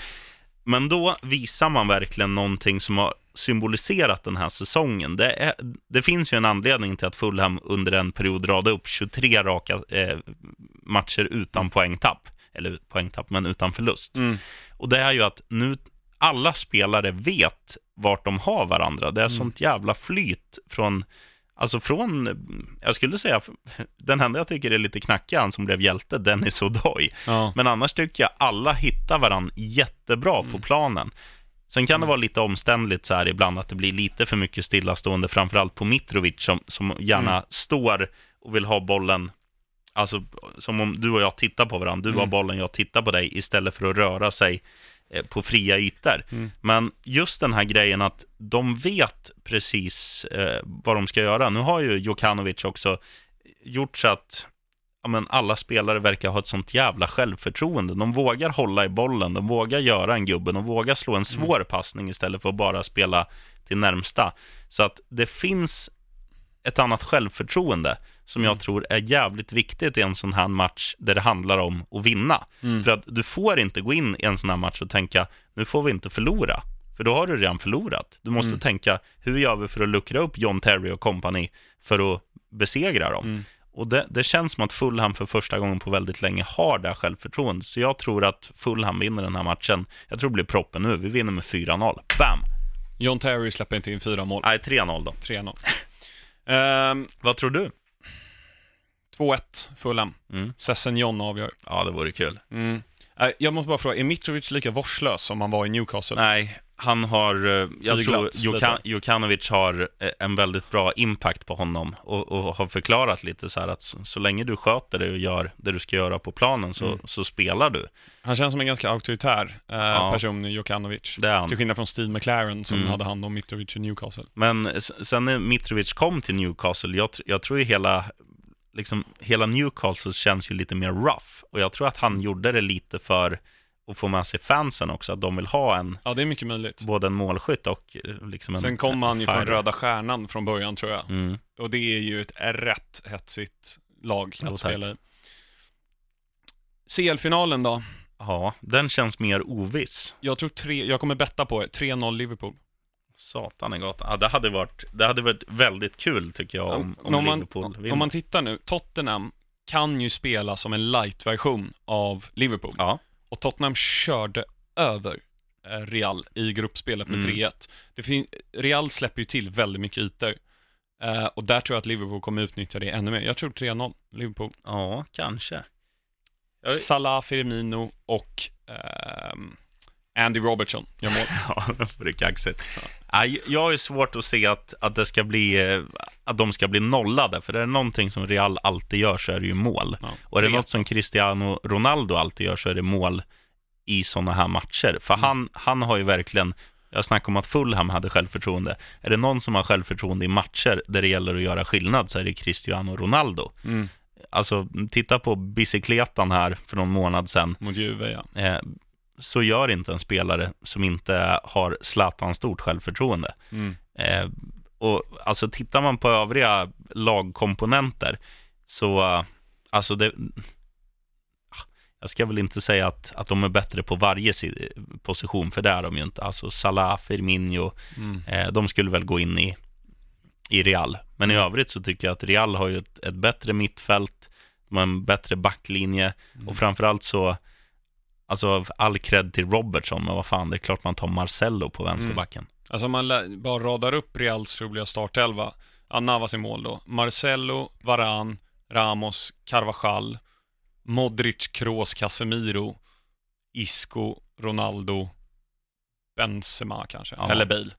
Men 0.68 0.88
då 0.88 1.16
visar 1.22 1.68
man 1.68 1.88
verkligen 1.88 2.34
någonting 2.34 2.80
som 2.80 2.98
har 2.98 3.14
symboliserat 3.34 4.24
den 4.24 4.36
här 4.36 4.48
säsongen. 4.48 5.16
Det, 5.16 5.30
är, 5.32 5.54
det 5.88 6.02
finns 6.02 6.32
ju 6.32 6.36
en 6.36 6.44
anledning 6.44 6.96
till 6.96 7.06
att 7.06 7.16
Fulham 7.16 7.60
under 7.62 7.92
en 7.92 8.12
period 8.12 8.48
radade 8.48 8.76
upp 8.76 8.86
23 8.86 9.42
raka 9.42 9.80
eh, 9.88 10.18
matcher 10.82 11.28
utan 11.30 11.70
poängtapp. 11.70 12.28
Eller 12.54 12.78
poängtapp, 12.88 13.30
men 13.30 13.46
utan 13.46 13.72
förlust. 13.72 14.16
Mm. 14.16 14.38
Och 14.76 14.88
det 14.88 14.98
är 14.98 15.12
ju 15.12 15.22
att 15.22 15.40
nu 15.48 15.76
alla 16.18 16.54
spelare 16.54 17.10
vet 17.10 17.76
vart 17.94 18.24
de 18.24 18.38
har 18.38 18.66
varandra. 18.66 19.10
Det 19.10 19.22
är 19.22 19.28
sånt 19.28 19.60
jävla 19.60 19.94
flyt 19.94 20.58
från, 20.70 21.04
alltså 21.58 21.80
från, 21.80 22.28
jag 22.80 22.94
skulle 22.94 23.18
säga, 23.18 23.40
den 23.96 24.20
enda 24.20 24.38
jag 24.40 24.48
tycker 24.48 24.70
är 24.70 24.78
lite 24.78 25.00
knackig, 25.00 25.36
han 25.36 25.52
som 25.52 25.64
blev 25.64 25.80
hjälte, 25.80 26.18
Dennis 26.18 26.62
O'Doy. 26.62 27.10
Ja. 27.26 27.52
Men 27.56 27.66
annars 27.66 27.92
tycker 27.92 28.22
jag 28.22 28.30
alla 28.38 28.72
hittar 28.72 29.18
varandra 29.18 29.52
jättebra 29.56 30.42
på 30.52 30.58
planen. 30.58 31.10
Sen 31.70 31.86
kan 31.86 32.00
det 32.00 32.06
vara 32.06 32.16
lite 32.16 32.40
omständligt 32.40 33.06
så 33.06 33.14
här 33.14 33.28
ibland 33.28 33.58
att 33.58 33.68
det 33.68 33.74
blir 33.74 33.92
lite 33.92 34.26
för 34.26 34.36
mycket 34.36 34.64
stillastående, 34.64 35.28
framförallt 35.28 35.74
på 35.74 35.84
Mitrovic 35.84 36.34
som, 36.42 36.60
som 36.66 36.96
gärna 37.00 37.32
Mm. 37.32 37.44
står 37.50 38.10
och 38.40 38.56
vill 38.56 38.64
ha 38.64 38.80
bollen, 38.80 39.30
alltså 39.92 40.24
som 40.58 40.80
om 40.80 41.00
du 41.00 41.10
och 41.10 41.20
jag 41.20 41.36
tittar 41.36 41.66
på 41.66 41.78
varandra, 41.78 42.10
du 42.10 42.16
har 42.16 42.22
Mm. 42.22 42.30
bollen, 42.30 42.58
jag 42.58 42.72
tittar 42.72 43.02
på 43.02 43.10
dig, 43.10 43.38
istället 43.38 43.74
för 43.74 43.90
att 43.90 43.96
röra 43.96 44.30
sig 44.30 44.62
på 45.28 45.42
fria 45.42 45.78
ytor. 45.78 46.24
Mm. 46.30 46.50
Men 46.60 46.90
just 47.04 47.40
den 47.40 47.52
här 47.52 47.64
grejen 47.64 48.02
att 48.02 48.24
de 48.38 48.74
vet 48.74 49.30
precis 49.44 50.24
eh, 50.24 50.60
vad 50.64 50.96
de 50.96 51.06
ska 51.06 51.20
göra. 51.20 51.50
Nu 51.50 51.60
har 51.60 51.80
ju 51.80 51.98
Jokanovic 51.98 52.64
också 52.64 52.98
gjort 53.64 53.96
så 53.96 54.08
att 54.08 54.46
ja, 55.02 55.08
men 55.08 55.26
alla 55.30 55.56
spelare 55.56 55.98
verkar 55.98 56.28
ha 56.28 56.38
ett 56.38 56.46
sånt 56.46 56.74
jävla 56.74 57.06
självförtroende. 57.06 57.94
De 57.94 58.12
vågar 58.12 58.50
hålla 58.50 58.84
i 58.84 58.88
bollen, 58.88 59.34
de 59.34 59.46
vågar 59.46 59.78
göra 59.78 60.14
en 60.14 60.24
gubbe, 60.24 60.52
de 60.52 60.64
vågar 60.64 60.94
slå 60.94 61.16
en 61.16 61.24
svår 61.24 61.66
passning 61.68 62.08
istället 62.08 62.42
för 62.42 62.48
att 62.48 62.54
bara 62.54 62.82
spela 62.82 63.26
till 63.68 63.78
närmsta. 63.78 64.32
Så 64.68 64.82
att 64.82 65.00
det 65.08 65.26
finns 65.26 65.90
ett 66.64 66.78
annat 66.78 67.02
självförtroende 67.02 67.98
som 68.28 68.44
jag 68.44 68.50
Mm. 68.50 68.58
tror 68.58 68.86
är 68.90 68.98
jävligt 69.10 69.52
viktigt 69.52 69.98
i 69.98 70.00
en 70.02 70.14
sån 70.14 70.32
här 70.32 70.48
match 70.48 70.94
där 70.98 71.14
det 71.14 71.20
handlar 71.20 71.58
om 71.58 71.84
att 71.90 72.06
vinna. 72.06 72.44
Mm. 72.62 72.84
För 72.84 72.90
att 72.90 73.02
du 73.06 73.22
får 73.22 73.60
inte 73.60 73.80
gå 73.80 73.92
in 73.92 74.16
i 74.18 74.24
en 74.24 74.38
sån 74.38 74.50
här 74.50 74.56
match 74.56 74.82
och 74.82 74.90
tänka, 74.90 75.26
nu 75.54 75.64
får 75.64 75.82
vi 75.82 75.90
inte 75.90 76.10
förlora. 76.10 76.62
För 76.96 77.04
då 77.04 77.14
har 77.14 77.26
du 77.26 77.36
redan 77.36 77.58
förlorat. 77.58 78.18
Du 78.22 78.30
måste 78.30 78.48
Mm. 78.48 78.60
tänka, 78.60 78.98
hur 79.20 79.38
gör 79.38 79.56
vi 79.56 79.68
för 79.68 79.82
att 79.82 79.88
luckra 79.88 80.18
upp 80.20 80.38
John 80.38 80.60
Terry 80.60 80.90
och 80.90 81.00
company 81.00 81.48
för 81.84 82.14
att 82.14 82.20
besegra 82.50 83.10
dem? 83.10 83.24
Mm. 83.24 83.44
Och 83.72 83.86
det, 83.86 84.06
det 84.10 84.24
känns 84.24 84.52
som 84.52 84.64
att 84.64 84.72
Fulham 84.72 85.14
för 85.14 85.26
första 85.26 85.58
gången 85.58 85.78
på 85.80 85.90
väldigt 85.90 86.22
länge 86.22 86.44
har 86.48 86.78
det 86.78 86.88
här 86.88 86.94
självförtroendet. 86.94 87.66
Så 87.66 87.80
jag 87.80 87.98
tror 87.98 88.24
att 88.24 88.50
Fulham 88.56 88.98
vinner 88.98 89.22
den 89.22 89.36
här 89.36 89.42
matchen. 89.42 89.86
Jag 90.08 90.18
tror 90.20 90.30
det 90.30 90.34
blir 90.34 90.44
proppen 90.44 90.82
nu. 90.82 90.96
Vi 90.96 91.08
vinner 91.08 91.32
med 91.32 91.44
4-0. 91.44 92.00
Bam! 92.18 92.38
John 92.98 93.18
Terry 93.18 93.50
släpper 93.50 93.76
inte 93.76 93.92
in 93.92 94.00
fyra 94.00 94.24
mål. 94.24 94.42
Nej, 94.46 94.58
3-0 94.58 95.04
då. 95.04 95.14
3-0. 95.20 95.56
Ehm, 96.46 97.08
Vad 97.20 97.36
tror 97.36 97.50
du? 97.50 97.70
2-1 99.18 99.68
Fulham. 99.76 100.14
Mm. 100.32 100.52
Sessen 100.56 100.96
John 100.96 101.20
avgör. 101.20 101.50
Ja, 101.66 101.84
det 101.84 101.90
vore 101.90 102.12
kul. 102.12 102.38
Mm. 102.52 102.82
Eh, 103.20 103.28
Jag 103.38 103.52
måste 103.54 103.68
bara 103.68 103.78
fråga, 103.78 103.96
är 103.96 104.04
Mitrovic 104.04 104.50
lika 104.50 104.70
vårdslös 104.70 105.22
som 105.22 105.40
han 105.40 105.50
var 105.50 105.66
i 105.66 105.68
Newcastle? 105.68 106.16
Nej, 106.16 106.58
han 106.80 107.04
har, 107.04 107.34
eh, 107.46 107.68
jag 107.82 108.04
tror 108.04 108.24
lite. 108.24 108.38
Jukan, 108.38 108.78
Jukanovic 108.84 109.50
har 109.50 109.88
eh, 110.00 110.08
en 110.18 110.34
väldigt 110.34 110.70
bra 110.70 110.92
impact 110.92 111.46
på 111.46 111.54
honom 111.54 111.96
och, 112.00 112.32
och 112.32 112.56
har 112.56 112.66
förklarat 112.66 113.24
lite 113.24 113.50
så 113.50 113.60
här 113.60 113.68
att 113.68 113.82
så, 113.82 113.98
så 114.04 114.20
länge 114.20 114.44
du 114.44 114.56
sköter 114.56 114.98
dig 114.98 115.10
och 115.10 115.18
gör 115.18 115.52
det 115.56 115.72
du 115.72 115.78
ska 115.78 115.96
göra 115.96 116.18
på 116.18 116.32
planen 116.32 116.74
så, 116.74 116.86
Mm. 116.86 116.98
så 117.04 117.24
spelar 117.24 117.70
du. 117.70 117.86
Han 118.22 118.36
känns 118.36 118.52
som 118.52 118.60
en 118.60 118.66
ganska 118.66 118.90
auktoritär 118.90 119.58
eh, 119.68 119.76
Ja. 119.78 120.10
person, 120.12 120.52
Jokanovic. 120.52 121.16
Det 121.18 121.28
är 121.28 121.36
han. 121.36 121.48
Till 121.48 121.58
skillnad 121.58 121.76
från 121.76 121.86
Steve 121.86 122.08
McLaren 122.08 122.64
som 122.64 122.78
Mm. 122.78 122.90
hade 122.90 123.04
hand 123.04 123.24
om 123.24 123.34
Mitrovic 123.34 123.76
i 123.76 123.78
Newcastle. 123.78 124.24
Men 124.34 124.80
sen 125.02 125.24
när 125.24 125.38
Mitrovic 125.38 125.92
kom 125.92 126.22
till 126.22 126.34
Newcastle, 126.34 126.96
jag, 126.96 127.10
jag 127.26 127.42
tror 127.42 127.58
ju 127.58 127.64
hela, 127.64 128.04
liksom, 128.78 129.04
hela 129.20 129.46
Newcastle 129.46 130.12
känns 130.12 130.50
ju 130.50 130.54
lite 130.54 130.74
mer 130.74 130.92
rough. 130.92 131.44
Och 131.52 131.60
jag 131.60 131.72
tror 131.72 131.86
att 131.88 131.96
han 131.96 132.20
gjorde 132.20 132.52
det 132.52 132.60
lite 132.60 132.98
för 132.98 133.40
att 133.90 133.98
få 133.98 134.08
med 134.08 134.26
sig 134.26 134.40
fansen 134.40 134.90
också, 134.90 135.12
att 135.12 135.20
de 135.20 135.36
vill 135.36 135.46
ha 135.46 135.76
en, 135.78 135.98
Ja, 136.04 136.14
det 136.14 136.22
är 136.22 136.26
mycket 136.26 136.48
möjligt. 136.48 136.82
både 136.82 137.06
en 137.06 137.12
målskytt 137.12 137.66
och 137.66 137.96
liksom 138.22 138.54
en 138.54 138.60
Sen 138.60 138.76
kom 138.76 139.02
han 139.02 139.20
ju 139.20 139.26
från. 139.26 139.46
Röda 139.46 139.72
Stjärnan 139.72 140.28
från 140.28 140.44
början 140.44 140.76
tror 140.76 140.92
jag. 140.92 141.10
Mm. 141.10 141.38
Och 141.58 141.70
det 141.70 141.78
är 141.78 141.98
ju 142.00 142.20
ett 142.20 142.32
rätt 142.40 143.02
hetsigt 143.04 143.78
lag 144.02 144.36
Jo, 144.42 144.46
att 144.54 144.60
tack. 144.60 144.72
spela 144.72 144.90
i. 144.90 144.94
CL-finalen 146.96 147.62
då? 147.62 147.82
Ja, 148.18 148.54
den 148.60 148.88
känns 148.88 149.18
mer 149.18 149.50
oviss. 149.50 150.14
Jag 150.20 150.38
tror 150.38 150.48
tre, 150.48 150.84
jag 150.86 151.00
kommer 151.00 151.14
betta 151.14 151.46
på 151.46 151.62
3-0 151.62 152.16
Liverpool. 152.16 152.54
Satan 153.20 153.74
i 153.74 153.78
gatan. 153.78 154.06
Ja, 154.10 154.16
det 154.16 154.28
hade 154.28 154.50
varit, 154.50 154.84
det 154.92 155.06
hade 155.06 155.22
varit 155.22 155.44
väldigt 155.48 155.96
kul 155.96 156.32
tycker 156.32 156.58
jag 156.58 156.68
om, 156.68 156.96
om, 157.02 157.12
man, 157.12 157.24
Liverpool 157.24 157.64
om, 157.64 157.72
vinner. 157.72 157.92
om 157.92 157.98
man 157.98 158.10
tittar 158.10 158.42
nu, 158.42 158.58
Tottenham 158.64 159.32
kan 159.64 160.00
ju 160.00 160.10
spela 160.10 160.56
som 160.56 160.72
en 160.72 160.90
light-version 160.92 161.72
av 161.84 162.24
Liverpool. 162.34 162.74
Ja, 162.78 162.98
Och 163.28 163.40
Tottenham 163.40 163.74
körde 163.74 164.44
över 164.76 165.20
eh, 165.66 165.70
Real 165.86 166.26
i 166.34 166.52
gruppspelet 166.52 167.08
med 167.08 167.18
Mm. 167.18 167.30
3-1. 167.36 167.68
Det 167.94 168.02
fin- 168.02 168.26
Real 168.52 168.90
släpper 168.90 169.20
ju 169.20 169.24
till 169.24 169.50
väldigt 169.50 169.80
mycket 169.80 169.98
ytor. 169.98 170.34
Eh, 171.02 171.24
och 171.26 171.44
där 171.46 171.60
tror 171.60 171.74
jag 171.74 171.78
att 171.80 171.86
Liverpool 171.86 172.20
kommer 172.20 172.42
utnyttja 172.42 172.78
det 172.78 172.90
ännu 172.90 173.10
mer. 173.10 173.20
Jag 173.20 173.36
tror 173.36 173.50
3-0 173.50 173.94
Liverpool. 174.10 174.52
ja 174.64 175.04
kanske. 175.12 175.64
Jag- 176.62 176.72
Salah, 176.72 177.22
Firmino 177.22 177.92
och 178.06 178.42
ehm, 178.66 179.56
Andy 180.18 180.40
Robertson 180.40 180.84
gör 181.00 181.10
mål. 181.10 181.18
Ja, 181.48 181.64
det 181.78 181.98
vore 181.98 182.12
kaxigt. 182.12 182.62
Nej, 183.12 183.40
Jag 183.46 183.60
har 183.62 183.70
ju 183.70 183.78
svårt 183.78 184.16
att 184.16 184.24
se 184.24 184.46
att, 184.46 184.74
att, 184.80 184.94
det 184.94 185.06
ska 185.06 185.24
bli, 185.24 185.72
eh, 185.74 185.82
att 186.24 186.38
de 186.38 186.52
ska 186.52 186.68
bli 186.68 186.80
nollade, 186.80 187.40
för 187.40 187.52
är 187.54 187.60
det 187.60 187.66
någonting 187.66 188.10
som 188.10 188.26
Real 188.26 188.58
alltid 188.62 189.00
gör 189.00 189.18
så 189.18 189.32
är 189.32 189.40
det 189.40 189.46
ju 189.46 189.54
mål. 189.54 189.96
Ja, 190.02 190.08
Och 190.24 190.38
är 190.38 190.42
det 190.42 190.48
något 190.48 190.68
som 190.68 190.84
Cristiano 190.84 191.60
Ronaldo 191.64 192.14
alltid 192.14 192.46
gör 192.46 192.56
så 192.56 192.68
är 192.68 192.74
det 192.74 192.82
mål 192.82 193.22
i 193.86 194.04
sådana 194.04 194.32
här 194.32 194.48
matcher. 194.48 194.98
För 195.00 195.14
Mm. 195.14 195.24
han, 195.24 195.48
han 195.52 195.82
har 195.82 195.96
ju 195.96 196.02
verkligen, 196.04 196.54
jag 196.90 197.04
snackar 197.04 197.28
om 197.28 197.36
att 197.36 197.46
Fulham 197.46 197.90
hade 197.90 198.10
självförtroende. 198.10 198.76
Är 199.00 199.10
det 199.10 199.16
någon 199.16 199.40
som 199.40 199.54
har 199.54 199.62
självförtroende 199.62 200.24
i 200.24 200.28
matcher 200.28 200.82
där 200.88 201.02
det 201.02 201.08
gäller 201.08 201.34
att 201.34 201.42
göra 201.42 201.64
skillnad 201.64 202.10
så 202.10 202.18
är 202.18 202.24
det 202.24 202.32
Cristiano 202.34 202.96
Ronaldo. 202.96 203.52
Mm, 203.64 203.88
Alltså, 204.30 204.66
titta 204.90 205.18
på 205.18 205.36
bicykletan 205.36 206.30
här 206.30 206.58
för 206.66 206.76
någon 206.76 206.88
månad 206.90 207.30
sedan. 207.30 207.56
mot 207.60 207.76
Juve, 207.76 208.10
ja. 208.34 208.40
Eh, 208.42 208.58
så 209.18 209.42
gör 209.42 209.70
inte 209.70 209.92
en 209.92 209.98
spelare 209.98 210.52
som 210.62 210.84
inte 210.84 211.40
har 211.44 211.78
Zlatan 211.80 212.34
stort 212.34 212.60
självförtroende. 212.60 213.34
Mm. 213.50 213.76
Eh, 213.98 214.28
och 214.78 215.02
alltså 215.24 215.48
tittar 215.50 215.82
man 215.82 215.98
på 215.98 216.08
övriga 216.08 216.72
lagkomponenter 216.90 218.18
så, 218.66 219.24
alltså 219.70 219.94
det, 219.94 220.12
jag 222.00 222.10
ska 222.10 222.26
väl 222.26 222.38
inte 222.38 222.60
säga 222.60 222.86
att, 222.86 223.12
att 223.16 223.26
de 223.26 223.44
är 223.44 223.48
bättre 223.48 223.82
på 223.82 223.96
varje 223.96 224.32
si- 224.32 224.68
position, 225.02 225.50
för 225.50 225.62
det 225.62 225.70
är 225.70 225.82
de 225.82 225.96
ju 225.96 226.02
inte. 226.02 226.22
Alltså 226.22 226.50
Salah, 226.50 226.98
Firmino, 226.98 227.72
Mm. 227.96 228.22
eh, 228.26 228.52
de 228.52 228.68
skulle 228.68 228.90
väl 228.90 229.04
gå 229.04 229.20
in 229.20 229.38
i, 229.38 229.56
i 230.50 230.62
Real. 230.62 230.98
Men 231.16 231.30
i 231.30 231.34
Mm. 231.34 231.46
övrigt 231.46 231.70
så 231.70 231.82
tycker 231.82 232.06
jag 232.08 232.12
att 232.12 232.24
Real 232.24 232.54
har 232.56 232.68
ju 232.68 232.78
ett, 232.78 232.98
ett 233.04 233.14
bättre 233.14 233.52
mittfält, 233.52 234.30
de 234.68 234.76
har 234.76 234.82
en 234.82 235.04
bättre 235.04 235.36
backlinje 235.36 236.14
Mm. 236.34 236.48
och 236.48 236.56
framförallt 236.56 237.02
så, 237.02 237.36
alltså 238.28 238.64
all 238.78 238.98
cred 238.98 239.32
till 239.32 239.50
Robertson, 239.50 240.04
men 240.04 240.14
vad 240.14 240.26
fan, 240.26 240.50
det 240.50 240.56
är 240.56 240.58
klart 240.58 240.84
man 240.84 240.94
tar 240.94 241.08
Marcello 241.08 241.70
på 241.70 241.84
vänsterbacken. 241.84 242.46
Alltså 242.70 242.84
om 242.86 242.92
man 242.92 243.08
bara 243.42 243.62
radar 243.64 243.94
upp 243.94 244.16
Reals 244.16 244.56
troliga 244.56 244.86
startelva. 244.86 245.54
Navas 246.00 246.34
i 246.34 246.36
mål 246.36 246.62
då. 246.62 246.80
Marcelo, 246.86 247.70
Varan, 247.80 248.38
Ramos, 248.72 249.32
Carvajal, 249.44 250.18
Modric, 250.82 251.46
Kroos, 251.48 251.94
Casemiro, 251.94 252.76
Isco, 253.52 254.16
Ronaldo, 254.40 255.08
Benzema 256.16 256.86
kanske, 256.88 257.14
Ja. 257.18 257.30
eller 257.30 257.46
Bale. 257.46 257.70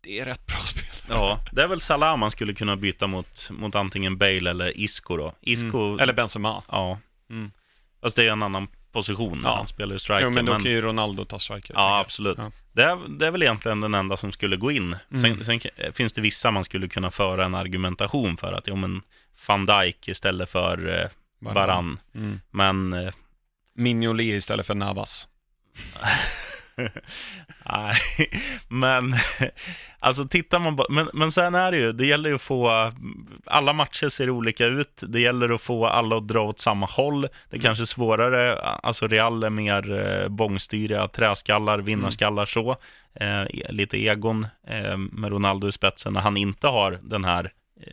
Det 0.00 0.18
är 0.20 0.24
rätt 0.24 0.46
bra 0.46 0.56
spel. 0.56 0.84
Ja, 1.08 1.44
det 1.52 1.62
är 1.62 1.68
väl 1.68 1.80
Salah 1.80 2.16
man 2.16 2.30
skulle 2.30 2.54
kunna 2.54 2.76
byta 2.76 3.06
mot, 3.06 3.50
mot 3.50 3.74
antingen 3.74 4.18
Bale 4.18 4.50
eller 4.50 4.78
Isco 4.78 5.16
då. 5.16 5.34
Isco, 5.40 5.78
Mm. 5.86 6.00
Eller 6.00 6.12
Benzema. 6.12 6.62
ja. 6.68 6.98
Mm. 7.30 7.52
Fast 8.00 8.16
det 8.16 8.26
är 8.26 8.32
en 8.32 8.42
annan 8.42 8.68
position, 8.92 9.40
Ja. 9.44 9.56
han 9.56 9.66
spelar 9.66 9.98
striker. 9.98 10.22
Jo, 10.22 10.30
men 10.30 10.44
då 10.44 10.52
men- 10.52 10.62
kan 10.62 10.72
ju 10.72 10.80
Ronaldo 10.82 11.24
ta 11.24 11.38
striker. 11.38 11.74
Ja, 11.74 11.98
absolut. 12.00 12.38
Ja. 12.38 12.50
Det, 12.72 12.82
är, 12.82 13.18
det 13.18 13.26
är 13.26 13.30
väl 13.30 13.42
egentligen 13.42 13.80
den 13.80 13.94
enda 13.94 14.16
som 14.16 14.32
skulle 14.32 14.56
gå 14.56 14.70
in. 14.70 14.96
Sen, 15.10 15.24
Mm. 15.24 15.44
sen 15.44 15.60
k- 15.60 15.68
finns 15.94 16.12
det 16.12 16.20
vissa 16.20 16.50
man 16.50 16.64
skulle 16.64 16.88
kunna 16.88 17.10
föra 17.10 17.44
en 17.44 17.54
argumentation 17.54 18.36
för 18.36 18.52
att, 18.52 18.66
ja 18.66 18.74
men, 18.76 19.02
van 19.48 19.66
Dijk 19.66 20.08
istället 20.08 20.50
för 20.50 21.00
eh, 21.02 21.08
Varann. 21.52 21.98
Mm. 22.14 22.40
Men, 22.50 22.92
eh, 22.92 23.12
Mignolet 23.74 24.24
istället 24.26 24.66
för 24.66 24.74
Navas. 24.74 25.28
nej, 27.66 27.96
men, 28.68 29.14
alltså 29.98 30.24
tittar 30.28 30.58
man 30.58 30.76
bara, 30.76 30.86
men, 30.90 31.08
men 31.12 31.32
sen 31.32 31.54
är 31.54 31.70
det 31.72 31.78
ju, 31.78 31.92
det 31.92 32.06
gäller 32.06 32.28
ju 32.28 32.34
att 32.34 32.42
få, 32.42 32.92
alla 33.46 33.72
matcher 33.72 34.08
ser 34.08 34.30
olika 34.30 34.66
ut, 34.66 35.02
det 35.08 35.20
gäller 35.20 35.54
att 35.54 35.62
få 35.62 35.86
alla 35.86 36.16
att 36.16 36.28
dra 36.28 36.40
åt 36.40 36.58
samma 36.58 36.86
håll, 36.86 37.22
det 37.22 37.28
är 37.50 37.54
Mm. 37.54 37.62
kanske 37.62 37.86
svårare, 37.86 38.58
alltså 38.62 39.06
Real 39.08 39.42
är 39.44 39.50
mer 39.50 39.92
eh, 40.22 40.28
bångstyriga, 40.28 41.08
träskallar, 41.08 41.78
vinnarskallar 41.78 42.46
så, 42.46 42.76
eh, 43.14 43.44
lite 43.68 43.96
egon 43.96 44.46
eh, 44.66 44.96
med 44.96 45.30
Ronaldo 45.30 45.68
i 45.68 45.72
spetsen 45.72 46.12
när 46.12 46.20
han 46.20 46.36
inte 46.36 46.66
har 46.68 46.98
den 47.02 47.24
här 47.24 47.52
eh, 47.86 47.92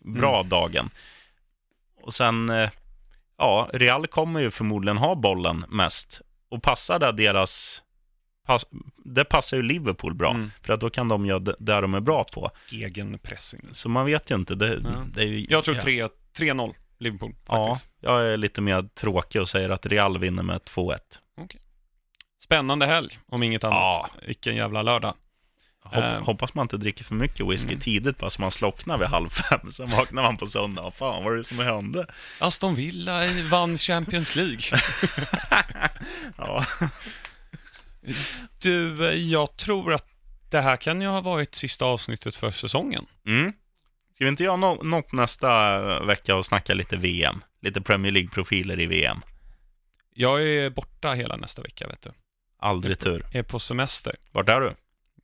bra 0.00 0.36
Mm. 0.40 0.48
dagen. 0.48 0.90
Och 2.02 2.14
sen, 2.14 2.50
eh, 2.50 2.70
ja, 3.38 3.68
Real 3.72 4.06
kommer 4.06 4.40
ju 4.40 4.50
förmodligen 4.50 4.96
ha 4.96 5.14
bollen 5.14 5.64
mest. 5.68 6.20
Och 6.48 6.62
passar 6.62 6.98
det 6.98 7.12
deras... 7.12 7.82
Pass, 8.46 8.66
det 9.04 9.24
passar 9.24 9.56
ju 9.56 9.62
Liverpool 9.62 10.14
bra, 10.14 10.30
Mm. 10.30 10.50
för 10.62 10.72
att 10.72 10.80
då 10.80 10.90
kan 10.90 11.08
de 11.08 11.26
göra 11.26 11.38
det 11.38 11.80
de 11.80 11.94
är 11.94 12.00
bra 12.00 12.24
på. 12.24 12.50
Egen 12.72 13.18
pressing. 13.18 13.60
Så 13.72 13.88
man 13.88 14.06
vet 14.06 14.30
ju 14.30 14.34
inte. 14.34 14.54
Det, 14.54 14.74
Ja. 14.74 15.04
det 15.14 15.20
är 15.20 15.26
ju, 15.26 15.46
Jag 15.50 15.64
tror 15.64 15.76
ja. 15.76 15.82
3 15.82 16.08
3-0 16.38 16.74
Liverpool 16.98 17.34
Ja, 17.48 17.66
faktiskt. 17.66 17.88
jag 18.00 18.26
är 18.32 18.36
lite 18.36 18.60
mer 18.60 18.82
tråkig 18.82 19.40
och 19.40 19.48
säger 19.48 19.70
att 19.70 19.86
Real 19.86 20.18
vinner 20.18 20.42
med 20.42 20.60
2-1. 20.64 20.98
Spännande 22.42 22.86
helg, 22.86 23.18
om 23.26 23.42
inget 23.42 23.64
annat. 23.64 23.76
Ja. 23.78 24.08
Vilken 24.26 24.56
jävla 24.56 24.82
lördag. 24.82 25.14
Hopp, 25.82 25.96
Eh. 26.04 26.22
Hoppas 26.24 26.54
man 26.54 26.64
inte 26.64 26.76
dricker 26.76 27.04
för 27.04 27.14
mycket 27.14 27.46
whisky 27.46 27.68
Mm. 27.68 27.80
tidigt 27.80 28.18
bara 28.18 28.30
så 28.30 28.40
man 28.42 28.50
slocknar 28.50 28.98
vid 28.98 29.08
halv 29.08 29.28
fem. 29.28 29.70
Sen 29.70 29.90
vaknar 29.90 30.22
man 30.22 30.36
på 30.36 30.46
söndag. 30.46 30.90
Fan, 30.90 31.14
vad 31.14 31.24
var 31.24 31.32
det 31.34 31.44
som 31.44 31.58
hände? 31.58 32.06
Aston 32.38 32.74
Villa 32.74 33.20
vann 33.50 33.76
Champions 33.78 34.36
League. 34.36 34.60
Ja. 36.38 36.64
Du, 38.62 39.08
eh, 39.08 39.14
jag 39.14 39.56
tror 39.56 39.94
att 39.94 40.06
det 40.50 40.60
här 40.60 40.76
kan 40.76 41.00
ju 41.00 41.06
ha 41.08 41.20
varit 41.20 41.54
sista 41.54 41.84
avsnittet 41.84 42.36
för 42.36 42.50
säsongen. 42.50 43.06
Mm. 43.26 43.52
Ska 44.14 44.24
vi 44.24 44.28
inte 44.28 44.44
göra 44.44 44.56
nå- 44.56 44.82
något 44.82 45.12
nästa 45.12 45.78
vecka 46.04 46.36
och 46.36 46.46
snacka 46.46 46.74
lite 46.74 46.96
VM? 46.96 47.40
Lite 47.60 47.80
Premier 47.80 48.12
League-profiler 48.12 48.80
i 48.80 48.86
VM. 48.86 49.20
Jag 50.14 50.42
är 50.42 50.70
borta 50.70 51.12
hela 51.12 51.36
nästa 51.36 51.62
vecka, 51.62 51.88
vet 51.88 52.02
du. 52.02 52.10
Aldrig 52.58 52.98
tur. 52.98 53.22
Jag 53.24 53.34
är 53.34 53.42
på 53.42 53.58
semester. 53.58 54.14
Vart 54.32 54.48
är 54.48 54.60
du? 54.60 54.74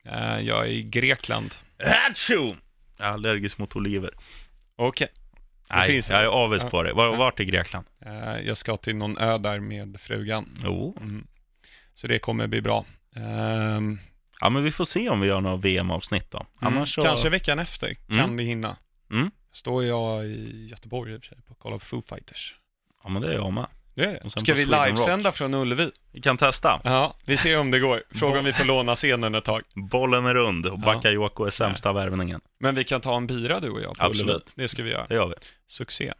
Eh, 0.09 0.39
Jag 0.41 0.59
är 0.65 0.69
i 0.71 0.83
Grekland. 0.83 1.55
Hatsho! 1.85 2.55
Jag 2.97 3.07
är 3.07 3.11
allergisk 3.11 3.57
mot 3.57 3.75
oliver. 3.75 4.11
Okej. 4.75 5.07
Nej, 5.69 5.87
finns 5.87 6.09
jag 6.09 6.21
är 6.23 6.27
avis 6.27 6.63
på 6.63 6.87
Ja. 6.87 6.93
vart 7.15 7.39
i 7.39 7.45
Grekland? 7.45 7.85
Eh, 8.05 8.37
jag 8.39 8.57
ska 8.57 8.77
till 8.77 8.95
någon 8.95 9.17
ö 9.17 9.37
där 9.37 9.59
med 9.59 9.97
frugan. 10.01 10.49
Jo. 10.63 10.97
Mm. 11.01 11.27
Så 11.95 12.07
det 12.07 12.19
kommer 12.19 12.47
bli 12.47 12.61
bra. 12.61 12.85
Ehm, 13.15 13.99
Ja, 14.39 14.49
men 14.49 14.63
vi 14.63 14.71
får 14.71 14.85
se 14.85 15.09
om 15.09 15.19
vi 15.19 15.27
gör 15.27 15.41
något 15.41 15.65
VM-avsnitt 15.65 16.31
då. 16.31 16.45
Annars 16.59 16.95
så... 16.95 17.01
Mm. 17.01 17.09
Kanske 17.09 17.29
veckan 17.29 17.59
efter 17.59 17.93
kan 17.93 18.19
Mm. 18.19 18.37
vi 18.37 18.43
hinna. 18.43 18.75
Mm. 19.11 19.31
Står 19.51 19.83
jag 19.83 20.25
i 20.25 20.67
Göteborg 20.71 21.13
i 21.13 21.17
och 21.17 21.21
för 21.21 21.27
sig 21.27 21.37
på 21.47 21.53
kolla 21.55 21.75
på 21.79 21.85
Foo 21.85 22.01
Fighters. 22.01 22.55
Ja, 23.03 23.09
men 23.09 23.21
det 23.21 23.27
är 23.27 23.33
jag 23.33 23.53
med. 23.53 23.65
Det 23.95 24.05
är 24.05 24.19
det. 24.23 24.29
Ska 24.29 24.53
vi 24.53 24.65
livesända 24.65 25.31
från 25.31 25.53
Ullevi? 25.53 25.91
Vi 26.11 26.21
kan 26.21 26.37
testa. 26.37 26.81
Ja, 26.83 27.15
vi 27.25 27.37
ser 27.37 27.59
om 27.59 27.71
det 27.71 27.79
går. 27.79 28.03
Fråga 28.11 28.39
om 28.39 28.45
vi 28.45 28.53
får 28.53 28.65
låna 28.65 28.95
scenen 28.95 29.35
ett 29.35 29.43
tag. 29.43 29.61
Bollen 29.75 30.25
är 30.25 30.33
rund 30.33 30.65
och 30.65 30.73
Ja. 30.73 30.85
Bakayoko 30.85 31.45
är 31.45 31.49
sämsta 31.49 31.93
värvningen. 31.93 32.41
Men 32.59 32.75
vi 32.75 32.83
kan 32.83 33.01
ta 33.01 33.17
en 33.17 33.27
bira 33.27 33.59
du 33.59 33.69
och 33.69 33.81
jag 33.81 33.97
på 33.97 34.05
Absolut. 34.05 34.29
Ullevi. 34.29 34.43
Det 34.55 34.67
ska 34.67 34.83
vi 34.83 34.91
göra. 34.91 35.05
Det 35.07 35.13
gör 35.15 35.27
vi. 35.27 35.35
Succé. 35.67 36.13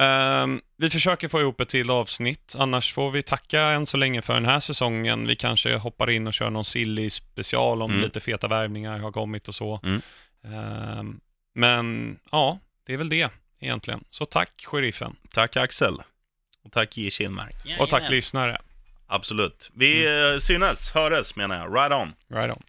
Ehm, 0.00 0.60
vi 0.76 0.90
försöker 0.90 1.28
få 1.28 1.40
ihop 1.40 1.60
ett 1.60 1.68
till 1.68 1.90
avsnitt, 1.90 2.54
annars 2.58 2.92
får 2.92 3.10
vi 3.10 3.22
tacka 3.22 3.60
än 3.62 3.86
så 3.86 3.96
länge 3.96 4.22
för 4.22 4.34
den 4.34 4.44
här 4.44 4.60
säsongen. 4.60 5.26
Vi 5.26 5.36
kanske 5.36 5.76
hoppar 5.76 6.10
in 6.10 6.26
och 6.26 6.34
kör 6.34 6.50
någon 6.50 6.64
silly 6.64 7.10
special 7.10 7.82
om 7.82 7.90
Mm. 7.90 8.02
lite 8.02 8.20
feta 8.20 8.48
värvningar 8.48 8.98
har 8.98 9.12
kommit 9.12 9.48
och 9.48 9.54
så. 9.54 9.80
Mm. 9.82 10.02
Ehm, 10.44 11.20
men 11.54 12.16
ja, 12.32 12.58
det 12.86 12.92
är 12.92 12.96
väl 12.96 13.08
det 13.08 13.30
egentligen. 13.60 14.04
Så 14.10 14.24
tack 14.24 14.64
sheriffen 14.66 15.16
Tack 15.32 15.56
Axel. 15.56 15.94
Och 16.64 16.72
tack 16.72 16.96
J. 16.96 17.10
Kinmark. 17.10 17.54
och 17.78 17.88
tack 17.88 18.10
lyssnare. 18.10 18.60
Absolut. 19.06 19.70
Vi 19.74 20.06
mm. 20.06 20.40
synes, 20.40 20.90
höres 20.90 21.36
menar 21.36 21.58
jag. 21.58 21.74
Right 21.74 21.92
on. 21.92 22.14
Right 22.38 22.56
on. 22.56 22.62